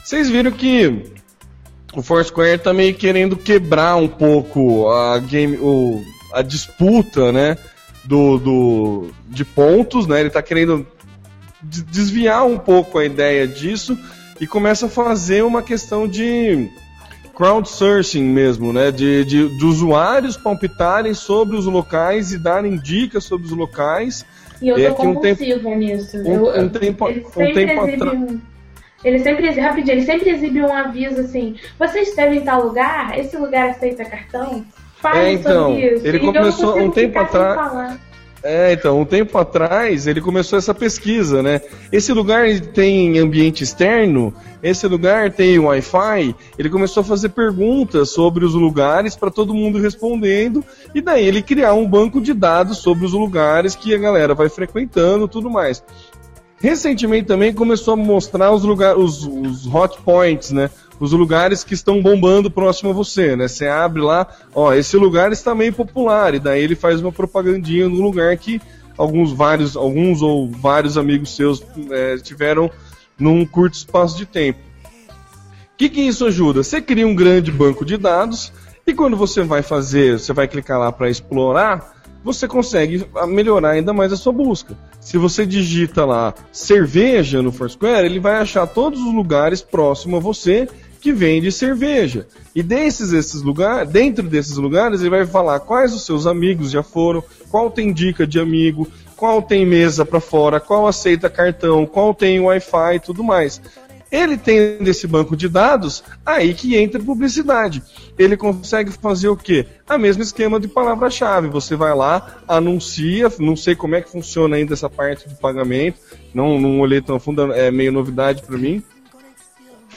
Vocês 0.04 0.28
viram 0.28 0.50
que 0.50 1.12
o 1.94 2.02
Foursquare 2.02 2.58
tá 2.58 2.72
meio 2.72 2.94
querendo 2.94 3.36
quebrar 3.36 3.96
um 3.96 4.08
pouco 4.08 4.90
a 4.90 5.18
game, 5.20 5.56
o, 5.56 6.02
a 6.32 6.42
disputa, 6.42 7.30
né, 7.30 7.56
do, 8.04 8.38
do, 8.38 9.10
de 9.28 9.44
pontos, 9.44 10.06
né? 10.06 10.20
Ele 10.20 10.30
tá 10.30 10.42
querendo 10.42 10.86
desviar 11.62 12.44
um 12.44 12.58
pouco 12.58 12.98
a 12.98 13.04
ideia 13.04 13.46
disso 13.46 13.96
e 14.40 14.46
começa 14.46 14.86
a 14.86 14.90
fazer 14.90 15.42
uma 15.44 15.62
questão 15.62 16.08
de 16.08 16.68
crowdsourcing 17.36 18.22
mesmo, 18.22 18.72
né? 18.72 18.90
De, 18.90 19.24
de, 19.24 19.56
de 19.56 19.64
usuários 19.64 20.36
palpitarem 20.36 21.14
sobre 21.14 21.56
os 21.56 21.66
locais 21.66 22.32
e 22.32 22.38
darem 22.38 22.76
dicas 22.76 23.24
sobre 23.24 23.46
os 23.46 23.52
locais 23.52 24.24
e 24.60 24.68
eu 24.68 24.76
tô 24.76 24.82
é 24.82 24.90
compulsiva 24.90 25.58
um 25.58 25.62
tempo, 25.62 25.74
nisso. 25.76 26.18
Um, 26.18 26.46
eu, 26.46 26.64
um 26.64 26.68
tempo, 26.68 27.08
ele 27.08 27.20
um 27.20 27.54
tempo 27.54 27.80
atrás. 27.80 28.40
Ele 29.04 29.18
sempre, 29.20 29.50
rapidinho, 29.50 29.94
ele 29.94 30.02
sempre 30.02 30.30
exibe 30.30 30.62
um 30.62 30.72
aviso 30.72 31.20
assim: 31.20 31.56
vocês 31.78 32.14
devem 32.16 32.38
em 32.38 32.44
tal 32.44 32.64
lugar, 32.64 33.18
esse 33.18 33.36
lugar 33.36 33.70
aceita 33.70 34.04
cartão? 34.04 34.64
Fale 34.96 35.18
é, 35.18 35.32
então, 35.32 35.70
sobre 35.70 35.94
isso. 35.94 36.06
Ele 36.06 36.18
começou 36.18 36.78
um 36.78 36.90
tempo 36.90 37.18
atrás. 37.18 37.98
É, 38.48 38.72
então, 38.72 39.00
um 39.00 39.04
tempo 39.04 39.36
atrás 39.38 40.06
ele 40.06 40.20
começou 40.20 40.56
essa 40.56 40.72
pesquisa, 40.72 41.42
né? 41.42 41.60
Esse 41.90 42.12
lugar 42.12 42.48
tem 42.60 43.18
ambiente 43.18 43.64
externo, 43.64 44.32
esse 44.62 44.86
lugar 44.86 45.32
tem 45.32 45.58
Wi-Fi. 45.58 46.32
Ele 46.56 46.70
começou 46.70 47.00
a 47.00 47.04
fazer 47.04 47.30
perguntas 47.30 48.10
sobre 48.10 48.44
os 48.44 48.54
lugares 48.54 49.16
para 49.16 49.32
todo 49.32 49.52
mundo 49.52 49.80
respondendo, 49.80 50.64
e 50.94 51.00
daí 51.00 51.26
ele 51.26 51.42
criar 51.42 51.74
um 51.74 51.88
banco 51.88 52.20
de 52.20 52.32
dados 52.32 52.78
sobre 52.78 53.04
os 53.04 53.12
lugares 53.12 53.74
que 53.74 53.92
a 53.92 53.98
galera 53.98 54.32
vai 54.32 54.48
frequentando 54.48 55.26
tudo 55.26 55.50
mais. 55.50 55.82
Recentemente 56.58 57.26
também 57.26 57.52
começou 57.52 57.94
a 57.94 57.96
mostrar 57.96 58.52
os 58.52 58.62
lugares, 58.62 59.02
os, 59.02 59.26
os 59.26 59.66
hot 59.66 59.98
points, 60.02 60.52
né? 60.52 60.70
Os 60.98 61.12
lugares 61.12 61.62
que 61.62 61.74
estão 61.74 62.00
bombando 62.00 62.50
próximo 62.50 62.90
a 62.90 62.92
você, 62.92 63.36
né? 63.36 63.48
Você 63.48 63.66
abre 63.66 64.00
lá, 64.00 64.26
ó, 64.54 64.72
esse 64.72 64.96
lugar 64.96 65.32
está 65.32 65.54
meio 65.54 65.72
popular, 65.72 66.34
e 66.34 66.40
daí 66.40 66.62
ele 66.62 66.74
faz 66.74 67.00
uma 67.00 67.12
propagandinha 67.12 67.88
no 67.88 68.00
lugar 68.00 68.36
que 68.36 68.60
alguns 68.96 69.32
vários, 69.32 69.76
alguns 69.76 70.22
ou 70.22 70.50
vários 70.50 70.96
amigos 70.96 71.34
seus 71.34 71.62
é, 71.90 72.16
tiveram 72.18 72.70
num 73.18 73.44
curto 73.44 73.74
espaço 73.74 74.16
de 74.16 74.26
tempo. 74.26 74.60
O 75.74 75.76
que, 75.76 75.88
que 75.88 76.00
isso 76.00 76.24
ajuda? 76.24 76.62
Você 76.62 76.80
cria 76.80 77.06
um 77.06 77.14
grande 77.14 77.52
banco 77.52 77.84
de 77.84 77.98
dados 77.98 78.52
e 78.86 78.94
quando 78.94 79.16
você 79.16 79.42
vai 79.42 79.62
fazer, 79.62 80.18
você 80.18 80.32
vai 80.32 80.48
clicar 80.48 80.78
lá 80.78 80.90
para 80.90 81.10
explorar, 81.10 81.94
você 82.24 82.48
consegue 82.48 83.06
melhorar 83.28 83.70
ainda 83.70 83.92
mais 83.92 84.12
a 84.12 84.16
sua 84.16 84.32
busca. 84.32 84.76
Se 85.00 85.18
você 85.18 85.44
digita 85.44 86.04
lá 86.04 86.34
cerveja 86.50 87.42
no 87.42 87.52
Foursquare, 87.52 88.06
ele 88.06 88.18
vai 88.18 88.36
achar 88.36 88.66
todos 88.66 89.00
os 89.00 89.14
lugares 89.14 89.60
próximos 89.60 90.18
a 90.18 90.22
você 90.22 90.68
que 91.06 91.12
vende 91.12 91.52
cerveja. 91.52 92.26
E 92.52 92.64
desses 92.64 93.12
esses 93.12 93.40
lugares, 93.40 93.88
dentro 93.88 94.28
desses 94.28 94.56
lugares, 94.56 95.00
ele 95.00 95.10
vai 95.10 95.24
falar 95.24 95.60
quais 95.60 95.94
os 95.94 96.04
seus 96.04 96.26
amigos 96.26 96.72
já 96.72 96.82
foram, 96.82 97.22
qual 97.48 97.70
tem 97.70 97.92
dica 97.92 98.26
de 98.26 98.40
amigo, 98.40 98.88
qual 99.14 99.40
tem 99.40 99.64
mesa 99.64 100.04
para 100.04 100.18
fora, 100.18 100.58
qual 100.58 100.84
aceita 100.84 101.30
cartão, 101.30 101.86
qual 101.86 102.12
tem 102.12 102.40
Wi-Fi 102.40 102.96
e 102.96 102.98
tudo 102.98 103.22
mais. 103.22 103.62
Ele 104.10 104.36
tem 104.36 104.78
desse 104.78 105.06
banco 105.06 105.36
de 105.36 105.48
dados, 105.48 106.02
aí 106.24 106.52
que 106.54 106.74
entra 106.74 107.00
publicidade. 107.00 107.84
Ele 108.18 108.36
consegue 108.36 108.90
fazer 108.90 109.28
o 109.28 109.36
quê? 109.36 109.64
A 109.88 109.96
mesmo 109.96 110.24
esquema 110.24 110.58
de 110.58 110.66
palavra-chave. 110.66 111.46
Você 111.46 111.76
vai 111.76 111.94
lá, 111.94 112.38
anuncia, 112.48 113.30
não 113.38 113.54
sei 113.54 113.76
como 113.76 113.94
é 113.94 114.02
que 114.02 114.10
funciona 114.10 114.56
ainda 114.56 114.74
essa 114.74 114.90
parte 114.90 115.28
de 115.28 115.36
pagamento, 115.36 116.00
não, 116.34 116.60
não 116.60 116.80
olhei 116.80 117.00
tão 117.00 117.20
fundo, 117.20 117.52
é 117.52 117.70
meio 117.70 117.92
novidade 117.92 118.42
para 118.42 118.58
mim. 118.58 118.82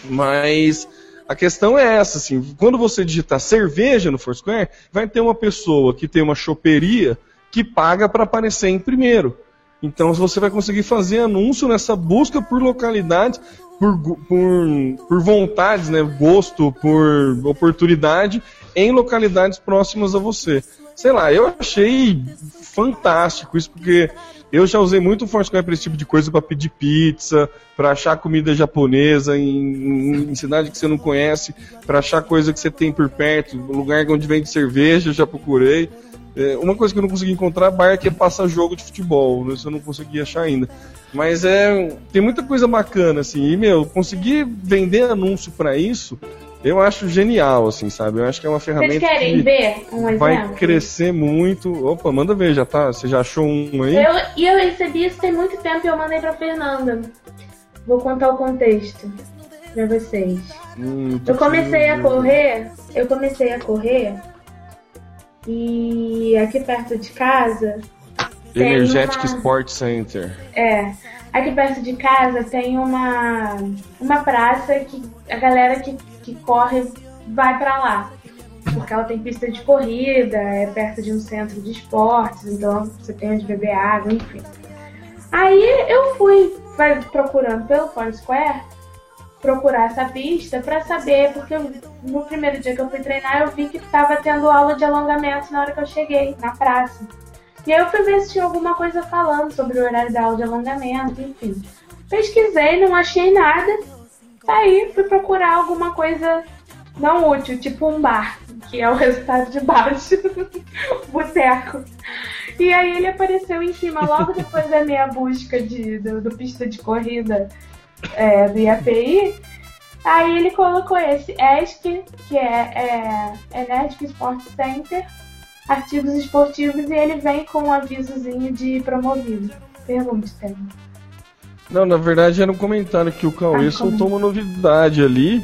Mas 0.08 0.88
a 1.30 1.36
questão 1.36 1.78
é 1.78 1.98
essa, 1.98 2.18
assim, 2.18 2.56
quando 2.58 2.76
você 2.76 3.06
digitar 3.06 3.40
cerveja 3.40 4.10
no 4.10 4.18
Foursquare, 4.18 4.68
vai 4.92 5.08
ter 5.08 5.22
uma 5.22 5.36
pessoa 5.36 5.94
que 5.94 6.08
tem 6.08 6.24
uma 6.24 6.34
choperia 6.34 7.16
que 7.52 7.64
paga 7.64 8.10
para 8.10 8.24
aparecer 8.24 8.70
em 8.70 8.80
primeiro. 8.80 9.38
Então 9.80 10.12
você 10.12 10.40
vai 10.40 10.50
conseguir 10.50 10.82
fazer 10.82 11.20
anúncio 11.20 11.68
nessa 11.68 11.96
busca 11.96 12.42
por 12.42 12.60
localidades, 12.60 13.40
por, 13.80 13.96
por, 14.00 14.68
por 15.08 15.22
vontades, 15.22 15.88
né, 15.88 16.02
gosto, 16.02 16.72
por 16.72 17.40
oportunidade 17.46 18.42
em 18.76 18.92
localidades 18.92 19.60
próximas 19.60 20.16
a 20.16 20.18
você. 20.18 20.64
Sei 20.96 21.12
lá, 21.12 21.32
eu 21.32 21.54
achei 21.60 22.26
fantástico 22.64 23.56
isso, 23.56 23.70
porque 23.70 24.10
eu 24.52 24.66
já 24.66 24.80
usei 24.80 25.00
muito 25.00 25.26
o 25.26 25.28
Foursquare 25.28 25.64
para 25.64 25.74
esse 25.74 25.84
tipo 25.84 25.98
de 25.98 26.06
coisa, 26.06 26.32
para 26.32 26.42
pedir 26.42 26.70
pizza, 26.70 27.50
para 27.78 27.92
achar 27.92 28.18
comida 28.18 28.54
japonesa 28.56 29.38
em, 29.38 30.32
em, 30.32 30.36
cidade 30.36 30.72
que 30.72 30.78
você 30.78 30.88
não 30.88 30.98
conhece, 30.98 31.54
para 31.86 32.00
achar 32.00 32.22
coisa 32.22 32.52
que 32.52 32.60
você 32.60 32.72
tem 32.72 32.92
por 32.92 33.10
perto, 33.10 33.58
lugar 33.58 34.06
onde 34.10 34.28
vende 34.28 34.50
cerveja, 34.50 35.14
já 35.14 35.26
procurei. 35.26 35.90
É, 36.36 36.58
uma 36.58 36.76
coisa 36.76 36.94
que 36.94 37.00
eu 37.00 37.02
não 37.02 37.10
consegui 37.10 37.32
encontrar 37.32 37.72
bar 37.72 37.98
que 37.98 38.08
é 38.08 38.12
passar 38.12 38.48
jogo 38.48 38.76
de 38.76 38.84
futebol, 38.84 39.44
né, 39.46 39.54
isso 39.54 39.68
eu 39.68 39.72
não 39.72 39.80
consegui 39.80 40.22
achar 40.22 40.42
ainda. 40.42 40.70
Mas 41.14 41.44
é, 41.44 41.98
tem 42.12 42.22
muita 42.22 42.44
coisa 42.44 42.68
bacana 42.68 43.22
assim, 43.22 43.52
e 43.52 43.58
meu, 43.58 43.86
conseguir 43.86 44.44
vender 44.46 45.04
anúncio 45.04 45.52
para 45.52 45.76
isso 45.76 46.20
eu 46.64 46.82
acho 46.82 47.08
genial, 47.08 47.68
assim, 47.68 47.90
sabe? 47.90 48.20
Eu 48.20 48.26
acho 48.26 48.42
que 48.42 48.48
é 48.48 48.50
uma 48.50 48.60
ferramenta 48.60 49.00
Vocês 49.00 49.12
querem 49.12 49.38
que 49.38 49.42
ver 49.42 49.88
um 49.92 50.10
exemplo? 50.10 50.18
vai 50.18 50.50
crescer 50.56 51.14
muito. 51.14 51.88
Opa, 51.88 52.12
manda 52.12 52.36
ver, 52.36 52.54
já 52.54 52.66
tá? 52.66 52.88
Você 52.88 53.08
já 53.08 53.22
achou 53.22 53.46
um 53.46 53.84
aí? 53.84 53.96
Eu, 53.96 54.14
e 54.36 54.46
eu 54.46 54.58
recebi 54.58 55.06
isso 55.06 55.20
tem 55.20 55.32
muito 55.32 55.58
tempo 55.58 55.86
e 55.86 55.88
eu 55.88 55.98
mandei 55.98 56.20
pra 56.20 56.34
Fernanda. 56.34 57.02
Vou 57.88 58.00
contar 58.00 58.30
o 58.30 58.38
contexto 58.38 59.12
pra 59.74 59.86
vocês. 59.86 60.40
Hum, 60.78 61.20
eu 61.26 61.36
comecei 61.36 61.90
a 61.90 62.00
correr, 62.00 62.72
eu 62.94 63.08
comecei 63.08 63.54
a 63.54 63.60
correr 63.60 64.16
e 65.48 66.38
aqui 66.38 66.60
perto 66.60 66.98
de 66.98 67.10
casa. 67.12 67.80
Energetic 68.54 69.24
uma... 69.24 69.26
Sport 69.26 69.70
Center. 69.70 70.38
É. 70.54 70.94
Aqui 71.32 71.52
perto 71.52 71.82
de 71.82 71.94
casa 71.96 72.44
tem 72.44 72.78
uma, 72.78 73.56
uma 74.00 74.24
praça 74.24 74.74
que 74.80 75.02
a 75.30 75.38
galera 75.38 75.80
que 75.80 75.96
que 76.22 76.36
corre 76.36 76.92
vai 77.28 77.58
para 77.58 77.78
lá. 77.78 78.12
Porque 78.74 78.94
ela 78.94 79.04
tem 79.04 79.20
pista 79.20 79.50
de 79.50 79.62
corrida, 79.62 80.38
é 80.38 80.68
perto 80.68 81.02
de 81.02 81.12
um 81.12 81.20
centro 81.20 81.60
de 81.62 81.72
esportes, 81.72 82.46
então 82.46 82.86
você 82.86 83.14
tem 83.14 83.34
onde 83.34 83.46
beber 83.46 83.72
água, 83.72 84.14
enfim. 84.14 84.42
Aí 85.32 85.64
eu 85.88 86.16
fui 86.16 86.56
procurando 87.12 87.68
pelo 87.68 87.88
Foursquare 87.90 88.62
procurar 89.42 89.86
essa 89.86 90.06
pista 90.06 90.60
para 90.60 90.82
saber, 90.82 91.34
porque 91.34 91.58
no 92.04 92.26
primeiro 92.26 92.60
dia 92.60 92.76
que 92.76 92.82
eu 92.82 92.90
fui 92.90 93.00
treinar 93.00 93.42
eu 93.42 93.52
vi 93.52 93.70
que 93.70 93.78
estava 93.78 94.18
tendo 94.18 94.50
aula 94.50 94.76
de 94.76 94.84
alongamento 94.84 95.52
na 95.52 95.62
hora 95.62 95.72
que 95.72 95.80
eu 95.80 95.86
cheguei, 95.86 96.36
na 96.42 96.56
praça. 96.56 97.08
E 97.66 97.74
aí 97.74 97.80
eu 97.80 97.90
fui 97.90 98.04
ver 98.04 98.22
se 98.22 98.32
tinha 98.34 98.44
alguma 98.44 98.76
coisa 98.76 99.02
falando 99.04 99.52
sobre 99.52 99.80
o 99.80 99.84
horário 99.84 100.12
da 100.12 100.24
aula 100.24 100.38
de 100.38 100.44
alongamento, 100.44 101.22
enfim. 101.22 101.62
Pesquisei, 102.10 102.86
não 102.86 102.96
achei 102.96 103.32
nada. 103.32 103.80
Aí 104.50 104.92
fui 104.96 105.04
procurar 105.04 105.56
alguma 105.58 105.94
coisa 105.94 106.44
não 106.98 107.30
útil, 107.30 107.60
tipo 107.60 107.88
um 107.88 108.02
bar, 108.02 108.40
que 108.70 108.82
é 108.82 108.90
o 108.90 108.96
resultado 108.98 109.52
de 109.52 109.60
baixo, 109.60 110.16
boteco. 111.10 111.84
E 112.60 112.74
aí 112.74 112.98
ele 112.98 113.08
apareceu 113.08 113.62
em 113.62 113.72
cima 113.72 114.02
logo 114.02 114.34
depois 114.34 114.68
da 114.70 114.84
minha 114.84 115.08
busca 115.08 115.62
de, 115.62 116.00
do, 116.00 116.20
do 116.20 116.36
pista 116.36 116.68
de 116.68 116.80
corrida 116.80 117.48
é, 118.16 118.50
do 118.50 118.60
IAPI, 118.60 119.40
aí 120.04 120.38
ele 120.38 120.52
colocou 120.52 120.98
esse 120.98 121.32
ESC, 121.34 122.04
que 122.28 122.38
é, 122.38 123.34
é 123.54 123.62
Energy 123.62 124.06
Sport 124.06 124.42
Center, 124.56 125.06
artigos 125.70 126.14
esportivos, 126.16 126.90
e 126.90 126.94
ele 126.94 127.22
vem 127.22 127.46
com 127.46 127.64
um 127.64 127.72
avisozinho 127.72 128.52
de 128.52 128.82
promovido. 128.82 129.54
Pergunte, 129.86 130.34
Tem. 130.36 130.56
Não, 131.70 131.86
na 131.86 131.98
verdade 131.98 132.42
era 132.42 132.52
um 132.52 132.56
comentário 132.56 133.12
que 133.12 133.28
o 133.28 133.32
Cauê 133.32 133.68
Ah, 133.68 133.72
soltou 133.72 134.08
uma 134.08 134.20
novidade 134.20 135.04
ali, 135.04 135.44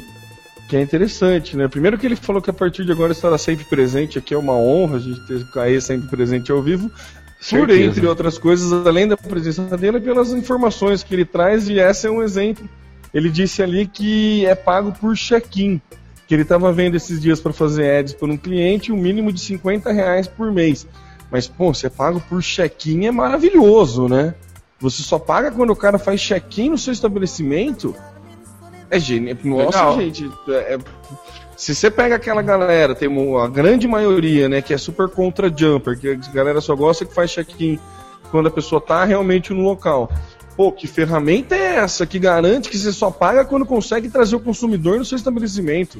que 0.68 0.76
é 0.76 0.80
interessante, 0.80 1.56
né? 1.56 1.68
Primeiro 1.68 1.96
que 1.96 2.06
ele 2.06 2.16
falou 2.16 2.42
que 2.42 2.50
a 2.50 2.52
partir 2.52 2.84
de 2.84 2.92
agora 2.92 3.12
estará 3.12 3.38
sempre 3.38 3.64
presente, 3.64 4.18
aqui 4.18 4.34
é 4.34 4.38
uma 4.38 4.54
honra 4.54 4.96
a 4.96 5.00
gente 5.00 5.20
ter 5.26 5.34
o 5.36 5.46
Cauê 5.46 5.80
sempre 5.80 6.08
presente 6.08 6.50
ao 6.50 6.60
vivo, 6.60 6.88
por 6.88 7.44
Certeza. 7.44 7.80
entre 7.84 8.06
outras 8.06 8.38
coisas, 8.38 8.72
além 8.72 9.06
da 9.06 9.16
presença 9.16 9.76
dele, 9.76 10.00
pelas 10.00 10.32
informações 10.32 11.02
que 11.02 11.14
ele 11.14 11.24
traz, 11.24 11.68
e 11.68 11.78
essa 11.78 12.08
é 12.08 12.10
um 12.10 12.22
exemplo. 12.22 12.68
Ele 13.14 13.30
disse 13.30 13.62
ali 13.62 13.86
que 13.86 14.44
é 14.46 14.54
pago 14.54 14.92
por 14.92 15.14
check-in, 15.14 15.80
que 16.26 16.34
ele 16.34 16.42
estava 16.42 16.72
vendo 16.72 16.96
esses 16.96 17.20
dias 17.20 17.38
para 17.40 17.52
fazer 17.52 18.00
ads 18.00 18.14
por 18.14 18.28
um 18.28 18.36
cliente, 18.36 18.90
um 18.90 18.96
mínimo 18.96 19.32
de 19.32 19.40
50 19.40 19.92
reais 19.92 20.26
por 20.26 20.50
mês. 20.50 20.86
Mas, 21.30 21.46
pô, 21.46 21.72
você 21.72 21.86
é 21.86 21.90
pago 21.90 22.20
por 22.28 22.42
check-in 22.42 23.06
é 23.06 23.10
maravilhoso, 23.10 24.08
né? 24.08 24.34
Você 24.78 25.02
só 25.02 25.18
paga 25.18 25.50
quando 25.50 25.70
o 25.70 25.76
cara 25.76 25.98
faz 25.98 26.20
check-in 26.20 26.70
no 26.70 26.78
seu 26.78 26.92
estabelecimento? 26.92 27.94
É 28.90 28.98
genial. 28.98 29.36
Nossa, 29.42 29.78
Legal. 29.78 30.00
gente. 30.00 30.30
é- 30.48 30.74
é- 30.74 30.78
Se 31.56 31.74
você 31.74 31.90
pega 31.90 32.16
aquela 32.16 32.42
galera, 32.42 32.94
tem 32.94 33.08
uma, 33.08 33.46
a 33.46 33.48
grande 33.48 33.88
maioria, 33.88 34.46
né, 34.46 34.60
que 34.60 34.74
é 34.74 34.78
super 34.78 35.08
contra 35.08 35.48
jumper, 35.54 35.98
que 35.98 36.10
a 36.10 36.14
galera 36.32 36.60
só 36.60 36.76
gosta 36.76 37.06
que 37.06 37.14
faz 37.14 37.30
check-in 37.30 37.78
quando 38.30 38.48
a 38.48 38.50
pessoa 38.50 38.78
tá 38.78 39.04
realmente 39.04 39.54
no 39.54 39.62
local. 39.62 40.10
Pô, 40.54 40.70
que 40.70 40.86
ferramenta 40.86 41.54
é 41.54 41.76
essa 41.76 42.06
que 42.06 42.18
garante 42.18 42.68
que 42.68 42.76
você 42.78 42.92
só 42.92 43.10
paga 43.10 43.44
quando 43.44 43.64
consegue 43.64 44.10
trazer 44.10 44.36
o 44.36 44.40
consumidor 44.40 44.98
no 44.98 45.04
seu 45.04 45.16
estabelecimento? 45.16 45.98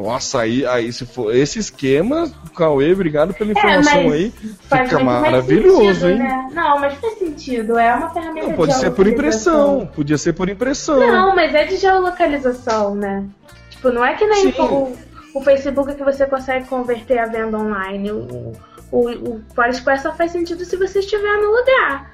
Nossa, 0.00 0.40
aí, 0.40 0.64
aí 0.64 0.92
se 0.92 1.04
for 1.04 1.34
esse 1.34 1.58
esquema, 1.58 2.30
Cauê, 2.56 2.92
obrigado 2.92 3.34
pela 3.34 3.52
informação 3.52 3.92
É, 3.92 4.12
aí. 4.12 4.30
Fica 4.30 4.98
maravilhoso, 4.98 6.00
sentido, 6.00 6.08
hein? 6.08 6.18
Né? 6.18 6.50
Não, 6.52 6.80
mas 6.80 6.94
faz 6.94 7.18
sentido. 7.18 7.78
É 7.78 7.94
uma 7.94 8.10
ferramenta 8.10 8.46
Não, 8.46 8.50
de 8.52 8.56
pode 8.56 8.74
ser 8.74 8.90
por 8.92 9.06
impressão. 9.06 9.86
Podia 9.94 10.16
ser 10.16 10.32
por 10.32 10.48
impressão. 10.48 10.98
Não, 10.98 11.34
mas 11.34 11.54
é 11.54 11.64
de 11.64 11.76
geolocalização, 11.76 12.94
né? 12.94 13.26
Tipo, 13.70 13.90
não 13.90 14.04
é 14.04 14.14
que 14.14 14.26
nem 14.26 14.48
o, 14.48 14.96
o 15.34 15.40
Facebook 15.42 15.94
que 15.94 16.02
você 16.02 16.26
consegue 16.26 16.66
converter 16.66 17.18
a 17.18 17.26
venda 17.26 17.58
online. 17.58 18.10
O, 18.10 18.52
o, 18.90 19.10
o 19.10 19.40
Foursquare 19.54 20.00
só 20.00 20.14
faz 20.14 20.32
sentido 20.32 20.64
se 20.64 20.76
você 20.76 21.00
estiver 21.00 21.36
no 21.36 21.50
lugar. 21.50 22.12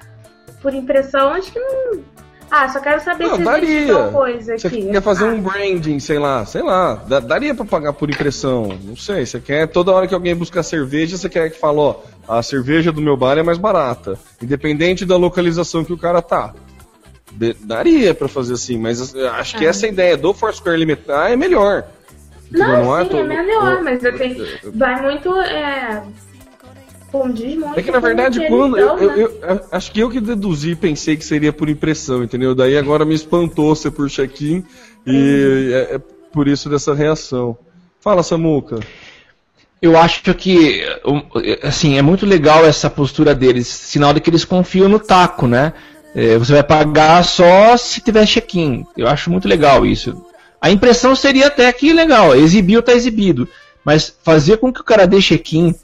Por 0.61 0.73
impressão, 0.73 1.29
acho 1.29 1.51
que 1.51 1.59
não. 1.59 2.03
Ah, 2.49 2.69
só 2.69 2.79
quero 2.79 3.01
saber 3.03 3.25
Não, 3.27 3.35
se 3.35 3.43
daria. 3.43 4.07
coisa 4.09 4.57
Você 4.57 4.67
aqui. 4.67 4.89
quer 4.89 5.01
fazer 5.01 5.25
Ah, 5.25 5.27
um 5.27 5.41
branding, 5.41 5.99
sei 5.99 6.17
lá, 6.17 6.45
sei 6.45 6.61
lá, 6.63 6.95
daria 6.95 7.53
pra 7.53 7.65
pagar 7.65 7.91
por 7.93 8.09
impressão, 8.09 8.69
não 8.83 8.95
sei, 8.95 9.25
você 9.25 9.39
quer 9.39 9.67
toda 9.67 9.91
hora 9.91 10.07
que 10.07 10.13
alguém 10.13 10.33
buscar 10.35 10.63
cerveja, 10.63 11.17
você 11.17 11.27
quer 11.27 11.49
que 11.51 11.59
fale, 11.59 11.77
ó, 11.79 11.95
a 12.27 12.41
cerveja 12.41 12.91
do 12.91 13.01
meu 13.01 13.17
bar 13.17 13.37
é 13.37 13.43
mais 13.43 13.57
barata, 13.57 14.17
independente 14.41 15.05
da 15.05 15.17
localização 15.17 15.83
que 15.83 15.91
o 15.91 15.97
cara 15.97 16.21
tá. 16.21 16.53
Daria 17.59 18.13
pra 18.15 18.27
fazer 18.27 18.53
assim, 18.53 18.77
mas 18.77 19.13
eu 19.13 19.29
acho 19.31 19.57
que 19.57 19.65
Ah. 19.65 19.69
essa 19.69 19.85
ideia 19.85 20.15
do 20.17 20.33
Foursquare 20.33 20.77
limitar 20.77 21.31
é 21.31 21.35
melhor. 21.35 21.83
Não, 22.49 22.97
é 22.97 23.03
sim, 23.03 23.09
todo- 23.09 23.19
é 23.19 23.23
melhor, 23.27 23.81
o- 23.81 23.83
mas 23.83 24.01
eu 24.03 24.17
tenho, 24.17 24.45
vai 24.73 25.01
muito. 25.01 25.35
É, 25.41 26.01
condiz 27.11 27.55
muito. 27.55 27.79
É 27.79 27.83
que 27.83 27.91
na 27.91 27.99
verdade, 27.99 28.47
quando. 28.47 28.77
Eu, 28.77 28.87
dão, 28.87 28.99
eu- 28.99 29.09
né? 29.09 29.23
eu- 29.23 29.49
eu- 29.55 29.61
acho 29.71 29.91
que 29.91 29.99
eu 29.99 30.09
que 30.09 30.19
deduzi 30.19 30.75
pensei 30.75 31.15
que 31.17 31.25
seria 31.25 31.51
por 31.53 31.69
impressão, 31.69 32.23
entendeu? 32.23 32.53
Daí 32.53 32.77
agora 32.77 33.05
me 33.05 33.15
espantou 33.15 33.75
ser 33.75 33.91
por 33.91 34.09
check-in 34.09 34.63
e 35.05 35.71
é, 35.73 35.95
é 35.95 36.01
por 36.31 36.47
isso 36.47 36.69
dessa 36.69 36.93
reação. 36.93 37.57
Fala, 37.99 38.23
Samuca. 38.23 38.79
Eu 39.81 39.95
acho 39.97 40.33
que 40.33 40.83
assim, 41.61 41.97
é 41.97 42.01
muito 42.01 42.25
legal 42.25 42.65
essa 42.65 42.89
postura 42.89 43.35
deles, 43.35 43.67
sinal 43.67 44.13
de 44.13 44.19
que 44.19 44.29
eles 44.29 44.43
confiam 44.43 44.89
no 44.89 44.99
taco, 44.99 45.45
né? 45.47 45.73
É, 46.15 46.37
você 46.37 46.53
vai 46.53 46.63
pagar 46.63 47.23
só 47.23 47.77
se 47.77 48.01
tiver 48.01 48.25
check-in. 48.25 48.85
Eu 48.97 49.07
acho 49.07 49.29
muito 49.29 49.47
legal 49.47 49.85
isso. 49.85 50.25
A 50.59 50.71
impressão 50.71 51.15
seria 51.15 51.47
até 51.47 51.71
que 51.71 51.93
legal, 51.93 52.35
exibiu 52.35 52.81
tá 52.81 52.93
exibido. 52.93 53.47
Mas 53.85 54.15
fazer 54.23 54.57
com 54.57 54.73
que 54.73 54.81
o 54.81 54.83
cara 54.83 55.05
dê 55.05 55.21
check-in 55.21 55.75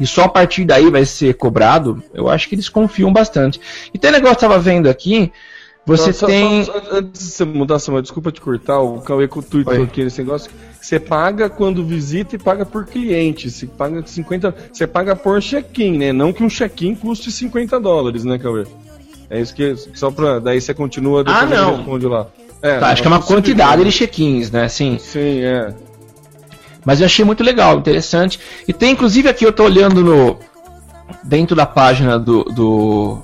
e 0.00 0.06
só 0.06 0.24
a 0.24 0.28
partir 0.28 0.64
daí 0.64 0.90
vai 0.90 1.04
ser 1.04 1.34
cobrado, 1.34 2.02
eu 2.14 2.28
acho 2.28 2.48
que 2.48 2.54
eles 2.54 2.68
confiam 2.68 3.12
bastante. 3.12 3.60
E 3.92 3.98
tem 3.98 4.10
um 4.10 4.14
negócio 4.14 4.36
que 4.38 4.44
eu 4.44 4.48
tava 4.48 4.60
vendo 4.60 4.88
aqui, 4.88 5.32
você 5.86 6.12
Só- 6.12 6.26
tem. 6.26 6.64
só- 6.64 6.72
só- 6.72 6.96
antes 6.98 7.20
de 7.26 7.30
você 7.32 7.44
mudar, 7.44 7.78
Samuel, 7.78 8.02
desculpa 8.02 8.30
te 8.30 8.40
cortar, 8.40 8.78
o 8.80 9.00
Cauê 9.00 9.26
com 9.26 9.40
o 9.40 9.42
tweetou 9.42 9.82
aqui 9.82 10.04
nesse 10.04 10.20
negócio. 10.20 10.50
Você 10.80 11.00
paga 11.00 11.48
quando 11.50 11.84
visita 11.84 12.36
e 12.36 12.38
paga 12.38 12.64
por 12.64 12.86
cliente. 12.86 13.50
Você 13.50 13.66
paga 13.66 14.02
50. 14.06 14.54
Você 14.72 14.86
paga 14.86 15.16
por 15.16 15.40
check-in, 15.42 15.98
né? 15.98 16.12
Não 16.12 16.32
que 16.32 16.42
um 16.42 16.48
check-in 16.48 16.94
custe 16.94 17.30
50 17.32 17.80
dólares, 17.80 18.24
né, 18.24 18.38
Cauê? 18.38 18.64
É 19.30 19.40
isso 19.40 19.54
que. 19.54 19.74
Só 19.94 20.10
pra. 20.10 20.38
Daí 20.38 20.60
você 20.60 20.72
continua 20.72 21.24
depois 21.24 21.42
Ah, 21.42 21.46
não. 21.46 21.76
responde 21.76 22.06
lá. 22.06 22.26
É, 22.62 22.78
Tá, 22.78 22.88
acho 22.88 23.02
que 23.02 23.08
é 23.08 23.10
uma 23.10 23.22
quantidade 23.22 23.84
de 23.84 23.90
check-ins, 23.92 24.50
né? 24.50 24.68
Sim. 24.68 24.98
Sim, 24.98 25.40
é. 25.40 25.74
Mas 26.88 27.00
eu 27.00 27.04
achei 27.04 27.22
muito 27.22 27.44
legal, 27.44 27.76
interessante. 27.76 28.40
E 28.66 28.72
tem 28.72 28.92
inclusive 28.92 29.28
aqui, 29.28 29.44
eu 29.44 29.52
tô 29.52 29.64
olhando 29.64 30.02
no. 30.02 30.38
Dentro 31.22 31.54
da 31.54 31.66
página 31.66 32.18
do. 32.18 32.44
do, 32.44 33.22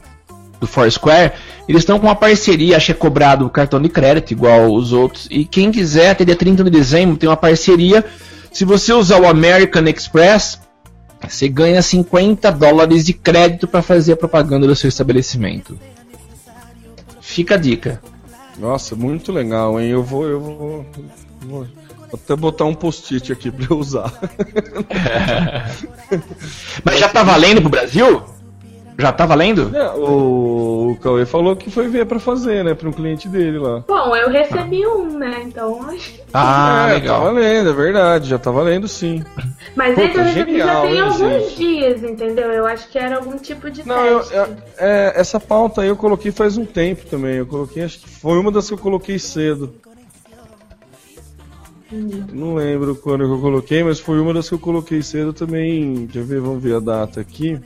do 0.61 0.67
Foursquare, 0.67 1.33
eles 1.67 1.81
estão 1.81 1.99
com 1.99 2.07
uma 2.07 2.15
parceria, 2.15 2.77
acho 2.77 2.85
que 2.85 2.93
é 2.93 2.95
cobrado 2.95 3.49
cartão 3.49 3.81
de 3.81 3.89
crédito, 3.89 4.33
igual 4.33 4.71
os 4.71 4.93
outros. 4.93 5.27
E 5.31 5.47
quem 5.47 5.73
quiser, 5.73 6.11
até 6.11 6.27
dia 6.27 6.37
30 6.37 6.63
de 6.63 6.69
dezembro, 6.69 7.17
tem 7.17 7.27
uma 7.27 7.39
parceria. 7.39 8.05
Se 8.53 8.67
você 8.67 8.93
usar 8.93 9.19
o 9.19 9.27
American 9.27 9.85
Express, 9.85 10.61
você 11.27 11.49
ganha 11.49 11.81
50 11.81 12.53
dólares 12.53 13.03
de 13.03 13.15
crédito 13.15 13.67
para 13.67 13.81
fazer 13.81 14.13
a 14.13 14.17
propaganda 14.19 14.67
do 14.67 14.77
seu 14.77 14.89
estabelecimento. 14.89 15.79
Fica 17.23 17.55
a 17.55 17.59
dica. 17.59 17.99
Nossa, 18.59 18.95
muito 18.95 19.33
legal, 19.33 19.81
hein? 19.81 19.89
Eu 19.89 20.03
vou. 20.03 20.27
Eu 20.27 20.39
vou. 20.39 20.87
vou 21.41 21.84
vou 22.15 22.21
até 22.25 22.37
botar 22.37 22.65
um 22.65 22.75
post-it 22.75 23.33
aqui 23.33 23.51
pra 23.51 23.67
eu 23.71 23.79
usar. 23.79 24.13
Mas 26.85 26.99
já 26.99 27.09
tá 27.09 27.23
valendo 27.23 27.61
pro 27.61 27.71
Brasil? 27.71 28.23
Já 28.97 29.11
tá 29.11 29.27
valendo? 29.27 29.77
É, 29.77 29.91
o, 29.95 30.93
o 30.93 30.99
Cauê 31.03 31.27
falou 31.27 31.57
que 31.57 31.69
foi 31.69 31.89
ver 31.89 32.07
pra 32.07 32.21
fazer, 32.21 32.63
né? 32.63 32.75
Pra 32.75 32.89
um 32.89 32.93
cliente 32.93 33.29
dele 33.29 33.59
lá. 33.59 33.83
Bom, 33.89 34.15
eu 34.15 34.31
recebi 34.31 34.87
um, 34.87 35.19
né? 35.19 35.43
Então 35.47 35.83
acho 35.91 36.13
que. 36.13 36.21
Ah, 36.33 36.87
é, 36.91 36.93
legal. 36.95 37.19
Tá 37.19 37.25
valendo, 37.25 37.71
é 37.71 37.73
verdade, 37.73 38.29
já 38.29 38.39
tá 38.39 38.53
valendo 38.53 38.87
sim. 38.87 39.25
Mas 39.75 39.97
Puta, 39.97 40.07
esse 40.07 40.17
eu 40.19 40.23
recebi 40.25 40.59
já 40.59 40.67
genial, 40.67 40.83
tem 40.83 40.93
hein, 40.95 41.01
alguns 41.01 41.19
gente? 41.19 41.57
dias, 41.57 42.03
entendeu? 42.05 42.53
Eu 42.53 42.67
acho 42.69 42.89
que 42.89 42.97
era 42.97 43.17
algum 43.17 43.37
tipo 43.37 43.69
de 43.69 43.85
Não, 43.85 43.97
eu, 44.07 44.19
teste. 44.21 44.35
eu- 44.37 44.47
é, 44.79 45.13
essa 45.17 45.41
pauta 45.41 45.83
aí 45.83 45.89
eu 45.89 45.97
coloquei 45.97 46.31
faz 46.31 46.57
um 46.57 46.65
tempo 46.65 47.05
também. 47.07 47.35
Eu 47.39 47.47
coloquei, 47.47 47.83
acho 47.83 47.99
que 47.99 48.09
foi 48.09 48.39
uma 48.39 48.53
das 48.53 48.69
que 48.69 48.75
eu 48.75 48.79
coloquei 48.79 49.19
cedo. 49.19 49.75
Não 52.33 52.55
lembro 52.55 52.97
quando 52.97 53.25
que 53.25 53.33
eu 53.33 53.41
coloquei, 53.41 53.83
mas 53.85 54.01
foi 54.01 54.21
uma 54.21 54.35
das 54.35 54.49
que 54.49 54.55
eu 54.55 54.59
coloquei 54.59 55.03
cedo 55.03 55.33
também. 55.33 56.07
Deixa 56.07 56.19
eu 56.19 56.25
ver, 56.25 56.41
vamos 56.41 56.63
ver 56.63 56.77
a 56.77 56.81
data 56.81 57.21
aqui. 57.21 57.61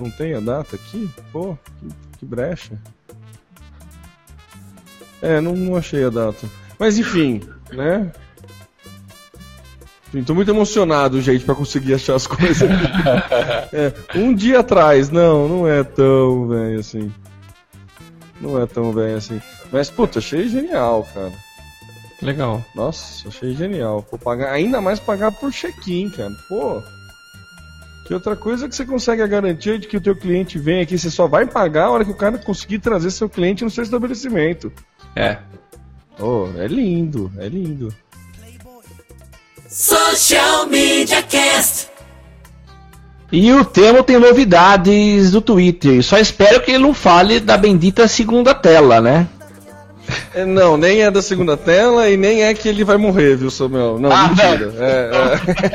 Não 0.00 0.10
tem 0.10 0.34
a 0.34 0.40
data 0.40 0.76
aqui? 0.76 1.08
Pô, 1.32 1.56
que, 1.80 2.18
que 2.18 2.26
brecha. 2.26 2.78
É, 5.20 5.40
não, 5.40 5.54
não 5.54 5.76
achei 5.76 6.04
a 6.04 6.10
data. 6.10 6.48
Mas 6.78 6.98
enfim, 6.98 7.40
né? 7.72 8.10
Enfim, 10.08 10.24
tô 10.24 10.34
muito 10.34 10.50
emocionado, 10.50 11.22
gente, 11.22 11.44
pra 11.44 11.54
conseguir 11.54 11.94
achar 11.94 12.16
as 12.16 12.26
coisas. 12.26 12.68
É, 13.74 13.90
um 14.14 14.34
dia 14.34 14.60
atrás, 14.60 15.08
não, 15.08 15.48
não 15.48 15.66
é 15.66 15.82
tão 15.82 16.46
velho 16.46 16.78
assim. 16.78 17.10
Não 18.38 18.60
é 18.60 18.66
tão 18.66 18.92
velho 18.92 19.16
assim. 19.16 19.40
Mas, 19.72 19.88
puta, 19.88 20.18
achei 20.18 20.46
genial, 20.46 21.08
cara. 21.14 21.32
Legal. 22.22 22.64
Nossa, 22.74 23.28
achei 23.28 23.54
genial. 23.54 24.06
Pô, 24.08 24.16
pagar, 24.16 24.52
ainda 24.52 24.80
mais 24.80 25.00
pagar 25.00 25.32
por 25.32 25.52
check-in, 25.52 26.08
cara. 26.08 26.30
Pô. 26.48 26.80
Que 28.06 28.14
outra 28.14 28.36
coisa 28.36 28.68
que 28.68 28.74
você 28.74 28.84
consegue 28.84 29.22
a 29.22 29.26
garantia 29.26 29.78
de 29.78 29.86
que 29.86 29.96
o 29.96 30.00
teu 30.00 30.14
cliente 30.14 30.58
vem 30.58 30.80
aqui, 30.80 30.98
você 30.98 31.10
só 31.10 31.26
vai 31.26 31.46
pagar 31.46 31.86
a 31.86 31.90
hora 31.90 32.04
que 32.04 32.10
o 32.10 32.16
cara 32.16 32.38
conseguir 32.38 32.78
trazer 32.78 33.10
seu 33.10 33.28
cliente 33.28 33.64
no 33.64 33.70
seu 33.70 33.82
estabelecimento. 33.82 34.72
É. 35.16 35.38
Oh, 36.18 36.48
é 36.56 36.66
lindo, 36.66 37.32
é 37.38 37.48
lindo. 37.48 37.94
Social 39.68 40.66
Media 40.66 41.22
Cast. 41.22 41.88
E 43.32 43.50
o 43.50 43.64
Temo 43.64 44.02
tem 44.02 44.18
novidades 44.18 45.30
do 45.30 45.40
Twitter. 45.40 46.02
Só 46.04 46.18
espero 46.18 46.60
que 46.60 46.72
ele 46.72 46.82
não 46.82 46.92
fale 46.92 47.40
da 47.40 47.56
bendita 47.56 48.06
segunda 48.06 48.54
tela, 48.54 49.00
né? 49.00 49.26
É, 50.34 50.44
não, 50.44 50.76
nem 50.76 51.02
é 51.02 51.10
da 51.10 51.22
segunda 51.22 51.56
tela 51.56 52.08
e 52.08 52.16
nem 52.16 52.42
é 52.42 52.54
que 52.54 52.68
ele 52.68 52.84
vai 52.84 52.96
morrer, 52.96 53.36
viu, 53.36 53.50
Samuel? 53.50 53.98
Não, 53.98 54.10
Ah, 54.10 54.28
mentira. 54.28 54.74
É, 54.78 55.10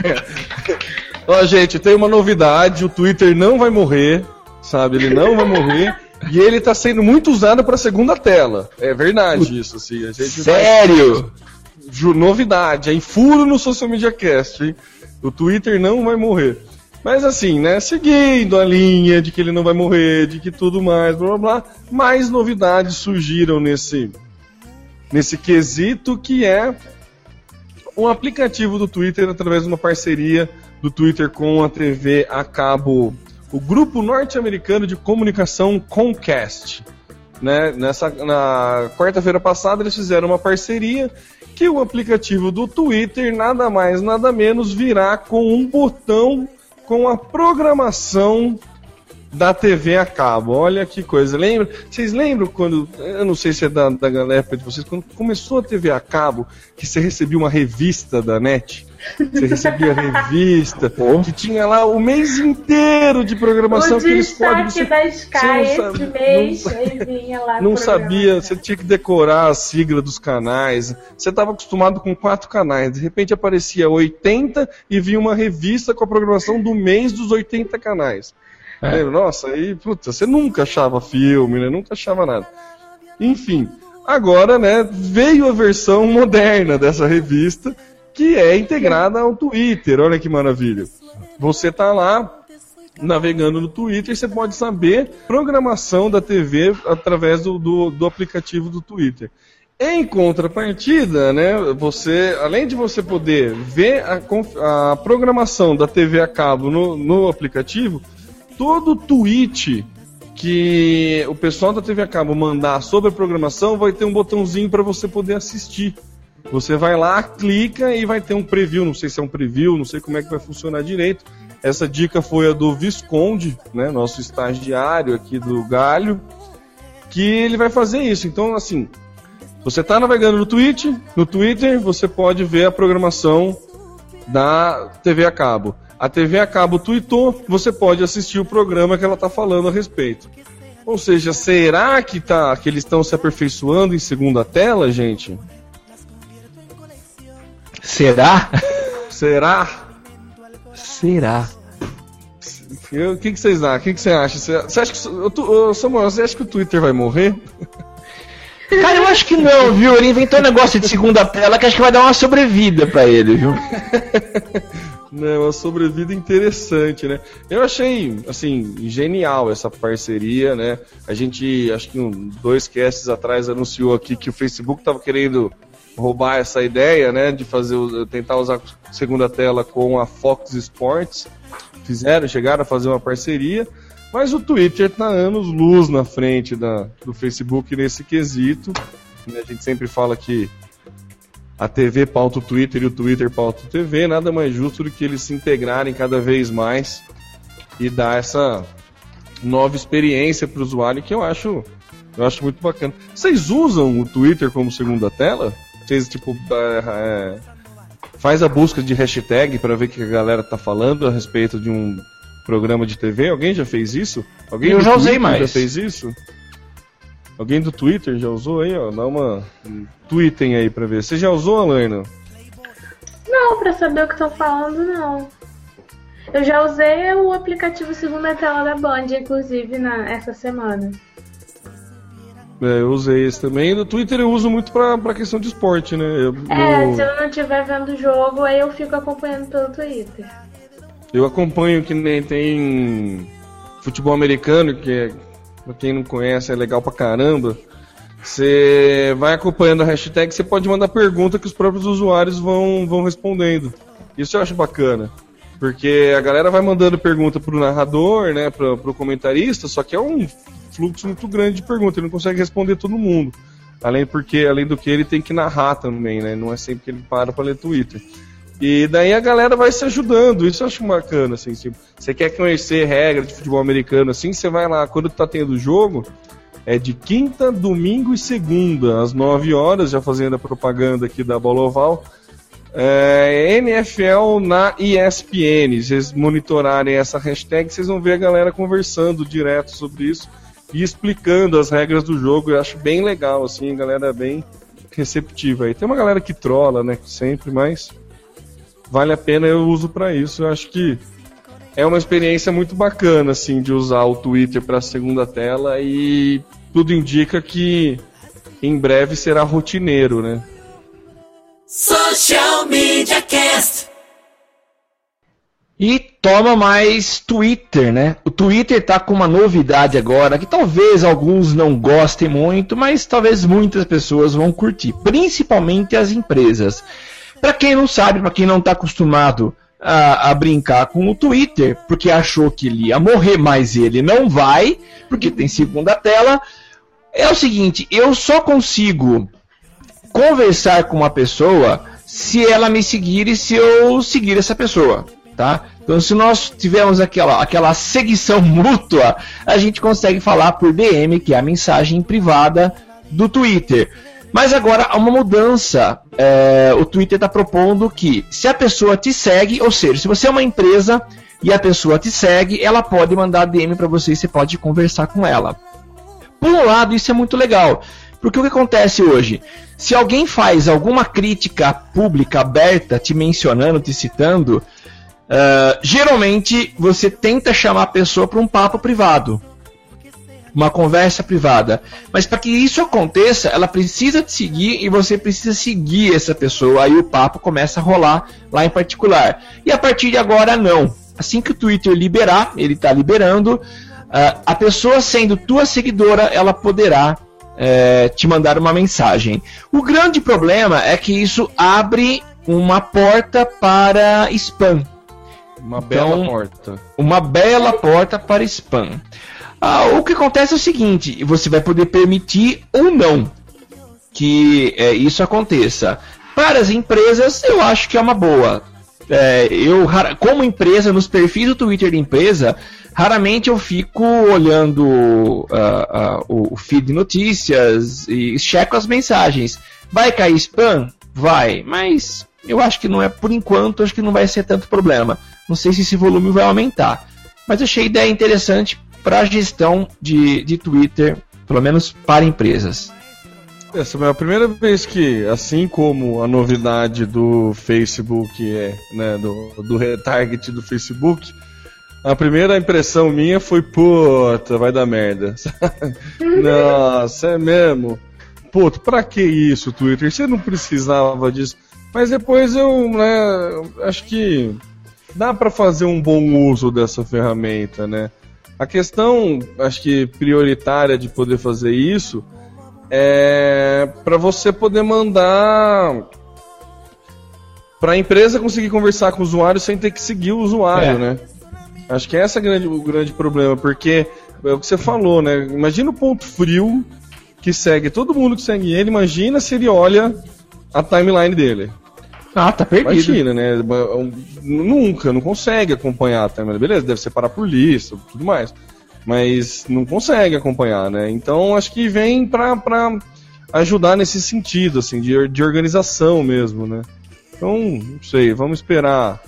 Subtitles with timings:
[0.09, 0.77] é.
[1.27, 4.25] Ó, gente, tem uma novidade: o Twitter não vai morrer,
[4.61, 4.97] sabe?
[4.97, 5.95] Ele não vai morrer.
[6.31, 8.69] E ele tá sendo muito usado para segunda tela.
[8.79, 10.03] É verdade isso, assim.
[10.07, 11.31] A gente Sério?
[11.91, 14.75] Ju, novidade, aí furo no Social Media Cast, hein?
[15.21, 16.57] O Twitter não vai morrer.
[17.07, 20.81] Mas assim, né, seguindo a linha de que ele não vai morrer, de que tudo
[20.81, 24.11] mais, blá blá blá, mais novidades surgiram nesse,
[25.09, 26.75] nesse quesito que é
[27.95, 30.49] um aplicativo do Twitter através de uma parceria
[30.81, 33.15] do Twitter com a TV a cabo,
[33.53, 36.83] o grupo norte-americano de comunicação Comcast.
[37.41, 37.71] Né?
[37.71, 41.09] Nessa, na quarta-feira passada eles fizeram uma parceria
[41.55, 46.49] que o aplicativo do Twitter nada mais nada menos virá com um botão
[46.87, 48.57] com a programação
[49.31, 50.53] da TV a cabo.
[50.53, 51.37] Olha que coisa.
[51.37, 51.69] Lembra?
[51.91, 52.87] Vocês lembram quando.
[52.97, 55.99] Eu não sei se é da, da galera de vocês, quando começou a TV a
[55.99, 58.87] cabo, que você recebia uma revista da NET?
[59.31, 60.91] Você recebia revista,
[61.23, 64.65] que tinha lá o mês inteiro de programação o que eles podem.
[64.69, 68.77] Você, da Sky você esse sabe- mês, não- aí vinha lá Não sabia, você tinha
[68.77, 70.95] que decorar a sigla dos canais.
[71.17, 72.91] Você estava acostumado com quatro canais.
[72.93, 77.77] De repente aparecia 80 e vinha uma revista com a programação do mês dos 80
[77.79, 78.33] canais.
[78.81, 79.03] É.
[79.03, 81.69] Nossa, aí, puta, você nunca achava filme, né?
[81.69, 82.47] Nunca achava nada.
[83.19, 83.67] Enfim,
[84.05, 87.75] agora, né, veio a versão moderna dessa revista,
[88.17, 89.99] que é integrada ao Twitter.
[89.99, 90.85] Olha que maravilha.
[91.37, 92.41] Você tá lá
[92.99, 98.81] navegando no Twitter, você pode saber programação da TV através do, do, do aplicativo do
[98.81, 99.29] Twitter.
[99.79, 104.19] Em contrapartida, né, você, além de você poder ver a,
[104.91, 108.01] a programação da TV a cabo no, no aplicativo,
[108.57, 109.85] todo tweet
[110.33, 114.71] que o pessoal da TV a cabo mandar sobre a programação vai ter um botãozinho
[114.71, 115.93] para você poder assistir.
[116.51, 119.77] Você vai lá, clica e vai ter um preview, não sei se é um preview,
[119.77, 121.25] não sei como é que vai funcionar direito.
[121.61, 126.21] Essa dica foi a do Visconde, né, nosso estagiário aqui do Galho,
[127.09, 128.27] que ele vai fazer isso.
[128.27, 128.87] Então, assim,
[129.63, 130.85] você está navegando no Twitch,
[131.15, 133.57] no Twitter, você pode ver a programação
[134.27, 135.75] da TV a cabo.
[135.99, 139.71] A TV a cabo tweetou, você pode assistir o programa que ela está falando a
[139.71, 140.29] respeito.
[140.85, 145.37] Ou seja, será que, tá, que eles estão se aperfeiçoando em segunda tela, gente?
[147.87, 148.49] Será?
[149.09, 149.67] Será?
[150.75, 151.47] Será?
[152.91, 153.77] Eu- O que, que vocês acham?
[153.77, 154.37] O que, que você acha?
[154.37, 157.33] Você, acha que, ô, tu- Samuel, você acha que o Twitter vai morrer?
[158.69, 159.95] Cara, eu acho que não, viu?
[159.95, 163.05] Ele inventou um negócio de segunda tela que acho que vai dar uma sobrevida pra
[163.05, 163.53] ele, viu?
[165.09, 167.21] Não, uma sobrevida interessante, né?
[167.49, 170.77] Eu achei, assim, genial essa parceria, né?
[171.07, 175.49] A gente, acho que um, dois casts atrás anunciou aqui que o Facebook estava querendo
[175.97, 177.31] roubar essa ideia, né?
[177.31, 177.75] De fazer,
[178.09, 181.27] tentar usar a segunda tela com a Fox Sports.
[181.83, 183.67] Fizeram, chegaram a fazer uma parceria.
[184.13, 188.71] Mas o Twitter tá anos luz na frente da, do Facebook nesse quesito.
[189.27, 190.49] A gente sempre fala que
[191.59, 194.91] a TV pauta o Twitter e o Twitter pauta o TV, nada mais justo do
[194.91, 197.03] que eles se integrarem cada vez mais
[197.79, 198.65] e dar essa
[199.43, 201.63] nova experiência para o usuário que eu acho,
[202.15, 202.93] eu acho muito bacana.
[203.13, 205.53] Vocês usam o Twitter como segunda tela?
[205.87, 207.39] Vocês tipo é, é,
[208.17, 211.57] faz a busca de hashtag para ver o que a galera tá falando a respeito
[211.57, 211.97] de um
[212.45, 213.29] programa de TV?
[213.29, 214.25] Alguém já fez isso?
[214.51, 215.39] Alguém Eu já usei Twitter mais.
[215.39, 216.13] Já fez isso?
[217.37, 218.91] Alguém do Twitter já usou aí, ó?
[218.91, 221.01] Dá uma um tweetem aí pra ver.
[221.01, 222.03] Você já usou, Alaina?
[223.29, 225.29] Não, pra saber o que estão falando, não.
[226.33, 230.91] Eu já usei o aplicativo segunda tela da Band, inclusive, na, essa semana.
[232.61, 233.75] É, eu usei esse também.
[233.75, 236.03] No Twitter eu uso muito pra, pra questão de esporte, né?
[236.05, 239.69] Eu, É, eu- se eu não estiver vendo o jogo, aí eu fico acompanhando pelo
[239.71, 240.25] Twitter.
[241.13, 243.27] eu acompanho que nem tem
[243.81, 245.11] futebol americano, que é,
[245.63, 247.55] pra quem não conhece é legal pra caramba.
[248.23, 253.03] Você vai acompanhando a hashtag, você pode mandar pergunta que os próprios usuários vão, vão
[253.03, 253.73] respondendo.
[254.17, 255.09] Isso eu acho bacana.
[255.59, 259.99] Porque a galera vai mandando pergunta pro narrador, né, pro, pro comentarista, só que é
[259.99, 260.27] um
[260.77, 263.33] fluxo muito grande de perguntas, ele não consegue responder todo mundo.
[263.83, 266.35] Além porque, além do que, ele tem que narrar também, né?
[266.35, 268.01] Não é sempre que ele para pra ler Twitter.
[268.61, 272.29] E daí a galera vai se ajudando, isso eu acho bacana, assim, tipo, você quer
[272.31, 276.03] conhecer regra de futebol americano assim, você vai lá, quando tá tendo jogo,
[276.65, 281.37] é de quinta, domingo e segunda, às 9 horas, já fazendo a propaganda aqui da
[281.37, 282.03] Bola Oval.
[282.73, 285.81] É, NFL na ESPN.
[285.81, 290.27] Vocês monitorarem essa hashtag, vocês vão ver a galera conversando direto sobre isso
[290.73, 292.51] e explicando as regras do jogo.
[292.51, 294.43] Eu acho bem legal, assim, a galera é bem
[294.91, 295.73] receptiva aí.
[295.73, 297.91] Tem uma galera que trola, né, sempre, mas
[298.89, 300.43] vale a pena eu uso pra isso.
[300.43, 300.97] Eu acho que
[301.75, 306.41] é uma experiência muito bacana, assim, de usar o Twitter para segunda tela e
[306.73, 307.99] tudo indica que
[308.61, 310.43] em breve será rotineiro, né?
[311.67, 313.87] Social Media Cast.
[315.79, 318.15] E toma mais Twitter, né?
[318.25, 323.45] O Twitter tá com uma novidade agora que talvez alguns não gostem muito, mas talvez
[323.45, 326.83] muitas pessoas vão curtir, principalmente as empresas.
[327.39, 331.77] Para quem não sabe, para quem não está acostumado a, a, brincar com o Twitter,
[331.87, 336.41] porque achou que ele ia morrer, mas ele não vai, porque tem segunda tela.
[337.13, 339.29] É o seguinte, eu só consigo
[340.11, 345.05] conversar com uma pessoa se ela me seguir e se eu seguir essa pessoa
[345.37, 345.65] tá?
[345.81, 349.15] Então, se nós tivermos aquela, aquela seguição mútua,
[349.45, 352.73] a gente consegue falar por DM, que é a mensagem privada
[353.09, 353.89] do Twitter.
[354.33, 355.99] Mas agora há uma mudança.
[356.17, 360.27] É, o Twitter está propondo que se a pessoa te segue, ou seja, se você
[360.27, 361.01] é uma empresa
[361.41, 365.07] e a pessoa te segue, ela pode mandar DM para você e você pode conversar
[365.07, 365.55] com ela.
[366.39, 367.81] Por um lado, isso é muito legal.
[368.19, 369.41] Porque o que acontece hoje?
[369.77, 374.61] Se alguém faz alguma crítica pública aberta, te mencionando, te citando,
[375.27, 379.41] Uh, geralmente você tenta chamar a pessoa para um papo privado,
[380.55, 381.81] uma conversa privada.
[382.11, 386.85] Mas para que isso aconteça, ela precisa te seguir e você precisa seguir essa pessoa.
[386.85, 389.43] Aí o papo começa a rolar lá em particular.
[389.65, 390.95] E a partir de agora, não.
[391.17, 396.53] Assim que o Twitter liberar, ele está liberando, uh, a pessoa sendo tua seguidora, ela
[396.53, 399.43] poderá uh, te mandar uma mensagem.
[399.71, 404.83] O grande problema é que isso abre uma porta para spam.
[405.59, 406.81] Uma bela então, porta.
[406.97, 409.01] Uma bela porta para spam.
[409.59, 413.31] Ah, o que acontece é o seguinte: você vai poder permitir ou não
[414.17, 415.99] que é, isso aconteça.
[416.35, 418.63] Para as empresas, eu acho que é uma boa.
[419.07, 419.87] É, eu,
[420.19, 422.55] como empresa, nos perfis do Twitter da empresa,
[422.93, 429.59] raramente eu fico olhando uh, uh, o feed de notícias e checo as mensagens.
[429.91, 430.91] Vai cair spam?
[431.13, 434.67] Vai, mas eu acho que não é, por enquanto, acho que não vai ser tanto
[434.67, 435.17] problema.
[435.47, 437.07] Não sei se esse volume vai aumentar.
[437.47, 441.17] Mas achei a ideia interessante para a gestão de, de Twitter,
[441.47, 442.91] pelo menos para empresas.
[443.73, 449.63] Essa é a primeira vez que, assim como a novidade do Facebook é, né, do,
[449.63, 451.31] do retarget do Facebook,
[452.03, 455.35] a primeira impressão minha foi, puta, vai dar merda.
[456.41, 457.99] Nossa, é mesmo.
[458.51, 460.11] Puta, pra que isso, Twitter?
[460.11, 461.55] Você não precisava disso.
[461.93, 464.55] Mas depois eu, né, acho que
[465.17, 468.11] dá para fazer um bom uso dessa ferramenta, né?
[468.59, 472.23] A questão, acho que prioritária de poder fazer isso
[472.89, 476.07] é para você poder mandar
[477.79, 480.97] para a empresa conseguir conversar com o usuário sem ter que seguir o usuário, é.
[480.97, 481.19] né?
[481.89, 484.07] Acho que esse é grande, o grande problema, porque
[484.43, 485.45] é o que você falou, né?
[485.45, 486.83] Imagina o ponto frio
[487.41, 490.15] que segue todo mundo que segue ele, imagina se ele olha
[490.73, 491.71] a timeline dele.
[492.39, 492.93] Ah, tá perdido.
[492.93, 493.53] Imagina, né?
[494.43, 496.59] Nunca, não consegue acompanhar a timeline.
[496.59, 498.53] Beleza, deve separar por lista, tudo mais.
[499.03, 501.09] Mas não consegue acompanhar, né?
[501.09, 502.99] Então acho que vem pra, pra
[503.53, 506.83] ajudar nesse sentido, assim, de, de organização mesmo, né?
[507.35, 509.19] Então, não sei, vamos esperar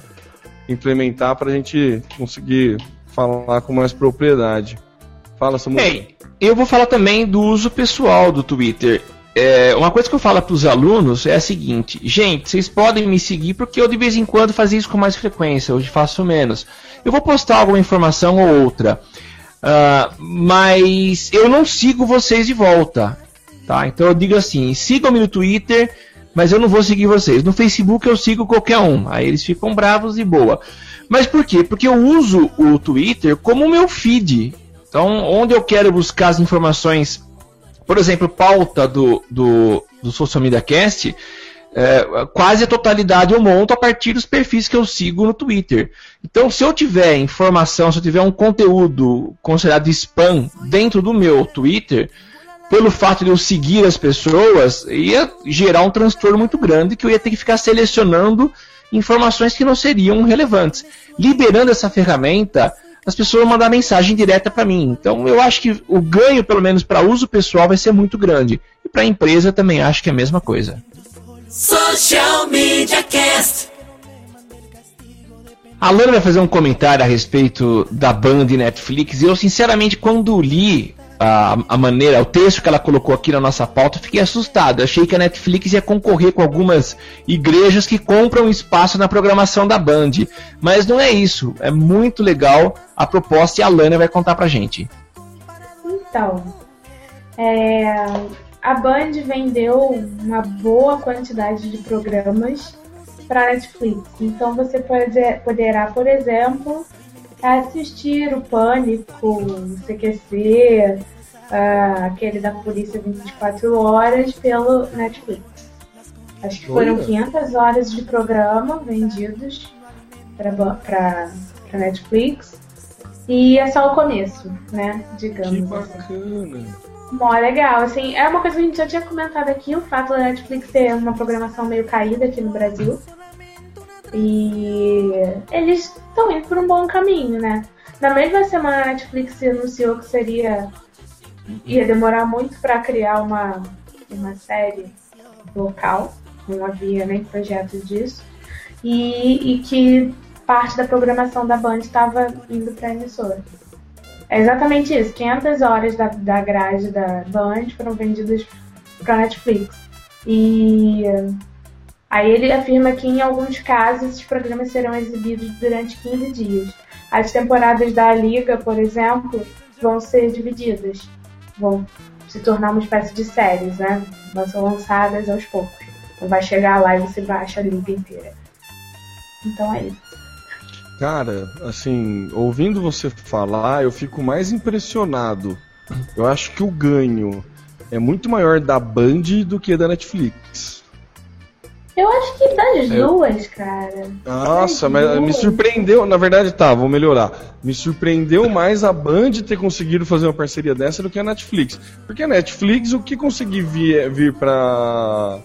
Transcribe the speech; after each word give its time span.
implementar 0.67 1.35
pra 1.35 1.51
gente 1.51 2.03
conseguir 2.15 2.77
falar 3.07 3.61
com 3.61 3.73
mais 3.73 3.91
propriedade. 3.91 4.77
Fala, 5.39 5.57
Samuel. 5.57 5.83
Hey, 5.83 6.15
eu 6.39 6.55
vou 6.55 6.67
falar 6.67 6.85
também 6.85 7.25
do 7.25 7.41
uso 7.41 7.71
pessoal 7.71 8.31
do 8.31 8.43
Twitter. 8.43 9.01
É, 9.35 9.75
uma 9.75 9.91
coisa 9.91 10.09
que 10.09 10.15
eu 10.15 10.19
falo 10.19 10.41
para 10.41 10.53
os 10.53 10.65
alunos 10.65 11.25
é 11.25 11.35
a 11.35 11.39
seguinte: 11.39 11.99
gente, 12.03 12.49
vocês 12.49 12.67
podem 12.67 13.07
me 13.07 13.19
seguir 13.19 13.53
porque 13.53 13.79
eu 13.79 13.87
de 13.87 13.97
vez 13.97 14.15
em 14.15 14.25
quando 14.25 14.53
fazia 14.53 14.79
isso 14.79 14.89
com 14.89 14.97
mais 14.97 15.15
frequência, 15.15 15.73
hoje 15.73 15.89
faço 15.89 16.25
menos. 16.25 16.65
Eu 17.05 17.11
vou 17.11 17.21
postar 17.21 17.57
alguma 17.57 17.79
informação 17.79 18.37
ou 18.37 18.63
outra, 18.63 18.99
uh, 19.63 20.13
mas 20.17 21.29
eu 21.31 21.47
não 21.47 21.63
sigo 21.63 22.05
vocês 22.05 22.47
de 22.47 22.53
volta. 22.53 23.17
Tá? 23.67 23.87
Então 23.87 24.07
eu 24.07 24.13
digo 24.13 24.35
assim: 24.35 24.73
sigam-me 24.73 25.19
no 25.19 25.27
Twitter, 25.27 25.95
mas 26.33 26.51
eu 26.51 26.59
não 26.59 26.67
vou 26.67 26.81
seguir 26.81 27.05
vocês. 27.05 27.43
No 27.43 27.53
Facebook 27.53 28.07
eu 28.07 28.17
sigo 28.17 28.47
qualquer 28.47 28.79
um, 28.79 29.07
aí 29.07 29.27
eles 29.27 29.43
ficam 29.43 29.75
bravos 29.75 30.17
e 30.17 30.23
boa. 30.23 30.59
Mas 31.07 31.25
por 31.25 31.45
quê? 31.45 31.63
Porque 31.63 31.87
eu 31.87 31.95
uso 31.95 32.49
o 32.57 32.77
Twitter 32.77 33.37
como 33.37 33.69
meu 33.69 33.87
feed. 33.87 34.53
Então, 34.87 35.23
onde 35.23 35.53
eu 35.53 35.61
quero 35.61 35.91
buscar 35.91 36.29
as 36.29 36.39
informações 36.39 37.23
por 37.89 37.97
exemplo, 37.97 38.29
pauta 38.29 38.87
do, 38.87 39.23
do, 39.31 39.83
do 40.03 40.11
Social 40.11 40.43
Media 40.43 40.61
Cast, 40.61 41.15
é, 41.73 42.05
quase 42.35 42.63
a 42.63 42.67
totalidade 42.67 43.33
eu 43.33 43.41
monto 43.41 43.73
a 43.73 43.77
partir 43.77 44.13
dos 44.13 44.27
perfis 44.27 44.67
que 44.67 44.75
eu 44.75 44.85
sigo 44.85 45.25
no 45.25 45.33
Twitter. 45.33 45.91
Então, 46.23 46.51
se 46.51 46.63
eu 46.63 46.71
tiver 46.71 47.17
informação, 47.17 47.91
se 47.91 47.97
eu 47.97 48.03
tiver 48.03 48.21
um 48.21 48.31
conteúdo 48.31 49.35
considerado 49.41 49.87
spam 49.87 50.51
dentro 50.69 51.01
do 51.01 51.15
meu 51.15 51.47
Twitter, 51.47 52.11
pelo 52.69 52.91
fato 52.91 53.25
de 53.25 53.31
eu 53.31 53.37
seguir 53.37 53.83
as 53.83 53.97
pessoas, 53.97 54.85
ia 54.87 55.27
gerar 55.47 55.81
um 55.81 55.89
transtorno 55.89 56.37
muito 56.37 56.59
grande 56.59 56.95
que 56.95 57.07
eu 57.07 57.09
ia 57.09 57.17
ter 57.17 57.31
que 57.31 57.37
ficar 57.37 57.57
selecionando 57.57 58.53
informações 58.93 59.57
que 59.57 59.65
não 59.65 59.73
seriam 59.73 60.21
relevantes. 60.21 60.85
Liberando 61.17 61.71
essa 61.71 61.89
ferramenta, 61.89 62.71
as 63.09 63.15
pessoas 63.15 63.43
vão 63.43 63.51
mandar 63.51 63.69
mensagem 63.69 64.15
direta 64.15 64.49
para 64.49 64.63
mim. 64.63 64.95
Então 64.99 65.27
eu 65.27 65.41
acho 65.41 65.61
que 65.61 65.81
o 65.87 65.99
ganho, 65.99 66.43
pelo 66.43 66.61
menos 66.61 66.83
para 66.83 67.01
uso 67.01 67.27
pessoal, 67.27 67.67
vai 67.67 67.75
ser 67.75 67.91
muito 67.91 68.17
grande. 68.17 68.61
E 68.85 68.89
para 68.89 69.01
a 69.01 69.05
empresa 69.05 69.51
também 69.51 69.81
acho 69.81 70.01
que 70.01 70.09
é 70.09 70.11
a 70.11 70.15
mesma 70.15 70.39
coisa. 70.39 70.81
Social 71.49 72.47
Media 72.47 73.01
Cast. 73.03 73.69
A 75.81 75.91
Lana 75.91 76.11
vai 76.11 76.21
fazer 76.21 76.39
um 76.39 76.47
comentário 76.47 77.03
a 77.03 77.07
respeito 77.07 77.87
da 77.89 78.13
banda 78.13 78.55
Netflix. 78.57 79.21
E 79.21 79.25
eu, 79.25 79.35
sinceramente, 79.35 79.97
quando 79.97 80.41
li 80.41 80.93
a, 81.19 81.57
a, 81.67 81.77
maneira, 81.77 82.21
o 82.21 82.25
texto 82.25 82.61
que 82.61 82.69
ela 82.69 82.79
colocou 82.79 83.13
aqui 83.13 83.31
na 83.31 83.41
nossa 83.41 83.67
pauta, 83.67 83.99
fiquei 83.99 84.21
assustado. 84.21 84.81
Achei 84.81 85.05
que 85.05 85.15
a 85.15 85.19
Netflix 85.19 85.73
ia 85.73 85.81
concorrer 85.81 86.31
com 86.31 86.41
algumas 86.41 86.95
igrejas 87.27 87.85
que 87.85 87.99
compram 87.99 88.49
espaço 88.49 88.97
na 88.97 89.07
programação 89.07 89.67
da 89.67 89.77
Band. 89.77 90.11
Mas 90.61 90.87
não 90.87 90.99
é 90.99 91.09
isso. 91.09 91.53
É 91.59 91.69
muito 91.69 92.23
legal 92.23 92.75
a 92.95 93.05
proposta 93.05 93.59
e 93.59 93.63
a 93.63 93.67
Lana 93.67 93.97
vai 93.97 94.07
contar 94.07 94.35
pra 94.35 94.47
gente. 94.47 94.89
Então, 95.85 96.41
é, 97.37 97.95
a 98.61 98.73
Band 98.75 99.11
vendeu 99.25 100.07
uma 100.21 100.41
boa 100.41 100.99
quantidade 100.99 101.69
de 101.69 101.79
programas 101.79 102.77
para 103.27 103.53
Netflix. 103.53 104.03
Então 104.19 104.55
você 104.55 104.79
pode, 104.79 105.21
poderá, 105.43 105.87
por 105.87 106.07
exemplo, 106.07 106.85
assistir 107.41 108.33
o 108.33 108.41
Pânico, 108.41 109.27
o 109.27 109.77
CQC, 109.85 110.99
uh, 111.51 112.05
aquele 112.05 112.39
da 112.39 112.51
Polícia 112.51 113.01
24 113.01 113.77
Horas, 113.77 114.33
pelo 114.33 114.85
Netflix. 114.87 115.69
Acho 116.43 116.61
que 116.61 116.67
foram 116.67 116.95
Olha. 116.95 117.05
500 117.05 117.55
horas 117.55 117.91
de 117.91 118.03
programa 118.03 118.77
vendidos 118.77 119.73
para 120.37 121.31
Netflix. 121.73 122.57
E 123.27 123.59
é 123.59 123.67
só 123.67 123.91
o 123.91 123.95
começo, 123.95 124.51
né? 124.71 125.03
Digamos. 125.17 125.49
Que 125.49 125.57
assim. 125.57 125.65
bacana. 125.65 126.57
Assim. 126.57 126.89
Mó 127.11 127.31
legal, 127.31 127.81
assim, 127.81 128.15
é 128.15 128.27
uma 128.27 128.39
coisa 128.39 128.57
que 128.57 128.61
a 128.61 128.65
gente 128.65 128.77
já 128.77 128.87
tinha 128.87 129.01
comentado 129.01 129.49
aqui, 129.49 129.75
o 129.75 129.81
fato 129.81 130.09
da 130.09 130.19
Netflix 130.19 130.69
ter 130.69 130.93
uma 130.93 131.13
programação 131.13 131.65
meio 131.65 131.83
caída 131.85 132.25
aqui 132.25 132.39
no 132.39 132.51
Brasil. 132.51 132.99
E 134.13 135.11
eles 135.51 135.95
estão 135.95 136.31
indo 136.31 136.47
por 136.47 136.57
um 136.57 136.67
bom 136.67 136.87
caminho, 136.87 137.39
né? 137.39 137.63
Na 138.01 138.13
mesma 138.13 138.43
semana 138.45 138.83
a 138.83 138.85
Netflix 138.87 139.41
anunciou 139.43 139.97
que 139.97 140.05
seria. 140.05 140.69
ia 141.65 141.85
demorar 141.85 142.25
muito 142.25 142.59
para 142.59 142.79
criar 142.79 143.21
uma, 143.21 143.61
uma 144.09 144.35
série 144.35 144.93
local, 145.55 146.13
não 146.47 146.65
havia 146.65 147.05
nem 147.05 147.23
projeto 147.23 147.77
disso, 147.85 148.23
e, 148.83 149.55
e 149.55 149.59
que 149.59 150.13
parte 150.45 150.77
da 150.77 150.87
programação 150.87 151.45
da 151.45 151.57
Band 151.57 151.79
estava 151.79 152.27
indo 152.49 152.71
para 152.71 152.89
a 152.89 152.93
emissora. 152.93 153.43
É 154.29 154.39
exatamente 154.39 154.93
isso, 154.97 155.13
500 155.13 155.61
horas 155.61 155.95
da, 155.95 156.07
da 156.07 156.41
grade 156.41 156.91
da 156.91 157.23
Band 157.27 157.69
foram 157.75 157.93
vendidas 157.93 158.45
para 159.03 159.17
Netflix. 159.17 159.75
E 160.25 161.03
Aí 162.09 162.31
ele 162.31 162.51
afirma 162.51 162.91
que 162.93 163.07
em 163.07 163.21
alguns 163.21 163.59
casos 163.59 164.09
esses 164.09 164.23
programas 164.23 164.71
serão 164.71 164.95
exibidos 164.95 165.51
durante 165.59 165.95
15 165.97 166.31
dias. 166.31 166.73
As 167.11 167.31
temporadas 167.31 167.93
da 167.93 168.13
Liga, 168.15 168.57
por 168.57 168.79
exemplo, 168.79 169.45
vão 169.79 169.99
ser 169.99 170.31
divididas. 170.31 171.07
Vão 171.57 171.85
se 172.27 172.39
tornar 172.39 172.71
uma 172.71 172.81
espécie 172.81 173.13
de 173.13 173.23
séries, 173.23 173.77
né? 173.77 174.03
Vão 174.33 174.47
ser 174.47 174.57
lançadas 174.57 175.29
aos 175.29 175.45
poucos. 175.45 175.87
Não 176.19 176.27
vai 176.27 176.41
chegar 176.41 176.81
lá 176.81 176.97
e 176.97 177.01
você 177.01 177.21
baixa 177.21 177.59
a 177.59 177.63
Liga 177.63 177.91
inteira. 177.91 178.33
Então 179.45 179.73
é 179.73 179.83
isso. 179.83 180.09
Cara, 180.99 181.47
assim, 181.61 182.29
ouvindo 182.33 182.81
você 182.81 183.09
falar, 183.09 183.83
eu 183.83 183.91
fico 183.91 184.21
mais 184.21 184.51
impressionado. 184.51 185.57
Eu 186.15 186.27
acho 186.27 186.51
que 186.51 186.61
o 186.61 186.69
ganho 186.69 187.43
é 187.89 187.97
muito 187.97 188.29
maior 188.29 188.59
da 188.59 188.79
Band 188.79 189.45
do 189.45 189.59
que 189.59 189.77
da 189.77 189.87
Netflix. 189.87 190.83
Eu 191.99 192.09
acho 192.09 192.37
que 192.37 192.55
das 192.55 192.89
duas, 192.89 193.47
cara. 193.47 194.09
Nossa, 194.25 194.89
das 194.89 194.91
mas 194.91 195.09
duas. 195.09 195.21
me 195.21 195.33
surpreendeu. 195.33 196.05
Na 196.05 196.15
verdade, 196.15 196.53
tá, 196.53 196.73
vou 196.73 196.87
melhorar. 196.87 197.57
Me 197.61 197.73
surpreendeu 197.73 198.47
mais 198.47 198.85
a 198.85 198.93
Band 198.93 199.31
ter 199.45 199.57
conseguido 199.57 200.05
fazer 200.05 200.27
uma 200.27 200.33
parceria 200.33 200.73
dessa 200.73 201.03
do 201.03 201.09
que 201.09 201.19
a 201.19 201.23
Netflix. 201.23 201.77
Porque 202.07 202.23
a 202.23 202.27
Netflix, 202.27 202.93
o 202.93 203.01
que 203.01 203.17
conseguir 203.17 203.63
vir, 203.63 204.09
vir 204.11 204.33
pra, 204.33 205.39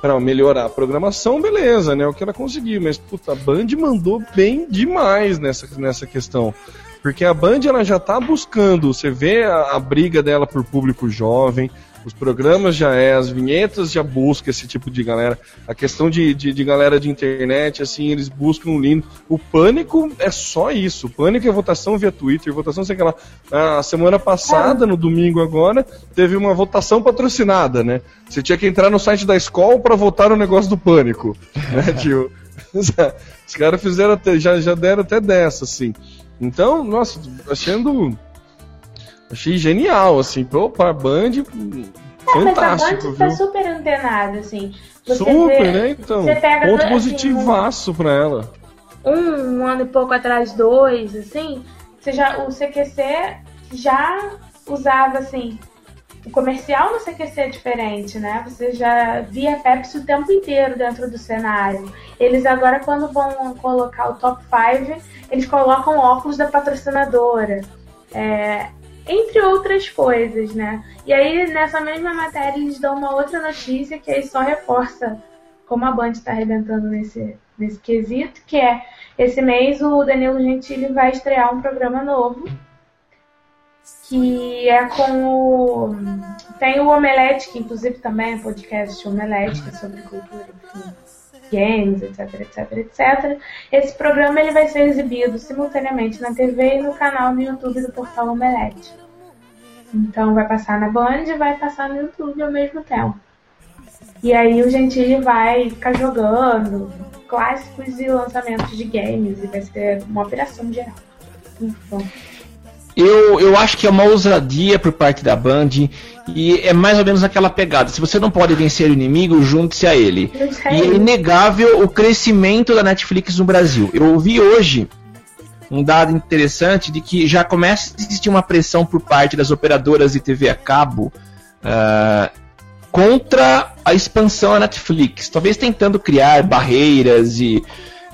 pra 0.00 0.20
melhorar 0.20 0.66
a 0.66 0.70
programação, 0.70 1.42
beleza, 1.42 1.96
né? 1.96 2.06
O 2.06 2.14
que 2.14 2.22
ela 2.22 2.32
conseguiu. 2.32 2.80
Mas, 2.80 2.96
puta, 2.96 3.32
a 3.32 3.34
Band 3.34 3.66
mandou 3.76 4.22
bem 4.36 4.68
demais 4.70 5.40
nessa, 5.40 5.66
nessa 5.76 6.06
questão. 6.06 6.54
Porque 7.02 7.24
a 7.24 7.34
Band 7.34 7.60
ela 7.66 7.82
já 7.82 7.98
tá 7.98 8.20
buscando, 8.20 8.92
você 8.92 9.10
vê 9.10 9.42
a, 9.42 9.72
a 9.72 9.80
briga 9.80 10.22
dela 10.22 10.46
por 10.46 10.62
público 10.62 11.08
jovem, 11.08 11.68
os 12.04 12.12
programas 12.12 12.76
já 12.76 12.94
é, 12.94 13.14
as 13.14 13.28
vinhetas 13.28 13.92
já 13.92 14.02
buscam 14.02 14.50
esse 14.50 14.66
tipo 14.66 14.90
de 14.90 15.02
galera. 15.02 15.38
A 15.66 15.74
questão 15.74 16.08
de, 16.08 16.32
de, 16.34 16.52
de, 16.52 16.64
galera 16.64 16.98
de 16.98 17.10
internet, 17.10 17.82
assim, 17.82 18.08
eles 18.08 18.28
buscam 18.28 18.70
um 18.70 18.80
lindo. 18.80 19.06
O 19.28 19.38
pânico 19.38 20.10
é 20.18 20.30
só 20.30 20.70
isso. 20.70 21.06
O 21.06 21.10
pânico 21.10 21.46
é 21.46 21.50
votação 21.50 21.98
via 21.98 22.10
Twitter, 22.10 22.52
votação 22.52 22.84
sei 22.84 22.96
lá. 22.96 23.14
A 23.50 23.82
semana 23.82 24.18
passada, 24.18 24.86
no 24.86 24.96
domingo 24.96 25.40
agora, 25.40 25.86
teve 26.14 26.36
uma 26.36 26.54
votação 26.54 27.02
patrocinada, 27.02 27.84
né? 27.84 28.00
Você 28.28 28.42
tinha 28.42 28.56
que 28.56 28.66
entrar 28.66 28.90
no 28.90 28.98
site 28.98 29.26
da 29.26 29.36
escola 29.36 29.78
para 29.78 29.94
votar 29.94 30.30
no 30.30 30.36
negócio 30.36 30.70
do 30.70 30.78
pânico. 30.78 31.36
né, 31.72 31.92
tio? 31.92 32.30
Os 32.72 33.54
caras 33.56 33.80
fizeram 33.80 34.12
até, 34.12 34.38
já, 34.38 34.60
já 34.60 34.74
deram 34.74 35.02
até 35.02 35.20
dessa, 35.20 35.64
assim. 35.64 35.92
Então, 36.40 36.82
nossa, 36.82 37.20
achando 37.50 38.16
Achei 39.30 39.56
genial, 39.56 40.18
assim. 40.18 40.46
Opa, 40.52 40.92
Band. 40.92 41.30
É, 41.38 42.32
fantástico, 42.32 43.04
mas 43.04 43.04
a 43.04 43.10
Band 43.10 43.16
tá 43.16 43.30
super 43.30 43.66
antenada, 43.66 44.38
assim. 44.38 44.74
Você 45.06 45.16
super, 45.16 45.62
vê, 45.62 45.72
né? 45.72 45.90
Então. 45.90 46.24
Ponto 46.24 46.82
assim, 46.82 46.88
positivaço 46.88 47.90
um, 47.90 47.94
pra 47.94 48.12
ela. 48.12 48.52
Um, 49.04 49.60
um 49.60 49.66
ano 49.66 49.82
e 49.82 49.86
pouco 49.86 50.12
atrás, 50.12 50.52
dois, 50.52 51.14
assim. 51.14 51.64
Você 52.00 52.12
já, 52.12 52.38
o 52.44 52.48
CQC 52.48 53.36
já 53.72 54.30
usava, 54.66 55.18
assim. 55.18 55.58
O 56.26 56.30
comercial 56.30 56.92
no 56.92 56.98
CQC 56.98 57.40
é 57.40 57.48
diferente, 57.48 58.18
né? 58.18 58.44
Você 58.46 58.72
já 58.72 59.22
via 59.22 59.58
Pepsi 59.58 59.98
o 59.98 60.04
tempo 60.04 60.30
inteiro 60.30 60.76
dentro 60.76 61.10
do 61.10 61.16
cenário. 61.16 61.90
Eles 62.18 62.44
agora, 62.44 62.80
quando 62.80 63.10
vão 63.10 63.54
colocar 63.54 64.10
o 64.10 64.14
top 64.14 64.42
5, 64.44 65.00
eles 65.30 65.46
colocam 65.46 65.96
óculos 65.96 66.36
da 66.36 66.46
patrocinadora. 66.46 67.62
É, 68.12 68.66
entre 69.10 69.40
outras 69.42 69.88
coisas, 69.88 70.54
né? 70.54 70.84
E 71.04 71.12
aí, 71.12 71.52
nessa 71.52 71.80
mesma 71.80 72.14
matéria, 72.14 72.58
eles 72.58 72.78
dão 72.78 72.96
uma 72.96 73.14
outra 73.14 73.40
notícia 73.40 73.98
que 73.98 74.10
aí 74.10 74.22
só 74.22 74.40
reforça 74.40 75.20
como 75.66 75.84
a 75.84 75.92
Band 75.92 76.10
está 76.10 76.32
arrebentando 76.32 76.88
nesse, 76.88 77.36
nesse 77.58 77.78
quesito, 77.78 78.40
que 78.46 78.56
é 78.56 78.84
esse 79.18 79.40
mês 79.42 79.80
o 79.82 80.04
Danilo 80.04 80.40
Gentili 80.40 80.92
vai 80.92 81.10
estrear 81.10 81.54
um 81.54 81.60
programa 81.60 82.02
novo, 82.02 82.44
que 84.08 84.68
é 84.68 84.88
com 84.88 85.24
o... 85.24 85.96
Tem 86.58 86.80
o 86.80 86.88
Omelete, 86.88 87.50
que 87.50 87.58
inclusive 87.58 87.98
também 87.98 88.34
é 88.34 88.38
podcast 88.38 89.06
Omelete, 89.08 89.62
que 89.62 89.68
é 89.68 89.72
sobre 89.72 90.02
cultura, 90.02 90.48
enfim 90.64 90.94
games, 91.50 92.02
etc, 92.02 92.40
etc, 92.40 92.72
etc. 92.78 93.40
Esse 93.70 93.94
programa 93.94 94.40
ele 94.40 94.52
vai 94.52 94.68
ser 94.68 94.88
exibido 94.88 95.38
simultaneamente 95.38 96.20
na 96.20 96.32
TV 96.32 96.76
e 96.76 96.82
no 96.82 96.94
canal 96.94 97.34
no 97.34 97.42
YouTube 97.42 97.80
do 97.82 97.92
Portal 97.92 98.28
Omelete. 98.28 98.99
Então 99.92 100.34
vai 100.34 100.46
passar 100.46 100.80
na 100.80 100.88
Band 100.88 101.24
e 101.26 101.36
vai 101.36 101.56
passar 101.56 101.88
no 101.88 101.96
YouTube 101.96 102.42
ao 102.42 102.50
mesmo 102.50 102.82
tempo. 102.82 103.18
E 104.22 104.32
aí 104.32 104.62
o 104.62 104.70
Gentili 104.70 105.16
vai 105.16 105.70
ficar 105.70 105.96
jogando 105.96 106.92
clássicos 107.26 107.98
e 107.98 108.08
lançamentos 108.08 108.76
de 108.76 108.84
games 108.84 109.42
e 109.42 109.46
vai 109.46 109.62
ser 109.62 110.02
uma 110.08 110.22
operação 110.22 110.72
geral. 110.72 110.94
Então. 111.60 112.02
Eu, 112.96 113.40
eu 113.40 113.56
acho 113.56 113.76
que 113.78 113.86
é 113.86 113.90
uma 113.90 114.02
ousadia 114.02 114.78
por 114.78 114.92
parte 114.92 115.24
da 115.24 115.34
Band 115.36 115.70
e 116.28 116.60
é 116.60 116.72
mais 116.72 116.98
ou 116.98 117.04
menos 117.04 117.24
aquela 117.24 117.48
pegada. 117.48 117.88
Se 117.88 118.00
você 118.00 118.18
não 118.18 118.30
pode 118.30 118.54
vencer 118.54 118.90
o 118.90 118.92
inimigo, 118.92 119.42
junte-se 119.42 119.86
a 119.86 119.96
ele. 119.96 120.30
E 120.70 120.80
é 120.82 120.86
inegável 120.86 121.82
o 121.82 121.88
crescimento 121.88 122.74
da 122.74 122.82
Netflix 122.82 123.38
no 123.38 123.44
Brasil. 123.44 123.88
Eu 123.94 124.12
ouvi 124.12 124.40
hoje 124.40 124.88
um 125.70 125.82
dado 125.82 126.16
interessante 126.16 126.90
de 126.90 127.00
que 127.00 127.26
já 127.26 127.44
começa 127.44 127.94
a 127.96 128.02
existir 128.02 128.28
uma 128.28 128.42
pressão 128.42 128.84
por 128.84 129.00
parte 129.00 129.36
das 129.36 129.50
operadoras 129.50 130.12
de 130.12 130.20
TV 130.20 130.48
a 130.48 130.54
cabo 130.54 131.12
uh, 131.62 132.30
contra 132.90 133.72
a 133.84 133.94
expansão 133.94 134.54
da 134.54 134.60
Netflix. 134.60 135.28
Talvez 135.28 135.56
tentando 135.56 135.98
criar 135.98 136.42
barreiras 136.42 137.38
e 137.38 137.62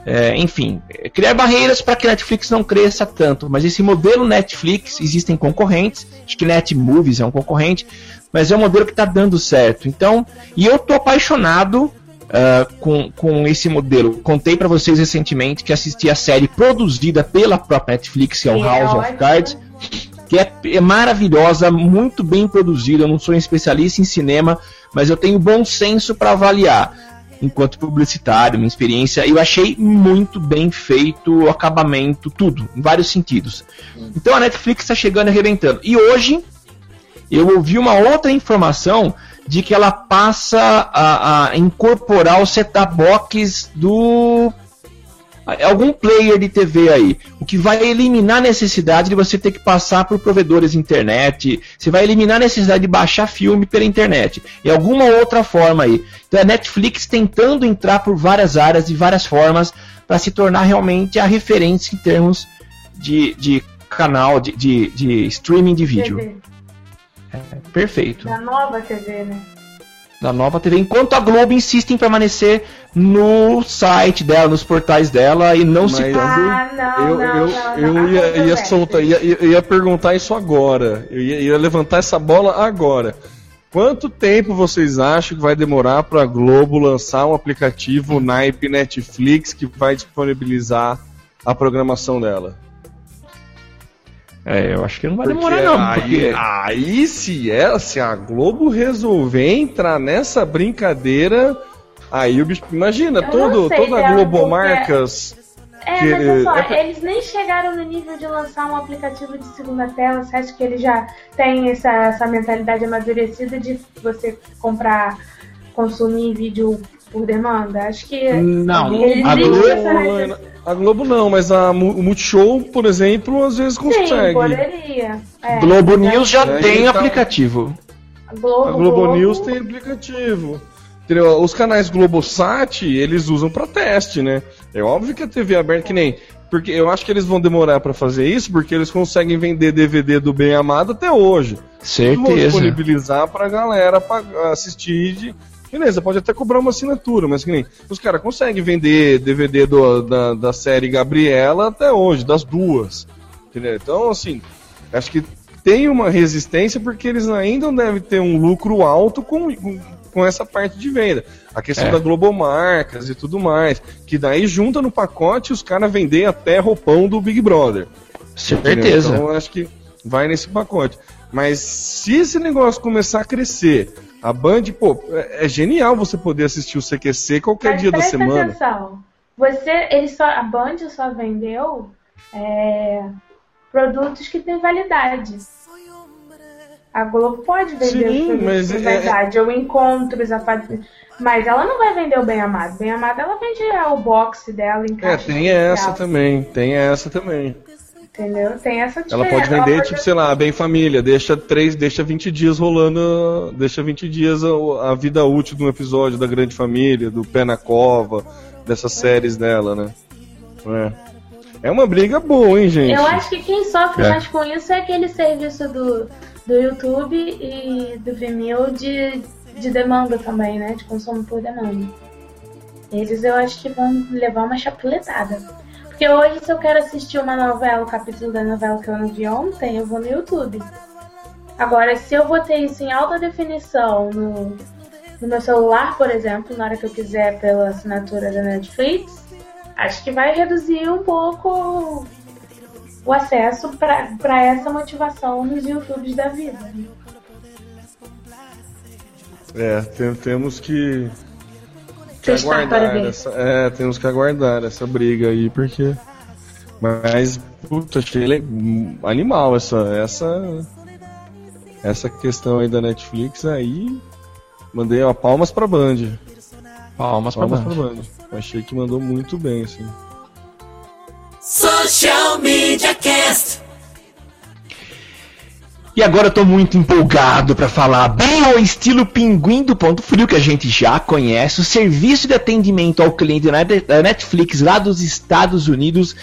é, 0.09 0.37
enfim, 0.37 0.81
criar 1.12 1.35
barreiras 1.35 1.83
para 1.83 1.97
que 1.97 2.07
a 2.07 2.11
Netflix 2.11 2.49
não 2.49 2.62
cresça 2.62 3.05
tanto. 3.05 3.51
Mas 3.51 3.65
esse 3.65 3.83
modelo 3.83 4.24
Netflix, 4.24 5.01
existem 5.01 5.37
concorrentes, 5.37 6.07
acho 6.24 6.39
que 6.39 6.45
Netmovies 6.45 7.19
é 7.19 7.27
um 7.27 7.31
concorrente, 7.33 7.85
mas 8.33 8.53
é 8.53 8.57
um 8.57 8.61
modelo 8.61 8.85
que 8.87 8.93
está 8.93 9.05
dando 9.05 9.37
certo. 9.37 9.89
Então, 9.89 10.24
e 10.57 10.65
eu 10.65 10.78
tô 10.78 10.95
apaixonado 10.95 11.93
uh, 12.27 12.73
com, 12.77 13.11
com 13.12 13.47
esse 13.47 13.69
modelo. 13.69 14.19
Contei 14.19 14.57
para 14.57 14.69
vocês 14.69 14.98
recentemente 14.98 15.65
que 15.65 15.73
assisti 15.73 16.11
a 16.11 16.15
série 16.15 16.48
produzida 16.48 17.24
pela 17.24 17.59
própria 17.59 17.97
Netflix, 17.97 18.43
que 18.43 18.48
é 18.48 18.53
o 18.53 18.62
House 18.62 18.94
of 18.94 19.12
Cards, 19.15 19.57
que 20.28 20.39
é, 20.39 20.53
é 20.65 20.81
maravilhosa, 20.81 21.70
muito 21.70 22.23
bem 22.24 22.48
produzida. 22.48 23.05
Eu 23.05 23.09
não 23.09 23.19
sou 23.19 23.35
um 23.35 23.39
especialista 23.39 24.01
em 24.01 24.05
cinema, 24.05 24.59
mas 24.94 25.11
eu 25.11 25.16
tenho 25.16 25.39
bom 25.39 25.65
senso 25.65 26.15
para 26.15 26.32
avaliar 26.32 27.07
enquanto 27.40 27.78
publicitário, 27.78 28.59
minha 28.59 28.69
experiência, 28.69 29.27
eu 29.27 29.39
achei 29.39 29.77
muito 29.78 30.40
bem 30.40 30.70
feito 30.70 31.44
o 31.44 31.51
acabamento, 31.51 32.31
tudo, 32.31 32.69
em 32.74 32.81
vários 32.81 33.09
sentidos. 33.11 33.65
Então 34.16 34.35
a 34.35 34.40
Netflix 34.40 34.85
está 34.85 34.94
chegando 34.94 35.28
e 35.28 35.31
arrebentando. 35.31 35.81
E 35.82 35.97
hoje, 35.97 36.43
eu 37.31 37.57
ouvi 37.57 37.78
uma 37.78 37.94
outra 37.94 38.31
informação 38.31 39.15
de 39.47 39.62
que 39.62 39.74
ela 39.74 39.90
passa 39.90 40.60
a, 40.93 41.51
a 41.51 41.56
incorporar 41.56 42.43
o 42.43 42.47
set-top 42.47 42.94
box 42.94 43.70
do 43.74 44.52
algum 45.64 45.93
player 45.93 46.39
de 46.39 46.48
TV 46.48 46.93
aí, 46.93 47.16
o 47.39 47.47
que 47.47 47.56
vai 47.56 47.89
eliminar 47.89 48.39
a 48.39 48.40
necessidade 48.40 49.09
de 49.09 49.14
você 49.14 49.39
ter 49.39 49.52
que 49.52 49.60
passar 49.60 50.05
por 50.05 50.18
provedores 50.18 50.73
de 50.73 50.78
internet, 50.78 51.60
você 51.78 51.89
vai 51.89 52.02
eliminar 52.02 52.36
a 52.36 52.40
necessidade 52.40 52.81
de 52.81 52.89
baixar 52.89 53.28
filme 53.28 53.64
pela 53.64 53.85
internet, 53.85 54.43
e 54.64 54.70
alguma 54.70 55.05
outra 55.05 55.44
forma 55.44 55.85
aí. 55.85 56.05
Então 56.27 56.40
a 56.40 56.44
Netflix 56.44 57.06
tentando 57.06 57.64
entrar 57.64 58.01
por 58.01 58.16
várias 58.16 58.56
áreas 58.56 58.90
e 58.90 58.94
várias 58.94 59.24
formas 59.24 59.73
para 60.06 60.18
se 60.18 60.32
tornar 60.32 60.62
realmente 60.62 61.18
a 61.18 61.27
referência 61.27 61.94
em 61.94 61.98
termos 61.98 62.47
de, 62.94 63.35
de 63.35 63.62
canal, 63.89 64.40
de, 64.40 64.52
de, 64.52 64.90
de 64.90 65.27
streaming 65.27 65.74
de 65.77 65.86
vídeo. 65.86 66.40
É, 67.32 67.39
perfeito. 67.73 68.27
Da 68.27 68.40
nova 68.40 68.81
TV, 68.81 69.24
né? 69.24 69.40
Da 70.20 70.32
nova 70.32 70.59
TV, 70.59 70.78
enquanto 70.78 71.12
a 71.12 71.20
Globo 71.20 71.53
insiste 71.53 71.90
em 71.90 71.98
permanecer 71.98 72.65
no 72.94 73.62
site 73.62 74.24
dela, 74.24 74.48
nos 74.48 74.65
portais 74.65 75.11
dela 75.11 75.55
e 75.55 75.62
não 75.62 75.82
Mas 75.82 75.97
se. 75.97 76.03
Ah, 76.05 76.70
não, 76.74 77.09
eu, 77.09 77.19
não, 77.19 77.27
eu, 77.27 77.47
não, 77.47 77.78
eu 77.78 77.94
não. 77.94 78.09
ia, 78.09 78.24
A 78.24 78.47
ia 78.47 78.57
soltar, 78.57 79.05
ia, 79.05 79.23
ia 79.23 79.44
ia 79.44 79.62
perguntar 79.62 80.15
isso 80.15 80.35
agora. 80.35 81.07
Eu 81.11 81.20
ia, 81.20 81.40
ia 81.40 81.59
levantar 81.59 81.98
essa 81.98 82.19
bola 82.19 82.65
agora. 82.65 83.15
Quanto 83.70 84.09
tempo 84.09 84.55
vocês 84.55 84.98
acham 84.98 85.36
que 85.36 85.43
vai 85.43 85.55
demorar 85.55 86.03
para 86.05 86.23
a 86.23 86.27
Globo 86.27 86.78
lançar 86.78 87.27
um 87.27 87.35
aplicativo 87.35 88.19
naipe 88.19 88.70
Netflix 88.70 89.53
que 89.53 89.66
vai 89.66 89.94
disponibilizar 89.94 90.98
a 91.44 91.55
programação 91.55 92.19
dela? 92.19 92.57
É, 94.48 94.74
eu 94.74 94.85
acho 94.85 95.01
que 95.01 95.09
não 95.09 95.16
vai 95.16 95.27
Porque 95.27 95.39
demorar, 95.40 95.62
não. 95.62 95.77
Aí, 95.85 96.01
Porque... 96.01 96.32
aí 96.39 97.06
se, 97.09 97.51
é, 97.51 97.77
se 97.81 97.98
a 97.98 98.14
Globo 98.14 98.68
resolver 98.68 99.44
entrar 99.52 99.98
nessa 99.98 100.47
brincadeira, 100.47 101.60
aí 102.12 102.40
o 102.40 102.47
bicho. 102.47 102.62
Imagina, 102.70 103.18
Eu 103.20 103.31
todo, 103.31 103.68
toda 103.68 103.98
a 104.06 104.12
Globo 104.12 104.31
porque- 104.39 104.51
Marcas. 104.51 105.36
É, 105.85 105.98
que- 105.98 106.10
mas 106.12 106.28
olha 106.28 106.43
só, 106.44 106.74
é 106.74 106.85
eles 106.85 107.02
nem 107.02 107.23
chegaram 107.23 107.77
no 107.77 107.82
nível 107.85 108.16
de 108.18 108.27
lançar 108.27 108.70
um 108.70 108.77
aplicativo 108.77 109.36
de 109.36 109.44
segunda 109.56 109.89
tela. 109.89 110.23
Você 110.23 110.36
acha 110.36 110.52
que 110.52 110.62
ele 110.62 110.78
já 110.78 111.06
tem 111.36 111.68
essa, 111.70 111.90
essa 111.90 112.27
mentalidade 112.27 112.85
amadurecida 112.85 113.59
de 113.59 113.78
você 114.02 114.39
comprar, 114.60 115.16
consumir 115.74 116.35
vídeo 116.35 116.81
por 117.11 117.24
demanda? 117.27 117.81
Acho 117.89 118.07
que. 118.07 118.33
Não, 118.33 118.95
Eles 118.95 119.24
a 119.24 119.35
Globo- 119.37 119.57
necessidade. 119.57 120.35
A 120.66 120.74
Globo 120.74 121.05
não, 121.05 121.31
mas 121.31 121.53
a, 121.53 121.70
o 121.70 122.03
Multishow, 122.03 122.61
por 122.61 122.87
exemplo, 122.87 123.45
às 123.45 123.57
vezes 123.59 123.74
Sim, 123.78 123.85
consegue. 123.85 124.35
poderia. 124.35 125.20
É, 125.43 125.61
Globo 125.61 125.97
mas 125.97 126.01
News 126.12 126.28
já 126.28 126.43
É, 126.45 126.59
tem 126.59 126.78
então- 126.83 126.91
aplicativo. 126.91 127.73
a 128.27 128.35
Globo, 128.35 128.69
A 128.69 128.73
Globo 128.73 129.15
News 129.16 129.39
tem 129.41 129.59
aplicativo. 129.59 130.61
Entendeu? 131.05 131.41
Os 131.41 131.55
canais 131.55 131.89
Globosat, 131.89 132.83
eles 132.85 133.28
usam 133.28 133.49
pra 133.49 133.65
teste, 133.65 134.20
né? 134.23 134.43
É 134.74 134.83
óbvio 134.83 135.15
que 135.15 135.23
a 135.23 135.28
TV 135.28 135.55
aberta 135.55 135.85
que 135.87 135.93
nem. 135.93 136.16
Porque 136.51 136.73
eu 136.73 136.91
acho 136.91 137.05
que 137.05 137.12
eles 137.12 137.24
vão 137.24 137.41
demorar 137.41 137.78
pra 137.78 137.93
fazer 137.95 138.27
isso, 138.27 138.51
porque 138.51 138.74
eles 138.74 138.91
conseguem 138.91 139.39
vender 139.39 139.70
DVD 139.70 140.19
do 140.19 140.33
Bem 140.33 140.55
Amado 140.57 140.93
até 140.93 141.11
hoje. 141.11 141.55
Vão 141.55 141.62
Certeza. 141.81 142.35
disponibilizar 142.35 143.28
pra 143.28 143.49
galera 143.49 144.01
pa- 144.01 144.23
assistir 144.51 145.12
de. 145.12 145.35
Beleza, 145.70 146.01
pode 146.01 146.18
até 146.18 146.32
cobrar 146.32 146.59
uma 146.60 146.70
assinatura, 146.70 147.26
mas 147.28 147.44
que 147.44 147.51
nem. 147.51 147.66
Os 147.90 147.98
caras 147.98 148.20
conseguem 148.22 148.62
vender 148.62 149.18
DVD 149.18 149.66
do- 149.66 150.02
da, 150.02 150.34
da 150.34 150.52
série 150.52 150.88
Gabriela 150.88 151.68
até 151.68 151.93
hoje, 151.93 152.24
das 152.24 152.44
duas. 152.44 153.06
Entendeu? 153.51 153.74
Então, 153.74 154.10
assim, 154.10 154.40
acho 154.93 155.10
que 155.10 155.22
tem 155.64 155.88
uma 155.88 156.09
resistência 156.10 156.78
porque 156.78 157.09
eles 157.09 157.28
ainda 157.28 157.66
não 157.66 157.74
devem 157.74 158.01
ter 158.01 158.20
um 158.20 158.38
lucro 158.40 158.82
alto 158.82 159.22
com, 159.22 159.55
com, 159.56 159.80
com 160.12 160.24
essa 160.24 160.47
parte 160.47 160.78
de 160.78 160.88
venda. 160.90 161.24
A 161.55 161.60
questão 161.60 161.88
É. 161.88 161.90
da 161.90 161.98
Globomarcas 161.98 163.09
e 163.09 163.14
tudo 163.14 163.40
mais. 163.40 163.82
Que 164.06 164.16
daí 164.16 164.47
junta 164.47 164.80
no 164.80 164.90
pacote 164.90 165.52
os 165.52 165.62
caras 165.62 165.90
vender 165.90 166.26
até 166.26 166.59
roupão 166.60 167.09
do 167.09 167.20
Big 167.20 167.40
Brother. 167.40 167.88
Certeza. 168.36 169.14
Então 169.14 169.28
acho 169.30 169.51
que 169.51 169.68
vai 170.05 170.28
nesse 170.28 170.48
pacote. 170.48 170.98
Mas 171.32 171.59
se 171.59 172.14
esse 172.16 172.38
negócio 172.38 172.80
começar 172.80 173.22
a 173.22 173.24
crescer, 173.24 173.93
a 174.28 174.32
Band, 174.32 174.62
pô, 174.78 175.05
é, 175.11 175.44
é 175.44 175.48
genial 175.48 175.94
você 175.94 176.16
poder 176.19 176.44
assistir 176.44 176.78
o 176.78 176.82
CQC 176.82 177.40
qualquer 177.40 177.73
Mas 177.73 177.81
dia 177.82 177.93
da 177.93 178.01
semana. 178.01 178.43
atenção. 178.51 179.05
Você, 179.39 179.70
ele 179.90 180.09
só, 180.09 180.24
a 180.24 180.43
Band 180.43 180.78
só 180.90 181.11
vendeu 181.11 181.90
é, 182.32 183.05
produtos 183.70 184.27
que 184.28 184.40
têm 184.40 184.59
validade. 184.59 185.39
A 186.93 187.05
Globo 187.05 187.43
pode 187.43 187.77
vender 187.77 188.09
Sim, 188.09 188.20
os 188.23 188.27
produtos 188.27 188.43
mas 188.44 188.73
com 188.73 188.78
é- 188.78 188.81
validade, 188.94 189.39
ou 189.39 189.51
encontros, 189.51 190.32
a 190.32 190.40
fa- 190.40 190.62
mas 191.20 191.47
ela 191.47 191.66
não 191.66 191.77
vai 191.78 191.94
vender 191.94 192.19
o 192.19 192.24
Bem 192.24 192.40
Amado. 192.40 192.78
Bem 192.78 192.90
Amado 192.90 193.20
ela 193.20 193.36
vende 193.39 193.62
é, 193.62 193.86
o 193.89 193.98
box 193.98 194.51
dela 194.51 194.86
em 194.86 194.94
É, 194.94 194.97
caixa 194.97 195.27
tem 195.27 195.51
essa 195.51 195.93
também, 195.93 196.43
tem 196.43 196.73
essa 196.74 197.11
também. 197.11 197.55
Entendeu? 198.18 198.59
Tem 198.59 198.80
essa 198.80 199.01
Ela 199.01 199.24
diferença. 199.24 199.30
pode 199.34 199.48
vender, 199.51 199.76
pode- 199.76 199.88
tipo, 199.88 200.01
sei 200.01 200.14
lá, 200.14 200.34
bem 200.34 200.51
família, 200.52 201.02
deixa 201.02 201.36
três, 201.36 201.74
deixa 201.76 202.02
20 202.02 202.30
dias 202.30 202.59
rolando, 202.59 203.52
deixa 203.56 203.82
20 203.82 204.09
dias 204.09 204.43
a, 204.43 204.90
a 204.90 204.94
vida 204.94 205.22
útil 205.24 205.55
de 205.56 205.62
um 205.64 205.68
episódio 205.68 206.16
da 206.18 206.26
Grande 206.26 206.55
Família, 206.55 207.10
do 207.10 207.22
Pé 207.24 207.44
na 207.44 207.56
Cova, 207.59 208.24
dessas 208.66 208.93
séries 208.94 209.36
dela, 209.36 209.74
né? 209.74 209.94
É. 210.66 210.93
É 211.64 211.70
uma 211.70 211.86
briga 211.86 212.18
boa, 212.20 212.60
hein, 212.60 212.68
gente? 212.70 212.93
Eu 212.93 213.06
acho 213.06 213.28
que 213.28 213.43
quem 213.43 213.64
sofre 213.64 214.05
É. 214.05 214.09
mais 214.09 214.26
com 214.26 214.43
isso 214.44 214.72
é 214.72 214.78
aquele 214.78 215.09
serviço 215.09 215.68
do, 215.68 216.09
do 216.47 216.55
YouTube 216.55 217.14
e 217.16 217.98
do 217.98 218.14
Vimeo 218.14 218.70
de, 218.72 219.20
de 219.59 219.70
demanda 219.70 220.16
também, 220.18 220.59
né? 220.59 220.74
De 220.74 220.84
consumo 220.84 221.22
por 221.24 221.43
demanda. 221.43 221.86
Eles 222.93 223.24
eu 223.24 223.34
acho 223.34 223.60
que 223.60 223.68
vão 223.68 224.06
levar 224.10 224.44
uma 224.44 224.56
chapuletada. 224.56 225.38
Porque 225.97 226.10
hoje, 226.10 226.40
se 226.44 226.52
eu 226.52 226.59
quero 226.59 226.78
assistir 226.81 227.18
uma 227.18 227.35
novela, 227.35 227.82
o 227.82 227.86
capítulo 227.86 228.31
da 228.31 228.44
novela 228.44 228.78
que 228.82 228.89
eu 228.89 228.98
não 228.98 229.09
vi 229.09 229.27
ontem, 229.27 229.78
eu 229.78 229.86
vou 229.86 229.98
no 229.98 230.06
YouTube. 230.06 230.62
Agora, 231.59 231.97
se 231.97 232.14
eu 232.14 232.28
vou 232.28 232.39
ter 232.40 232.59
isso 232.59 232.82
em 232.82 232.93
alta 232.93 233.18
definição 233.18 234.10
no, 234.10 234.59
no 235.18 235.27
meu 235.28 235.40
celular, 235.40 235.97
por 235.97 236.10
exemplo, 236.10 236.55
na 236.55 236.66
hora 236.66 236.77
que 236.77 236.85
eu 236.85 236.90
quiser 236.90 237.40
pela 237.40 237.70
assinatura 237.70 238.31
da 238.31 238.43
Netflix, 238.43 239.10
acho 239.74 240.05
que 240.05 240.10
vai 240.10 240.35
reduzir 240.35 240.86
um 240.86 241.02
pouco 241.02 242.06
o 243.06 243.12
acesso 243.14 243.70
para 243.78 244.44
essa 244.44 244.68
motivação 244.68 245.47
nos 245.47 245.64
YouTubes 245.64 246.14
da 246.14 246.28
vida. 246.28 246.59
É, 249.55 249.81
tem- 249.81 250.14
temos 250.14 250.60
que, 250.60 251.10
que 252.27 252.47
aguardar 252.47 252.97
essa, 252.97 253.31
é, 253.31 253.70
temos 253.70 253.98
que 253.98 254.07
aguardar 254.07 254.65
essa 254.65 254.86
briga 254.86 255.28
aí, 255.28 255.48
porque 255.51 255.94
mas 256.81 257.40
puta, 257.69 258.01
achei 258.01 258.44
animal 259.03 259.57
essa 259.57 259.78
essa 259.97 260.66
essa 261.82 262.11
questão 262.11 262.59
aí 262.59 262.69
da 262.69 262.81
Netflix 262.81 263.44
aí. 263.44 264.01
Mandei 264.73 265.03
ó, 265.03 265.15
palmas 265.15 265.51
pra 265.51 265.66
Band. 265.66 266.19
Palmas 266.97 267.35
pra 267.35 267.47
Palmas 267.47 267.65
pra 267.65 267.74
Band. 267.74 267.94
Band. 267.94 268.03
Achei 268.32 268.62
que 268.62 268.74
mandou 268.74 269.01
muito 269.01 269.39
bem, 269.39 269.62
assim. 269.62 269.86
Social 271.40 272.39
Media 272.40 272.94
Cast. 272.94 273.62
E 275.97 276.02
agora 276.02 276.27
eu 276.27 276.31
tô 276.31 276.44
muito 276.44 276.77
empolgado 276.77 277.56
para 277.56 277.70
falar 277.70 278.09
bem 278.09 278.44
ao 278.44 278.59
estilo 278.59 279.06
Pinguim 279.06 279.62
do 279.62 279.74
Ponto 279.74 280.02
Frio, 280.02 280.27
que 280.27 280.36
a 280.36 280.39
gente 280.39 280.68
já 280.68 281.01
conhece, 281.01 281.62
o 281.62 281.64
serviço 281.64 282.28
de 282.28 282.35
atendimento 282.35 283.02
ao 283.02 283.12
cliente 283.12 283.47
da 283.47 283.52
Net- 283.52 283.86
da 283.86 284.02
Netflix 284.02 284.60
lá 284.60 284.78
dos 284.78 285.01
Estados 285.01 285.68
Unidos 285.68 286.14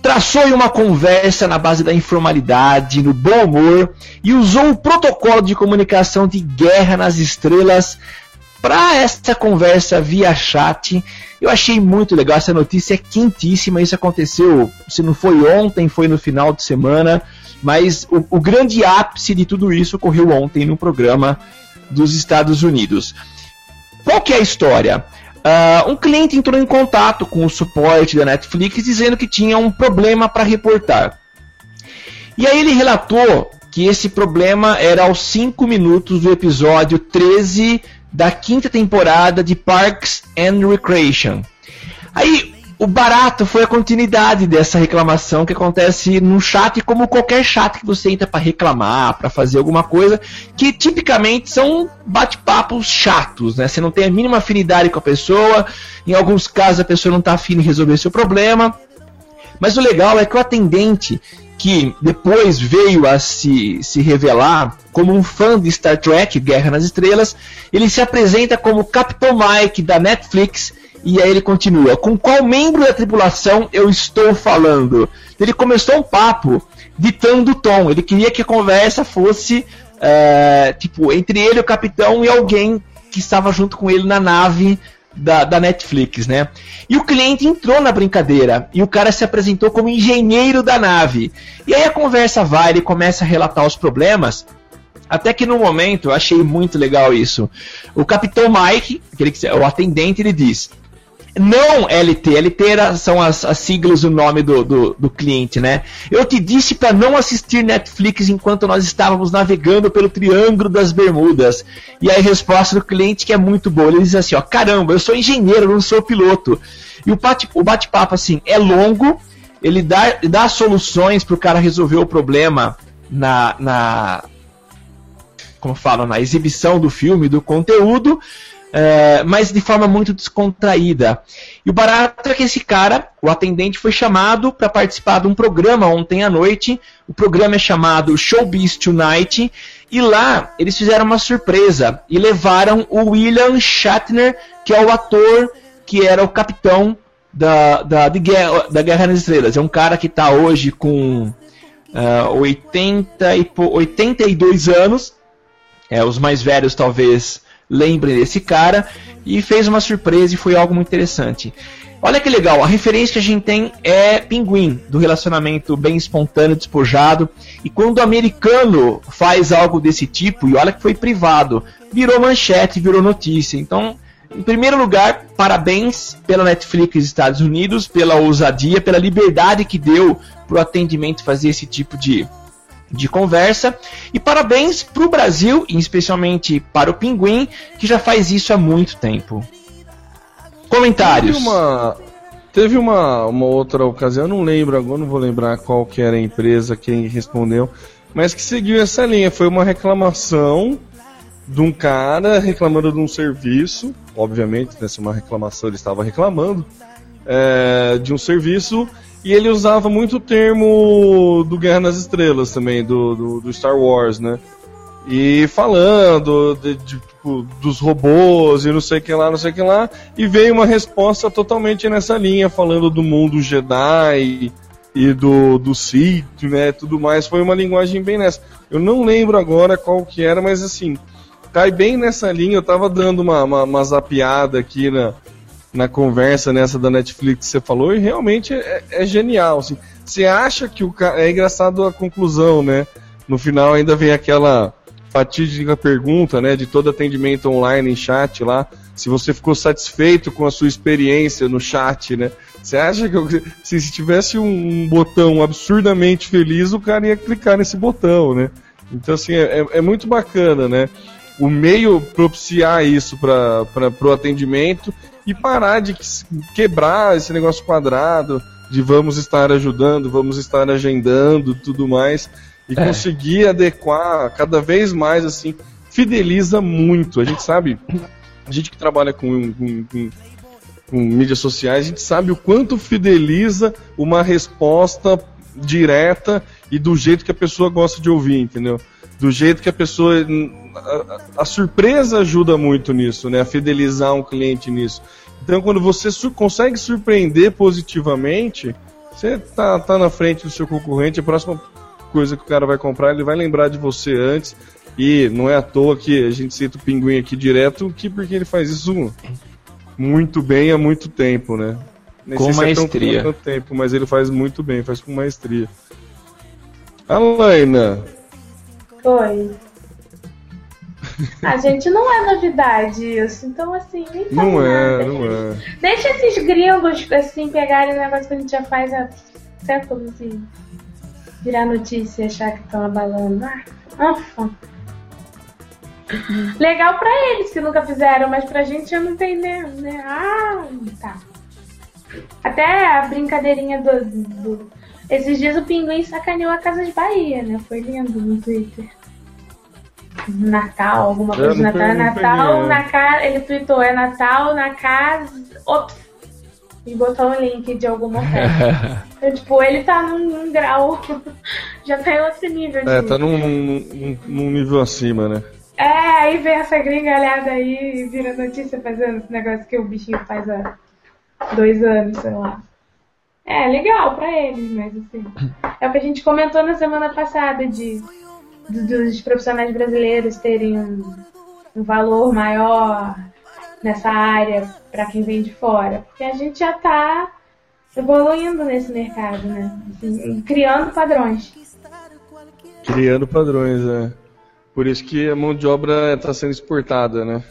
traçou 0.00 0.46
uma 0.46 0.70
conversa 0.70 1.46
na 1.46 1.58
base 1.58 1.84
da 1.84 1.92
informalidade, 1.92 3.02
no 3.02 3.12
bom 3.12 3.44
humor 3.44 3.92
e 4.24 4.32
usou 4.32 4.70
o 4.70 4.76
protocolo 4.76 5.42
de 5.42 5.54
comunicação 5.54 6.26
de 6.26 6.40
guerra 6.40 6.96
nas 6.96 7.18
estrelas 7.18 7.98
para 8.62 8.96
essa 8.96 9.34
conversa 9.34 10.00
via 10.00 10.34
chat. 10.34 11.04
Eu 11.38 11.50
achei 11.50 11.78
muito 11.78 12.16
legal, 12.16 12.38
essa 12.38 12.54
notícia 12.54 12.94
é 12.94 12.96
quentíssima, 12.96 13.82
isso 13.82 13.94
aconteceu, 13.94 14.70
se 14.88 15.02
não 15.02 15.12
foi 15.12 15.38
ontem, 15.54 15.86
foi 15.86 16.08
no 16.08 16.16
final 16.16 16.54
de 16.54 16.62
semana, 16.62 17.20
mas 17.66 18.06
o, 18.08 18.24
o 18.30 18.40
grande 18.40 18.84
ápice 18.84 19.34
de 19.34 19.44
tudo 19.44 19.72
isso 19.72 19.96
ocorreu 19.96 20.30
ontem 20.30 20.64
no 20.64 20.76
programa 20.76 21.36
dos 21.90 22.14
Estados 22.14 22.62
Unidos. 22.62 23.12
Qual 24.04 24.20
que 24.20 24.32
é 24.32 24.36
a 24.36 24.40
história? 24.40 25.04
Ah, 25.42 25.84
um 25.88 25.96
cliente 25.96 26.36
entrou 26.36 26.60
em 26.60 26.64
contato 26.64 27.26
com 27.26 27.44
o 27.44 27.50
suporte 27.50 28.16
da 28.16 28.24
Netflix 28.24 28.84
dizendo 28.84 29.16
que 29.16 29.26
tinha 29.26 29.58
um 29.58 29.68
problema 29.68 30.28
para 30.28 30.44
reportar. 30.44 31.18
E 32.38 32.46
aí 32.46 32.60
ele 32.60 32.70
relatou 32.70 33.50
que 33.72 33.86
esse 33.86 34.10
problema 34.10 34.78
era 34.78 35.02
aos 35.02 35.20
5 35.22 35.66
minutos 35.66 36.20
do 36.20 36.30
episódio 36.30 37.00
13 37.00 37.82
da 38.12 38.30
quinta 38.30 38.70
temporada 38.70 39.42
de 39.42 39.56
Parks 39.56 40.22
and 40.38 40.64
Recreation. 40.68 41.42
Aí 42.14 42.54
o 42.78 42.86
barato 42.86 43.46
foi 43.46 43.62
a 43.62 43.66
continuidade 43.66 44.46
dessa 44.46 44.78
reclamação 44.78 45.46
que 45.46 45.52
acontece 45.52 46.20
no 46.20 46.38
chat, 46.38 46.82
como 46.82 47.08
qualquer 47.08 47.42
chat 47.42 47.78
que 47.78 47.86
você 47.86 48.10
entra 48.10 48.26
para 48.26 48.40
reclamar, 48.40 49.16
para 49.16 49.30
fazer 49.30 49.56
alguma 49.56 49.82
coisa, 49.82 50.20
que 50.56 50.72
tipicamente 50.72 51.48
são 51.48 51.88
bate-papos 52.04 52.86
chatos, 52.86 53.56
né? 53.56 53.66
Você 53.66 53.80
não 53.80 53.90
tem 53.90 54.04
a 54.04 54.10
mínima 54.10 54.38
afinidade 54.38 54.90
com 54.90 54.98
a 54.98 55.02
pessoa, 55.02 55.64
em 56.06 56.12
alguns 56.12 56.46
casos 56.46 56.80
a 56.80 56.84
pessoa 56.84 57.12
não 57.12 57.20
está 57.20 57.32
afim 57.32 57.54
em 57.54 57.62
resolver 57.62 57.96
seu 57.96 58.10
problema. 58.10 58.78
Mas 59.58 59.78
o 59.78 59.80
legal 59.80 60.18
é 60.18 60.26
que 60.26 60.36
o 60.36 60.40
atendente, 60.40 61.18
que 61.56 61.94
depois 62.02 62.60
veio 62.60 63.08
a 63.08 63.18
se, 63.18 63.82
se 63.82 64.02
revelar 64.02 64.76
como 64.92 65.14
um 65.14 65.22
fã 65.22 65.58
de 65.58 65.72
Star 65.72 65.96
Trek, 65.96 66.38
Guerra 66.38 66.72
nas 66.72 66.84
Estrelas, 66.84 67.34
ele 67.72 67.88
se 67.88 68.02
apresenta 68.02 68.58
como 68.58 68.84
Capitão 68.84 69.38
Mike 69.38 69.80
da 69.80 69.98
Netflix 69.98 70.74
e 71.06 71.22
aí 71.22 71.30
ele 71.30 71.40
continua: 71.40 71.96
Com 71.96 72.18
qual 72.18 72.42
membro 72.42 72.84
da 72.84 72.92
tripulação 72.92 73.68
eu 73.72 73.88
estou 73.88 74.34
falando? 74.34 75.08
Ele 75.38 75.52
começou 75.52 75.96
um 75.98 76.02
papo 76.02 76.60
ditando 76.98 77.52
o 77.52 77.54
tom. 77.54 77.88
Ele 77.88 78.02
queria 78.02 78.28
que 78.28 78.42
a 78.42 78.44
conversa 78.44 79.04
fosse 79.04 79.64
é, 80.00 80.74
tipo 80.76 81.12
entre 81.12 81.38
ele, 81.38 81.60
o 81.60 81.64
capitão 81.64 82.24
e 82.24 82.28
alguém 82.28 82.82
que 83.12 83.20
estava 83.20 83.52
junto 83.52 83.76
com 83.76 83.88
ele 83.88 84.02
na 84.02 84.18
nave 84.18 84.80
da, 85.14 85.44
da, 85.44 85.60
Netflix, 85.60 86.26
né? 86.26 86.48
E 86.88 86.96
o 86.96 87.04
cliente 87.04 87.46
entrou 87.46 87.80
na 87.80 87.92
brincadeira 87.92 88.68
e 88.74 88.82
o 88.82 88.88
cara 88.88 89.12
se 89.12 89.22
apresentou 89.22 89.70
como 89.70 89.88
engenheiro 89.88 90.60
da 90.60 90.76
nave. 90.76 91.30
E 91.68 91.74
aí 91.74 91.84
a 91.84 91.90
conversa 91.90 92.44
vai, 92.44 92.70
ele 92.70 92.80
começa 92.80 93.24
a 93.24 93.28
relatar 93.28 93.64
os 93.64 93.76
problemas. 93.76 94.44
Até 95.08 95.32
que 95.32 95.46
no 95.46 95.56
momento 95.56 96.08
eu 96.08 96.12
achei 96.12 96.42
muito 96.42 96.76
legal 96.76 97.14
isso. 97.14 97.48
O 97.94 98.04
capitão 98.04 98.52
Mike, 98.52 99.00
aquele 99.12 99.30
que, 99.30 99.46
o 99.46 99.64
atendente, 99.64 100.20
ele 100.20 100.32
diz: 100.32 100.68
não 101.38 101.86
LT, 101.88 102.34
LT 102.38 102.64
era, 102.66 102.96
são 102.96 103.20
as, 103.20 103.44
as 103.44 103.58
siglas 103.58 104.04
o 104.04 104.10
nome 104.10 104.42
do, 104.42 104.64
do, 104.64 104.96
do, 104.98 105.10
cliente, 105.10 105.60
né? 105.60 105.82
Eu 106.10 106.24
te 106.24 106.40
disse 106.40 106.74
para 106.74 106.92
não 106.92 107.16
assistir 107.16 107.62
Netflix 107.62 108.28
enquanto 108.28 108.66
nós 108.66 108.84
estávamos 108.84 109.30
navegando 109.30 109.90
pelo 109.90 110.08
Triângulo 110.08 110.68
das 110.68 110.92
Bermudas. 110.92 111.64
E 112.00 112.10
aí 112.10 112.18
a 112.18 112.22
resposta 112.22 112.76
do 112.76 112.84
cliente 112.84 113.26
que 113.26 113.32
é 113.32 113.36
muito 113.36 113.70
boa. 113.70 113.88
Ele 113.88 114.02
diz 114.02 114.14
assim, 114.14 114.34
ó, 114.34 114.40
caramba, 114.40 114.92
eu 114.92 114.98
sou 114.98 115.14
engenheiro, 115.14 115.70
não 115.70 115.80
sou 115.80 116.00
piloto. 116.00 116.60
E 117.04 117.12
o 117.12 117.16
bate-papo, 117.16 117.62
bate 117.62 117.88
assim, 118.12 118.40
é 118.46 118.56
longo, 118.58 119.20
ele 119.62 119.82
dá, 119.82 120.18
dá 120.28 120.48
soluções 120.48 121.22
para 121.22 121.34
o 121.34 121.38
cara 121.38 121.58
resolver 121.58 121.96
o 121.96 122.06
problema 122.06 122.76
na, 123.10 123.54
na 123.58 124.24
como 125.60 125.74
fala, 125.74 126.06
na 126.06 126.20
exibição 126.20 126.78
do 126.78 126.88
filme, 126.88 127.28
do 127.28 127.40
conteúdo, 127.40 128.20
é, 128.78 129.24
mas 129.24 129.50
de 129.50 129.60
forma 129.62 129.88
muito 129.88 130.12
descontraída. 130.12 131.22
E 131.64 131.70
o 131.70 131.72
barato 131.72 132.28
é 132.28 132.34
que 132.34 132.42
esse 132.42 132.60
cara, 132.60 133.08
o 133.22 133.30
atendente, 133.30 133.78
foi 133.78 133.90
chamado 133.90 134.52
para 134.52 134.68
participar 134.68 135.20
de 135.20 135.26
um 135.26 135.34
programa 135.34 135.86
ontem 135.86 136.22
à 136.22 136.28
noite. 136.28 136.78
O 137.08 137.14
programa 137.14 137.54
é 137.54 137.58
chamado 137.58 138.18
Showbiz 138.18 138.76
Tonight. 138.76 139.50
E 139.90 140.02
lá 140.02 140.54
eles 140.58 140.76
fizeram 140.76 141.06
uma 141.06 141.16
surpresa 141.16 142.02
e 142.06 142.18
levaram 142.18 142.86
o 142.90 143.12
William 143.12 143.58
Shatner, 143.58 144.36
que 144.62 144.74
é 144.74 144.84
o 144.84 144.90
ator 144.90 145.50
que 145.86 146.06
era 146.06 146.22
o 146.22 146.28
capitão 146.28 146.98
da, 147.32 147.82
da, 147.82 148.08
Guerra, 148.10 148.66
da 148.70 148.82
Guerra 148.82 149.06
nas 149.06 149.20
Estrelas. 149.20 149.56
É 149.56 149.60
um 149.60 149.68
cara 149.68 149.96
que 149.96 150.06
está 150.06 150.28
hoje 150.28 150.70
com 150.70 151.32
uh, 151.94 152.38
80 152.40 153.36
e, 153.36 153.50
82 153.56 154.68
anos. 154.68 155.14
É, 155.88 156.04
os 156.04 156.18
mais 156.18 156.42
velhos 156.42 156.74
talvez 156.74 157.45
lembrem 157.68 158.16
desse 158.16 158.40
cara 158.40 158.86
e 159.24 159.42
fez 159.42 159.66
uma 159.66 159.80
surpresa 159.80 160.34
e 160.34 160.36
foi 160.36 160.54
algo 160.56 160.74
muito 160.74 160.88
interessante. 160.88 161.52
Olha 162.00 162.20
que 162.20 162.28
legal, 162.28 162.62
a 162.62 162.66
referência 162.66 163.14
que 163.14 163.18
a 163.18 163.22
gente 163.22 163.42
tem 163.42 163.72
é 163.82 164.20
Pinguim, 164.20 164.80
do 164.88 164.98
relacionamento 164.98 165.76
bem 165.76 165.96
espontâneo, 165.96 166.54
despojado. 166.54 167.28
E 167.64 167.70
quando 167.70 167.98
o 167.98 168.02
americano 168.02 169.00
faz 169.08 169.50
algo 169.50 169.80
desse 169.80 170.06
tipo, 170.06 170.48
e 170.48 170.56
olha 170.56 170.72
que 170.72 170.82
foi 170.82 170.94
privado, 170.94 171.64
virou 171.92 172.20
manchete, 172.20 172.80
virou 172.80 173.02
notícia. 173.02 173.56
Então, 173.56 173.96
em 174.34 174.42
primeiro 174.42 174.76
lugar, 174.76 175.26
parabéns 175.36 176.16
pela 176.26 176.44
Netflix 176.44 176.96
Estados 176.96 177.40
Unidos, 177.40 177.88
pela 177.88 178.16
ousadia, 178.16 178.80
pela 178.80 178.98
liberdade 178.98 179.64
que 179.64 179.78
deu 179.78 180.20
para 180.46 180.58
o 180.58 180.60
atendimento 180.60 181.24
fazer 181.24 181.48
esse 181.48 181.66
tipo 181.66 181.96
de, 181.96 182.28
de 182.90 183.08
conversa. 183.08 183.76
E 184.12 184.20
parabéns 184.20 184.82
para 184.82 185.04
o 185.04 185.08
Brasil, 185.08 185.64
e 185.68 185.78
especialmente 185.78 186.60
para 186.72 186.90
o 186.90 186.94
Pinguim, 186.94 187.48
que 187.78 187.86
já 187.86 187.98
faz 187.98 188.30
isso 188.30 188.52
há 188.52 188.56
muito 188.56 188.96
tempo. 188.96 189.44
Comentários. 190.68 191.36
Teve 191.36 191.48
uma, 191.48 191.96
teve 192.52 192.78
uma, 192.78 193.26
uma 193.26 193.46
outra 193.46 193.84
ocasião, 193.84 194.26
não 194.26 194.42
lembro 194.42 194.76
agora, 194.76 194.98
não 194.98 195.06
vou 195.06 195.18
lembrar 195.18 195.58
qual 195.58 195.86
que 195.86 196.02
era 196.02 196.16
a 196.16 196.20
empresa 196.20 196.76
quem 196.76 197.06
respondeu, 197.06 197.70
mas 198.14 198.34
que 198.34 198.42
seguiu 198.42 198.80
essa 198.80 199.04
linha. 199.06 199.30
Foi 199.30 199.46
uma 199.46 199.64
reclamação 199.64 200.78
de 201.46 201.60
um 201.60 201.70
cara 201.70 202.38
reclamando 202.40 202.90
de 202.90 202.98
um 202.98 203.06
serviço, 203.06 203.94
obviamente, 204.16 204.76
nessa 204.80 205.00
né, 205.00 205.06
uma 205.06 205.14
reclamação 205.14 205.68
ele 205.68 205.76
estava 205.76 206.02
reclamando 206.02 206.66
é, 207.24 207.98
de 207.98 208.12
um 208.12 208.18
serviço 208.18 208.88
e 209.26 209.34
ele 209.34 209.48
usava 209.48 209.90
muito 209.90 210.18
o 210.18 210.20
termo 210.20 211.44
do 211.48 211.58
Guerra 211.58 211.80
nas 211.80 211.96
Estrelas 211.96 212.52
também, 212.52 212.84
do, 212.84 213.16
do, 213.16 213.40
do 213.40 213.52
Star 213.52 213.76
Wars, 213.76 214.20
né? 214.20 214.38
E 215.08 215.48
falando 215.48 216.56
de, 216.62 216.76
de, 216.76 217.00
tipo, 217.00 217.44
dos 217.60 217.80
robôs 217.80 218.64
e 218.64 218.70
não 218.70 218.80
sei 218.80 218.98
o 218.98 219.02
que 219.02 219.12
lá, 219.12 219.28
não 219.28 219.36
sei 219.36 219.50
o 219.50 219.54
que 219.54 219.62
lá. 219.62 219.90
E 220.16 220.28
veio 220.28 220.54
uma 220.54 220.64
resposta 220.64 221.28
totalmente 221.28 221.88
nessa 221.88 222.16
linha, 222.16 222.48
falando 222.48 222.88
do 222.88 223.02
mundo 223.02 223.42
Jedi 223.42 224.52
e 224.94 225.12
do, 225.12 225.58
do 225.58 225.74
Sith, 225.74 226.44
né? 226.44 226.70
Tudo 226.70 227.00
mais. 227.00 227.26
Foi 227.26 227.42
uma 227.42 227.56
linguagem 227.56 228.00
bem 228.04 228.18
nessa. 228.18 228.40
Eu 228.70 228.78
não 228.78 229.04
lembro 229.04 229.36
agora 229.36 229.76
qual 229.76 230.06
que 230.06 230.22
era, 230.22 230.40
mas 230.40 230.62
assim, 230.62 230.96
cai 231.52 231.72
bem 231.72 231.96
nessa 231.96 232.30
linha. 232.30 232.58
Eu 232.58 232.62
tava 232.62 232.88
dando 232.88 233.22
uma, 233.22 233.42
uma, 233.42 233.64
uma 233.64 233.82
zapiada 233.82 234.60
aqui 234.60 234.88
na, 234.88 235.14
na 235.76 235.88
conversa 235.88 236.52
nessa 236.52 236.78
da 236.78 236.90
Netflix 236.90 237.46
que 237.46 237.52
você 237.52 237.60
falou 237.60 237.94
e 237.94 237.98
realmente 237.98 238.54
é, 238.54 238.82
é 238.90 239.06
genial. 239.06 239.58
Assim. 239.58 239.76
Você 240.04 240.24
acha 240.24 240.68
que 240.68 240.82
o 240.82 240.92
cara. 240.92 241.20
É 241.20 241.30
engraçado 241.30 241.84
a 241.84 241.92
conclusão, 241.92 242.62
né? 242.62 242.86
No 243.28 243.38
final 243.38 243.74
ainda 243.74 243.94
vem 243.94 244.12
aquela 244.12 244.72
fatídica 245.10 245.76
pergunta, 245.76 246.40
né? 246.40 246.56
De 246.56 246.66
todo 246.66 246.90
atendimento 246.90 247.50
online 247.50 247.90
em 247.90 247.96
chat 247.96 248.42
lá. 248.42 248.66
Se 248.94 249.08
você 249.08 249.34
ficou 249.34 249.54
satisfeito 249.54 250.32
com 250.32 250.46
a 250.46 250.50
sua 250.50 250.68
experiência 250.68 251.48
no 251.48 251.60
chat, 251.60 252.16
né? 252.16 252.30
Você 252.62 252.76
acha 252.76 253.08
que 253.08 253.42
se 253.62 253.92
tivesse 253.92 254.38
um 254.38 254.88
botão 254.88 255.42
absurdamente 255.42 256.28
feliz, 256.28 256.72
o 256.72 256.80
cara 256.80 257.06
ia 257.06 257.16
clicar 257.16 257.56
nesse 257.56 257.76
botão, 257.76 258.34
né? 258.34 258.50
Então, 258.92 259.14
assim, 259.14 259.34
é, 259.34 259.60
é, 259.60 259.66
é 259.78 259.80
muito 259.80 260.06
bacana, 260.06 260.68
né? 260.68 260.88
O 261.38 261.48
meio 261.48 262.00
propiciar 262.00 262.84
isso 262.84 263.18
para 263.18 263.92
o 264.00 264.12
atendimento 264.12 264.92
e 265.26 265.34
parar 265.34 265.80
de 265.80 265.96
quebrar 266.54 267.16
esse 267.16 267.32
negócio 267.32 267.64
quadrado 267.64 268.42
de 268.70 268.82
vamos 268.82 269.16
estar 269.16 269.50
ajudando, 269.52 270.10
vamos 270.10 270.38
estar 270.38 270.68
agendando, 270.70 271.54
tudo 271.54 271.86
mais 271.86 272.28
e 272.68 272.72
é. 272.72 272.84
conseguir 272.84 273.48
adequar 273.48 274.34
cada 274.34 274.60
vez 274.60 274.92
mais 274.92 275.24
assim, 275.24 275.54
fideliza 275.90 276.60
muito. 276.60 277.20
A 277.20 277.24
gente 277.24 277.42
sabe, 277.42 277.78
a 278.46 278.50
gente 278.50 278.70
que 278.70 278.76
trabalha 278.76 279.12
com, 279.12 279.52
com, 279.52 279.84
com, 279.84 280.10
com 280.90 280.96
mídias 281.00 281.38
sociais, 281.38 281.84
a 281.84 281.88
gente 281.88 282.02
sabe 282.02 282.30
o 282.32 282.36
quanto 282.36 282.76
fideliza 282.76 283.74
uma 283.96 284.22
resposta 284.22 285.18
direta 285.54 286.42
e 286.70 286.78
do 286.78 286.94
jeito 286.96 287.24
que 287.24 287.30
a 287.30 287.34
pessoa 287.34 287.70
gosta 287.70 288.00
de 288.00 288.10
ouvir, 288.10 288.40
entendeu? 288.40 288.80
Do 289.18 289.30
jeito 289.30 289.62
que 289.62 289.68
a 289.68 289.72
pessoa. 289.72 290.26
A, 290.78 291.42
a, 291.42 291.44
surpresa 291.44 292.18
ajuda 292.18 292.56
muito 292.56 292.92
nisso, 292.92 293.30
né? 293.30 293.40
A 293.40 293.44
fidelizar 293.44 294.14
um 294.14 294.22
cliente 294.22 294.70
nisso. 294.70 295.02
Então, 295.42 295.62
quando 295.62 295.80
você 295.80 296.10
sur 296.10 296.30
consegue 296.32 296.76
surpreender 296.76 297.52
positivamente, 297.52 298.74
você 299.12 299.38
tá, 299.38 299.78
tá 299.78 299.96
na 299.96 300.10
frente 300.10 300.44
do 300.44 300.50
seu 300.50 300.66
concorrente, 300.66 301.20
a 301.20 301.22
próxima 301.22 301.60
coisa 302.12 302.36
que 302.36 302.42
o 302.42 302.46
cara 302.46 302.66
vai 302.66 302.78
comprar, 302.78 303.12
ele 303.12 303.24
vai 303.24 303.36
lembrar 303.36 303.68
de 303.68 303.78
você 303.78 304.14
antes. 304.14 304.56
E 304.98 305.28
não 305.28 305.48
é 305.48 305.56
à 305.56 305.62
toa 305.62 305.96
que 305.96 306.26
a 306.26 306.30
gente 306.30 306.54
cita 306.54 306.78
o 306.78 306.80
pinguim 306.80 307.18
aqui 307.18 307.36
direto, 307.36 307.92
que 307.94 308.08
porque 308.08 308.34
ele 308.34 308.46
faz 308.46 308.70
isso 308.70 309.12
muito 309.96 310.42
bem 310.42 310.70
há 310.70 310.78
muito 310.78 311.08
tempo, 311.08 311.56
né? 311.56 311.76
Nem 312.26 312.38
com 312.38 312.52
maestria. 312.52 313.20
É 313.20 313.22
tão, 313.22 313.32
tempo, 313.32 313.74
mas 313.74 313.92
ele 313.92 314.06
faz 314.06 314.30
muito 314.30 314.62
bem, 314.62 314.82
faz 314.82 315.00
com 315.00 315.12
maestria. 315.12 315.68
Alaina. 317.08 318.02
Oi. 319.04 319.50
A 321.42 321.56
gente 321.56 321.88
não 321.90 322.12
é 322.12 322.34
novidade 322.34 323.04
isso, 323.04 323.46
então 323.46 323.72
assim, 323.72 324.04
nem 324.12 324.26
Não 324.30 324.60
é, 324.60 325.04
não 325.04 325.24
é. 325.24 325.54
Deixa 325.80 326.08
esses 326.10 326.44
gringos 326.44 327.10
assim 327.10 327.48
pegarem 327.48 327.94
o 327.94 327.98
negócio 327.98 328.28
que 328.28 328.34
a 328.34 328.38
gente 328.38 328.50
já 328.50 328.62
faz 328.62 328.92
há 328.92 329.08
séculos 329.64 330.12
e 330.20 330.38
virar 331.42 331.64
notícia 331.66 332.22
e 332.22 332.26
achar 332.26 332.52
que 332.52 332.60
estão 332.64 332.84
abalando. 332.84 333.44
Ah, 333.98 334.12
ufa. 334.12 334.50
Legal 336.60 336.98
pra 336.98 337.08
eles 337.32 337.50
que 337.50 337.60
nunca 337.60 337.82
fizeram, 337.84 338.28
mas 338.28 338.44
pra 338.44 338.62
gente 338.62 338.94
eu 338.94 339.00
não 339.00 339.12
entendo, 339.12 339.80
né? 339.80 340.04
Ah, 340.06 340.64
tá. 341.00 341.16
Até 342.44 342.86
a 342.86 343.02
brincadeirinha 343.08 343.80
do, 343.82 344.04
do- 344.04 344.70
Esses 345.10 345.38
dias 345.38 345.56
o 345.56 345.62
Pinguim 345.62 346.02
sacaneou 346.04 346.52
a 346.52 346.58
Casa 346.58 346.84
de 346.84 346.92
Bahia, 346.92 347.42
né? 347.42 347.58
Foi 347.66 347.80
lindo 347.80 348.20
no 348.20 348.40
Twitter. 348.40 348.88
Natal, 350.28 351.08
alguma 351.08 351.34
coisa 351.34 351.54
de 351.54 351.62
Natal. 351.62 351.82
É 351.82 351.94
Natal 351.94 352.66
na 352.66 352.84
casa. 352.84 353.24
Ele 353.24 353.40
tweetou, 353.40 353.82
é 353.82 353.92
Natal 353.92 354.54
na 354.54 354.70
casa. 354.74 355.32
Ops! 355.66 356.06
E 356.86 356.94
botou 356.94 357.30
um 357.30 357.40
link 357.40 357.74
de 357.74 357.86
alguma 357.86 358.20
oferta. 358.20 359.04
Então, 359.16 359.32
tipo, 359.32 359.62
ele 359.62 359.82
tá 359.82 360.02
num, 360.02 360.18
num 360.18 360.52
grau. 360.52 361.00
Já 361.84 361.96
tá 361.96 362.10
em 362.10 362.20
outro 362.20 362.48
nível 362.50 362.84
de. 362.84 362.90
É, 362.90 363.00
tá 363.00 363.16
num, 363.16 363.38
num, 363.38 364.18
num 364.26 364.50
nível 364.50 364.80
acima, 364.80 365.26
né? 365.26 365.42
É, 365.76 365.88
aí 366.22 366.36
vem 366.38 366.54
essa 366.54 366.78
gringalhada 366.78 367.50
aí 367.50 368.02
e 368.02 368.08
vira 368.08 368.34
notícia 368.34 368.78
fazendo 368.80 369.18
esse 369.18 369.32
negócio 369.32 369.66
que 369.66 369.78
o 369.78 369.84
bichinho 369.84 370.18
faz 370.26 370.48
há 370.48 370.76
dois 371.54 371.82
anos, 371.82 372.18
sei 372.18 372.30
lá. 372.30 372.60
É, 373.44 373.68
legal 373.68 374.16
pra 374.16 374.30
eles, 374.30 374.70
mas 374.72 374.92
assim. 374.96 375.24
É 375.80 375.88
o 375.88 375.92
que 375.92 375.98
a 375.98 376.02
gente 376.02 376.22
comentou 376.22 376.62
na 376.62 376.74
semana 376.74 377.10
passada 377.10 377.66
de 377.66 378.02
dos 378.68 379.20
profissionais 379.20 379.72
brasileiros 379.72 380.36
terem 380.36 380.78
um, 380.78 381.14
um 381.74 381.82
valor 381.82 382.32
maior 382.32 383.16
nessa 383.82 384.10
área 384.10 384.74
pra 384.90 385.06
quem 385.06 385.22
vem 385.22 385.42
de 385.42 385.54
fora. 385.54 386.04
Porque 386.08 386.24
a 386.24 386.34
gente 386.34 386.58
já 386.58 386.72
tá 386.72 387.32
evoluindo 387.96 388.64
nesse 388.64 388.92
mercado, 388.92 389.46
né? 389.46 389.78
Assim, 389.96 390.40
criando 390.42 390.92
padrões. 390.92 391.54
Criando 392.84 393.26
padrões, 393.26 393.82
é. 393.86 394.12
Por 394.74 394.86
isso 394.86 395.04
que 395.04 395.28
a 395.28 395.34
mão 395.34 395.54
de 395.54 395.66
obra 395.66 396.14
está 396.14 396.34
sendo 396.34 396.50
exportada, 396.50 397.24
né? 397.24 397.42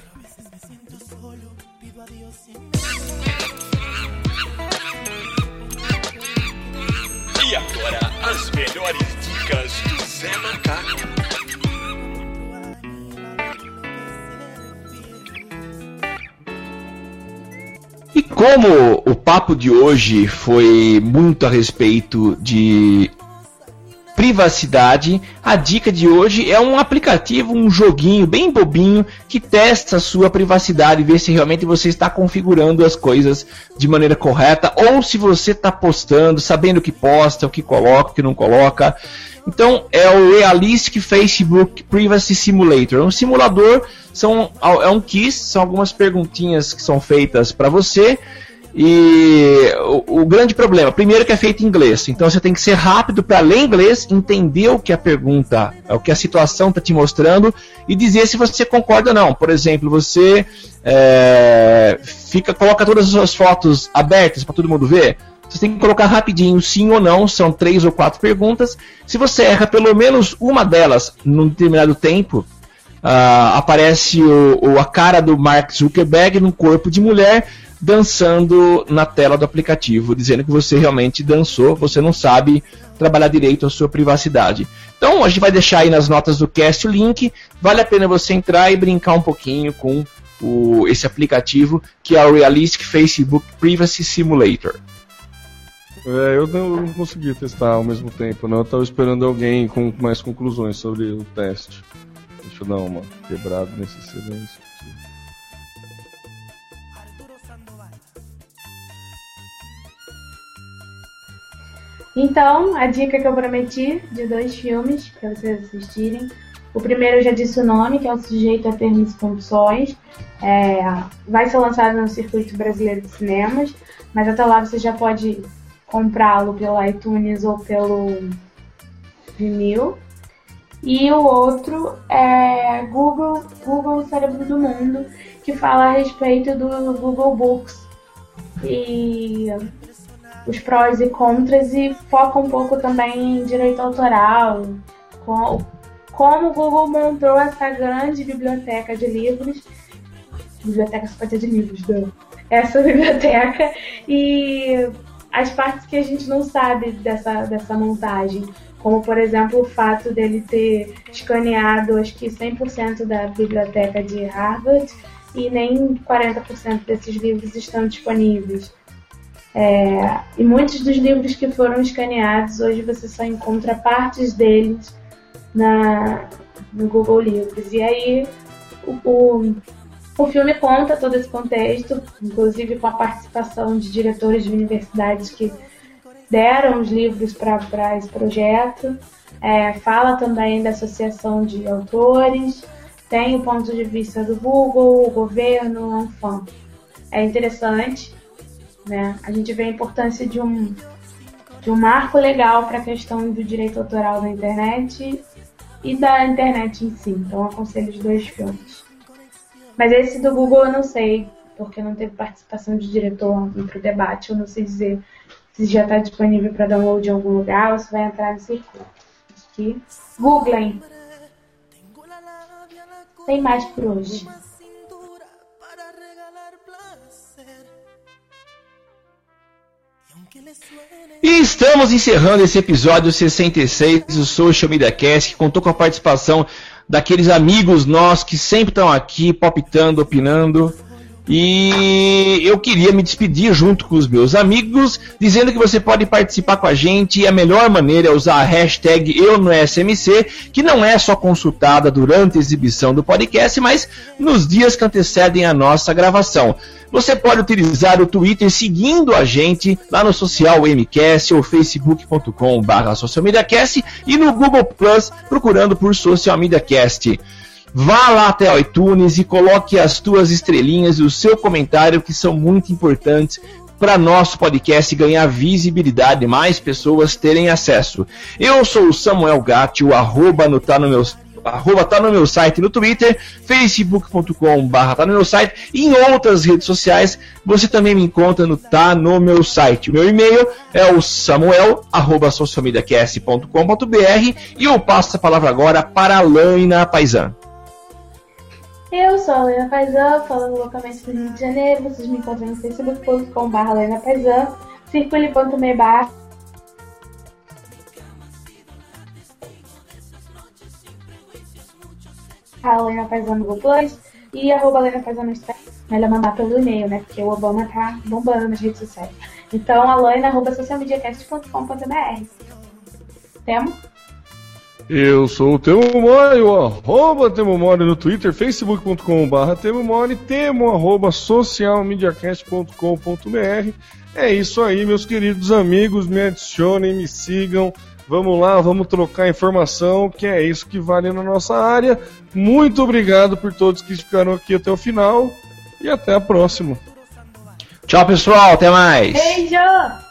E 18.16 18.24
como 18.24 19.04
o 19.06 19.14
papo 19.14 19.54
de 19.54 19.70
hoje 19.70 20.26
foi 20.26 21.02
muito 21.04 21.46
a 21.46 21.50
respeito 21.50 22.38
de 22.40 23.12
privacidade, 24.16 25.22
a 25.44 25.56
dica 25.56 25.92
de 25.92 26.08
hoje 26.08 26.50
é 26.50 26.60
um 26.60 26.80
aplicativo, 26.80 27.54
um 27.54 27.70
joguinho 27.70 28.26
bem 28.26 28.50
bobinho 28.50 29.06
que 29.28 29.40
testa 29.40 29.98
a 29.98 30.00
sua 30.00 30.30
privacidade, 30.30 31.04
vê 31.04 31.20
se 31.20 31.32
realmente 31.32 31.66
você 31.66 31.90
está 31.90 32.10
configurando 32.10 32.86
as 32.86 32.96
coisas 32.96 33.46
de 33.78 33.88
maneira 33.88 34.16
correta 34.16 34.74
ou 34.76 35.04
se 35.04 35.18
você 35.18 35.52
está 35.52 35.72
postando, 35.72 36.40
sabendo 36.40 36.78
o 36.78 36.82
que 36.82 36.92
posta, 36.92 37.46
o 37.46 37.50
que 37.50 37.62
coloca, 37.62 38.12
o 38.12 38.14
que 38.16 38.24
não 38.24 38.34
coloca. 38.34 38.96
Então 39.48 39.86
é 39.92 40.10
o 40.10 40.38
Realistic 40.38 41.02
Facebook 41.02 41.84
Privacy 41.84 42.34
Simulator, 42.34 43.00
é 43.00 43.04
um 43.04 43.12
simulador, 43.12 43.86
são 44.14 44.50
é 44.82 44.90
um 44.90 45.02
quiz, 45.02 45.36
são 45.36 45.62
algumas 45.62 45.92
perguntinhas 45.92 46.74
que 46.74 46.82
são 46.82 47.02
feitas 47.02 47.52
para 47.52 47.70
você. 47.70 48.18
E 48.78 49.72
o, 49.86 50.22
o 50.22 50.26
grande 50.26 50.54
problema, 50.54 50.92
primeiro 50.92 51.24
que 51.24 51.32
é 51.32 51.38
feito 51.38 51.64
em 51.64 51.68
inglês, 51.68 52.10
então 52.10 52.30
você 52.30 52.42
tem 52.42 52.52
que 52.52 52.60
ser 52.60 52.74
rápido 52.74 53.24
para 53.24 53.40
ler 53.40 53.60
inglês, 53.64 54.06
entender 54.12 54.68
o 54.68 54.78
que 54.80 54.92
a 54.92 54.98
pergunta, 54.98 55.74
o 55.90 55.98
que 55.98 56.12
a 56.12 56.16
situação 56.16 56.68
está 56.70 56.82
te 56.82 56.92
mostrando 56.94 57.56
e 57.88 57.96
dizer 57.96 58.28
se 58.28 58.36
você 58.36 58.66
concorda 58.66 59.12
ou 59.12 59.14
não. 59.16 59.34
Por 59.34 59.50
exemplo, 59.50 59.90
você 59.90 60.46
é, 60.84 61.98
fica, 62.04 62.54
coloca 62.54 62.86
todas 62.86 63.06
as 63.06 63.12
suas 63.12 63.34
fotos 63.34 63.90
abertas 63.94 64.44
para 64.44 64.54
todo 64.56 64.68
mundo 64.68 64.86
ver. 64.86 65.16
Você 65.50 65.60
tem 65.60 65.74
que 65.74 65.80
colocar 65.80 66.08
rapidinho 66.08 66.60
sim 66.62 66.92
ou 66.92 67.00
não, 67.00 67.30
são 67.30 67.54
três 67.54 67.86
ou 67.86 67.94
quatro 67.94 68.20
perguntas. 68.20 68.78
Se 69.08 69.18
você 69.18 69.44
erra 69.44 69.68
pelo 69.68 69.96
menos 69.96 70.36
uma 70.38 70.66
delas 70.66 71.14
num 71.24 71.48
determinado 71.48 71.96
tempo, 71.96 72.44
ah, 73.02 73.54
aparece 73.58 74.22
o, 74.22 74.60
o- 74.62 74.80
a 74.80 74.84
cara 74.84 75.22
do 75.22 75.38
Mark 75.38 75.72
Zuckerberg 75.72 76.40
num 76.42 76.52
corpo 76.52 76.90
de 76.92 77.00
mulher 77.00 77.48
dançando 77.86 78.84
na 78.90 79.06
tela 79.06 79.38
do 79.38 79.46
aplicativo, 79.46 80.16
dizendo 80.16 80.44
que 80.44 80.50
você 80.50 80.76
realmente 80.80 81.22
dançou, 81.22 81.76
você 81.76 82.02
não 82.02 82.12
sabe 82.12 82.64
trabalhar 82.98 83.28
direito 83.28 83.64
a 83.64 83.70
sua 83.70 83.88
privacidade. 83.88 84.68
Então 84.98 85.24
a 85.24 85.30
gente 85.30 85.40
vai 85.40 85.52
deixar 85.52 85.80
aí 85.80 85.90
nas 85.92 86.10
notas 86.10 86.40
do 86.40 86.48
cast 86.48 86.88
o 86.88 86.92
link, 86.92 87.32
vale 87.62 87.82
a 87.82 87.86
pena 87.86 88.08
você 88.08 88.34
entrar 88.34 88.72
e 88.72 88.76
brincar 88.76 89.14
um 89.14 89.22
pouquinho 89.22 89.72
com 89.72 90.04
o- 90.42 90.88
esse 90.88 91.06
aplicativo 91.06 91.80
que 92.02 92.16
é 92.18 92.26
o 92.26 92.34
Realistic 92.34 92.82
Facebook 92.82 93.46
Privacy 93.60 94.04
Simulator. 94.04 94.76
É, 96.08 96.38
eu 96.38 96.48
não, 96.48 96.76
eu 96.78 96.82
não 96.82 96.94
consegui 96.94 97.36
testar 97.36 97.74
ao 97.74 97.84
mesmo 97.84 98.10
tempo, 98.10 98.48
não. 98.48 98.58
Eu 98.60 98.66
tava 98.66 98.84
esperando 98.84 99.26
alguém 99.26 99.68
com 99.68 99.94
mais 100.00 100.22
conclusões 100.24 100.78
sobre 100.78 101.06
o 101.12 101.24
teste. 101.36 101.84
Deixa 102.44 102.64
eu 102.64 102.68
dar 102.68 102.78
uma 102.78 103.02
quebrada 103.28 103.70
nesse 103.78 104.00
silêncio. 104.10 104.65
Então, 112.16 112.76
a 112.78 112.88
dica 112.88 113.20
que 113.20 113.28
eu 113.28 113.34
prometi 113.34 114.02
de 114.12 114.26
dois 114.26 114.56
filmes 114.56 115.10
para 115.10 115.32
vocês 115.32 115.66
assistirem. 115.66 116.30
O 116.74 116.80
primeiro 116.80 117.18
eu 117.18 117.24
já 117.24 117.32
disse 117.32 117.60
o 117.60 117.66
nome, 117.66 118.00
que 118.00 118.08
é 118.08 118.14
o 118.14 118.18
Sujeito 118.18 118.70
a 118.70 118.74
Termos 118.74 119.14
e 119.14 119.18
Condições. 119.18 119.98
É, 120.42 120.80
vai 121.28 121.50
ser 121.50 121.58
lançado 121.58 122.00
no 122.00 122.08
Circuito 122.08 122.56
Brasileiro 122.58 123.02
de 123.02 123.10
Cinemas, 123.10 123.76
mas 124.14 124.28
até 124.28 124.46
lá 124.46 124.64
você 124.64 124.78
já 124.78 124.94
pode 124.94 125.42
comprá-lo 125.88 126.54
pelo 126.54 126.84
iTunes 126.84 127.44
ou 127.44 127.60
pelo 127.60 128.30
Vimeo. 129.38 129.98
E 130.84 131.12
o 131.12 131.24
outro 131.24 131.98
é 132.10 132.86
Google, 132.92 133.44
Google 133.66 134.06
Cérebro 134.06 134.46
do 134.46 134.60
Mundo, 134.60 135.06
que 135.44 135.54
fala 135.56 135.86
a 135.86 135.92
respeito 135.94 136.56
do 136.58 136.94
Google 136.94 137.36
Books. 137.36 137.86
E 138.64 139.48
os 140.48 140.60
prós 140.60 141.00
e 141.02 141.10
contras 141.10 141.74
e 141.74 141.94
foca 142.10 142.40
um 142.40 142.50
pouco 142.50 142.78
também 142.80 143.40
em 143.40 143.46
direito 143.46 143.82
autoral, 143.82 144.66
com- 145.26 145.64
como 146.12 146.50
o 146.50 146.54
Google 146.54 146.88
montou 146.88 147.38
essa 147.40 147.70
grande 147.72 148.24
biblioteca 148.24 148.96
de 148.96 149.08
livros. 149.08 149.64
Biblioteca 150.64 151.08
só 151.08 151.16
pode 151.20 151.32
ser 151.32 151.40
de 151.40 151.48
livros, 151.48 151.88
não. 151.88 152.12
Essa 152.50 152.82
biblioteca 152.84 153.72
e 154.08 154.90
as 155.32 155.50
partes 155.50 155.86
que 155.88 155.98
a 155.98 156.04
gente 156.04 156.28
não 156.30 156.44
sabe 156.44 156.92
dessa, 156.92 157.44
dessa 157.46 157.74
montagem. 157.74 158.46
Como, 158.80 159.02
por 159.02 159.18
exemplo, 159.18 159.62
o 159.62 159.66
fato 159.66 160.14
dele 160.14 160.42
ter 160.42 160.94
escaneado 161.12 161.98
acho 161.98 162.16
que 162.16 162.28
100% 162.30 163.04
da 163.06 163.28
biblioteca 163.28 164.02
de 164.04 164.26
Harvard 164.26 164.94
e 165.34 165.50
nem 165.50 165.96
40% 166.08 166.86
desses 166.86 167.16
livros 167.16 167.56
estão 167.56 167.88
disponíveis. 167.88 168.72
É, 169.56 170.20
e 170.38 170.44
muitos 170.44 170.82
dos 170.82 170.98
livros 170.98 171.34
que 171.34 171.50
foram 171.50 171.82
escaneados, 171.82 172.60
hoje 172.60 172.82
você 172.82 173.08
só 173.08 173.24
encontra 173.24 173.74
partes 173.74 174.34
deles 174.34 174.94
na, 175.54 176.28
no 176.74 176.90
Google 176.90 177.22
Livros. 177.22 177.72
E 177.72 177.82
aí 177.82 178.28
o, 178.86 179.00
o, 179.10 179.56
o 180.18 180.28
filme 180.28 180.56
conta 180.56 180.98
todo 180.98 181.16
esse 181.16 181.30
contexto, 181.30 182.04
inclusive 182.22 182.78
com 182.78 182.88
a 182.88 182.92
participação 182.92 183.78
de 183.78 183.90
diretores 183.90 184.44
de 184.44 184.52
universidades 184.52 185.30
que 185.30 185.54
deram 186.30 186.82
os 186.82 186.90
livros 186.90 187.32
para 187.32 187.98
esse 187.98 188.10
projeto. 188.10 188.98
É, 189.42 189.74
fala 189.76 190.18
também 190.18 190.64
da 190.64 190.72
associação 190.72 191.46
de 191.46 191.66
autores, 191.66 192.62
tem 193.10 193.36
o 193.36 193.42
ponto 193.42 193.74
de 193.74 193.86
vista 193.86 194.22
do 194.22 194.36
Google, 194.36 195.08
o 195.08 195.12
governo, 195.12 195.92
a 195.92 195.96
Anfam. 196.00 196.46
É 197.10 197.24
interessante, 197.24 198.14
né? 198.88 199.18
A 199.24 199.32
gente 199.32 199.52
vê 199.54 199.64
a 199.64 199.70
importância 199.70 200.28
de 200.28 200.40
um, 200.40 200.74
de 201.62 201.72
um 201.72 201.76
marco 201.76 202.18
legal 202.18 202.68
para 202.68 202.80
a 202.80 202.84
questão 202.84 203.32
do 203.32 203.44
direito 203.44 203.80
autoral 203.80 204.22
na 204.22 204.30
internet 204.30 205.24
e 205.84 205.96
da 205.96 206.26
internet 206.26 206.86
em 206.86 206.96
si. 206.96 207.12
Então, 207.12 207.46
aconselho 207.46 207.90
os 207.90 208.00
dois 208.00 208.28
filmes. 208.28 208.84
Mas 209.78 209.92
esse 209.92 210.22
do 210.22 210.34
Google 210.34 210.66
eu 210.66 210.72
não 210.72 210.84
sei, 210.84 211.28
porque 211.58 211.82
não 211.82 211.96
teve 211.96 212.16
participação 212.16 212.78
de 212.78 212.90
diretor 212.90 213.50
para 213.68 213.78
o 213.78 213.82
debate. 213.82 214.32
Eu 214.32 214.38
não 214.38 214.48
sei 214.48 214.64
dizer 214.64 215.00
se 215.54 215.66
já 215.66 215.84
está 215.84 215.98
disponível 215.98 216.54
para 216.54 216.68
download 216.68 217.08
em 217.08 217.12
algum 217.12 217.38
lugar 217.38 217.74
ou 217.74 217.80
se 217.80 217.92
vai 217.92 218.04
entrar 218.04 218.34
no 218.34 218.40
circuito. 218.40 218.86
Aqui. 219.52 219.82
Googlem. 220.20 220.82
Tem 223.26 223.42
mais 223.42 223.66
por 223.66 223.86
hoje. 223.86 224.28
E 231.28 231.40
estamos 231.40 231.92
encerrando 231.92 232.44
esse 232.44 232.60
episódio 232.60 233.12
66 233.12 234.04
do 234.16 234.26
Social 234.26 234.70
Media 234.70 234.92
Cast, 234.92 235.32
que 235.32 235.36
contou 235.36 235.60
com 235.60 235.70
a 235.70 235.74
participação 235.74 236.46
daqueles 236.88 237.30
amigos 237.30 237.84
nossos 237.84 238.24
que 238.24 238.38
sempre 238.38 238.70
estão 238.70 238.92
aqui, 238.92 239.34
palpitando, 239.34 240.04
opinando. 240.04 240.72
E 241.28 242.42
eu 242.44 242.60
queria 242.60 242.92
me 242.92 243.02
despedir 243.02 243.52
junto 243.54 243.86
com 243.86 243.96
os 243.96 244.08
meus 244.08 244.36
amigos, 244.36 245.00
dizendo 245.20 245.52
que 245.52 245.58
você 245.58 245.80
pode 245.80 246.06
participar 246.06 246.58
com 246.58 246.68
a 246.68 246.76
gente 246.76 247.22
e 247.22 247.28
a 247.28 247.32
melhor 247.32 247.68
maneira 247.70 248.10
é 248.10 248.12
usar 248.12 248.36
a 248.36 248.44
hashtag 248.44 249.18
Eu 249.18 249.40
no 249.40 249.52
SMC, 249.52 250.26
que 250.54 250.62
não 250.62 250.86
é 250.86 250.98
só 251.00 251.16
consultada 251.16 251.90
durante 251.90 252.38
a 252.38 252.42
exibição 252.42 252.94
do 252.94 253.04
podcast, 253.04 253.60
mas 253.60 253.88
nos 254.20 254.48
dias 254.48 254.76
que 254.76 254.86
antecedem 254.86 255.46
a 255.46 255.54
nossa 255.54 255.94
gravação. 255.94 256.56
Você 256.92 257.16
pode 257.16 257.42
utilizar 257.42 258.00
o 258.00 258.06
Twitter 258.06 258.50
seguindo 258.50 259.14
a 259.14 259.26
gente 259.26 259.78
lá 259.92 260.04
no 260.04 260.14
social 260.14 260.62
MCast 260.62 261.34
ou 261.34 261.42
facebook.com.br 261.42 262.96
socialmediacast 262.96 263.84
e 264.06 264.16
no 264.16 264.32
Google 264.32 264.64
Plus 264.64 265.12
procurando 265.28 265.76
por 265.76 265.96
Social 265.96 266.38
Media 266.38 266.60
Cast. 266.60 267.20
Vá 267.78 268.08
lá 268.08 268.30
até 268.30 268.50
o 268.54 268.58
iTunes 268.58 269.18
e 269.18 269.26
coloque 269.26 269.78
as 269.78 270.00
tuas 270.00 270.32
estrelinhas 270.32 270.98
e 270.98 271.04
o 271.04 271.12
seu 271.12 271.36
comentário, 271.36 272.02
que 272.02 272.14
são 272.14 272.34
muito 272.34 272.72
importantes 272.72 273.38
para 273.78 273.98
nosso 273.98 274.40
podcast 274.40 274.96
ganhar 274.96 275.28
visibilidade 275.28 276.24
e 276.24 276.28
mais 276.28 276.58
pessoas 276.58 277.18
terem 277.18 277.50
acesso. 277.50 278.08
Eu 278.40 278.64
sou 278.64 278.84
o 278.84 278.94
Samuel 278.94 279.42
Gatti, 279.42 279.84
o 279.84 279.94
arroba 279.94 280.48
no, 280.48 280.62
tá 280.62 280.80
no 280.80 280.88
meu 280.88 281.04
arroba 281.44 281.84
tá 281.84 282.00
no 282.00 282.12
meu 282.12 282.26
site 282.26 282.62
no 282.62 282.70
Twitter, 282.70 283.20
facebook.com 283.46 284.66
barra 284.70 284.96
tá 284.96 285.06
no 285.06 285.12
meu 285.12 285.26
site 285.26 285.70
e 285.74 285.86
em 285.86 285.94
outras 286.14 286.46
redes 286.46 286.66
sociais 286.66 287.20
você 287.46 287.68
também 287.68 287.94
me 287.94 288.04
encontra 288.04 288.48
no 288.48 288.56
tá 288.56 288.96
no 288.96 289.20
meu 289.20 289.44
site. 289.44 289.90
O 289.90 289.94
meu 289.94 290.08
e-mail 290.08 290.48
é 290.74 290.94
o 290.94 291.02
samuel 291.02 291.84
arroba 291.92 292.32
socialmediacast.com.br 292.32 294.40
e 294.58 294.64
eu 294.64 294.80
passo 294.80 295.18
a 295.18 295.20
palavra 295.20 295.50
agora 295.50 295.84
para 295.84 296.20
a 296.20 296.22
Laina 296.22 296.86
Paisan. 296.86 297.36
Eu 298.98 299.20
sou 299.20 299.34
a 299.34 299.44
Lena 299.44 299.68
Paisan, 299.68 300.22
falando 300.22 300.58
localmente 300.58 301.04
do 301.04 301.12
Rio 301.12 301.34
de 301.34 301.42
Janeiro. 301.42 301.84
Vocês 301.84 302.08
me 302.08 302.18
encontram 302.18 302.48
no 302.48 302.56
facebook.com.br 302.56 303.74
Lena 303.74 304.00
Paisan, 304.00 304.56
circule.me 304.90 305.74
barra 305.74 306.10
Lena 312.84 313.06
Paisan 313.06 313.36
no 313.36 313.44
Google 313.44 313.60
Plus 313.60 314.00
e 314.34 314.54
arroba 314.54 314.80
Lena 314.80 315.04
Paisan 315.04 315.24
no 315.24 315.32
Instagram. 315.32 315.74
Melhor 315.92 316.10
mandar 316.10 316.34
pelo 316.38 316.58
e-mail, 316.58 316.88
né? 316.88 317.00
Porque 317.00 317.22
o 317.22 317.28
Obama 317.28 317.68
tá 317.68 318.00
bombando 318.06 318.48
nas 318.48 318.62
redes 318.62 318.80
sociais. 318.80 319.12
Então, 319.52 319.84
alana 319.84 320.30
arroba 320.30 320.56
socialmediacast.com.br. 320.56 322.24
Temo? 323.46 323.74
Eu 324.88 325.28
sou 325.28 325.56
o 325.56 325.60
Temo 325.60 326.00
Mori, 326.00 326.40
o 326.42 326.56
arroba 326.56 327.32
Temo 327.32 327.58
Mori 327.58 327.84
no 327.84 327.96
Twitter, 327.96 328.32
facebook.com.br 328.32 329.56
Temo 329.60 329.84
Mori, 329.84 330.16
temo 330.16 330.70
arroba 330.70 331.12
socialmediacast.com.br. 331.12 333.72
É 334.16 334.32
isso 334.32 334.62
aí, 334.62 334.86
meus 334.86 335.04
queridos 335.04 335.52
amigos, 335.52 336.06
me 336.08 336.22
adicionem, 336.22 336.96
me 336.96 337.08
sigam. 337.08 337.74
Vamos 338.08 338.40
lá, 338.40 338.62
vamos 338.62 338.86
trocar 338.88 339.28
informação, 339.28 340.08
que 340.08 340.28
é 340.28 340.44
isso 340.44 340.68
que 340.68 340.80
vale 340.80 341.12
na 341.12 341.24
nossa 341.24 341.56
área. 341.56 342.00
Muito 342.34 342.84
obrigado 342.84 343.36
por 343.36 343.52
todos 343.52 343.82
que 343.82 343.96
ficaram 343.96 344.34
aqui 344.34 344.54
até 344.54 344.70
o 344.70 344.78
final 344.78 345.34
e 345.82 345.90
até 345.90 346.14
a 346.14 346.22
próxima. 346.22 346.78
Tchau, 347.88 348.06
pessoal, 348.06 348.54
até 348.54 348.70
mais. 348.70 349.14
Beijo! 349.14 350.05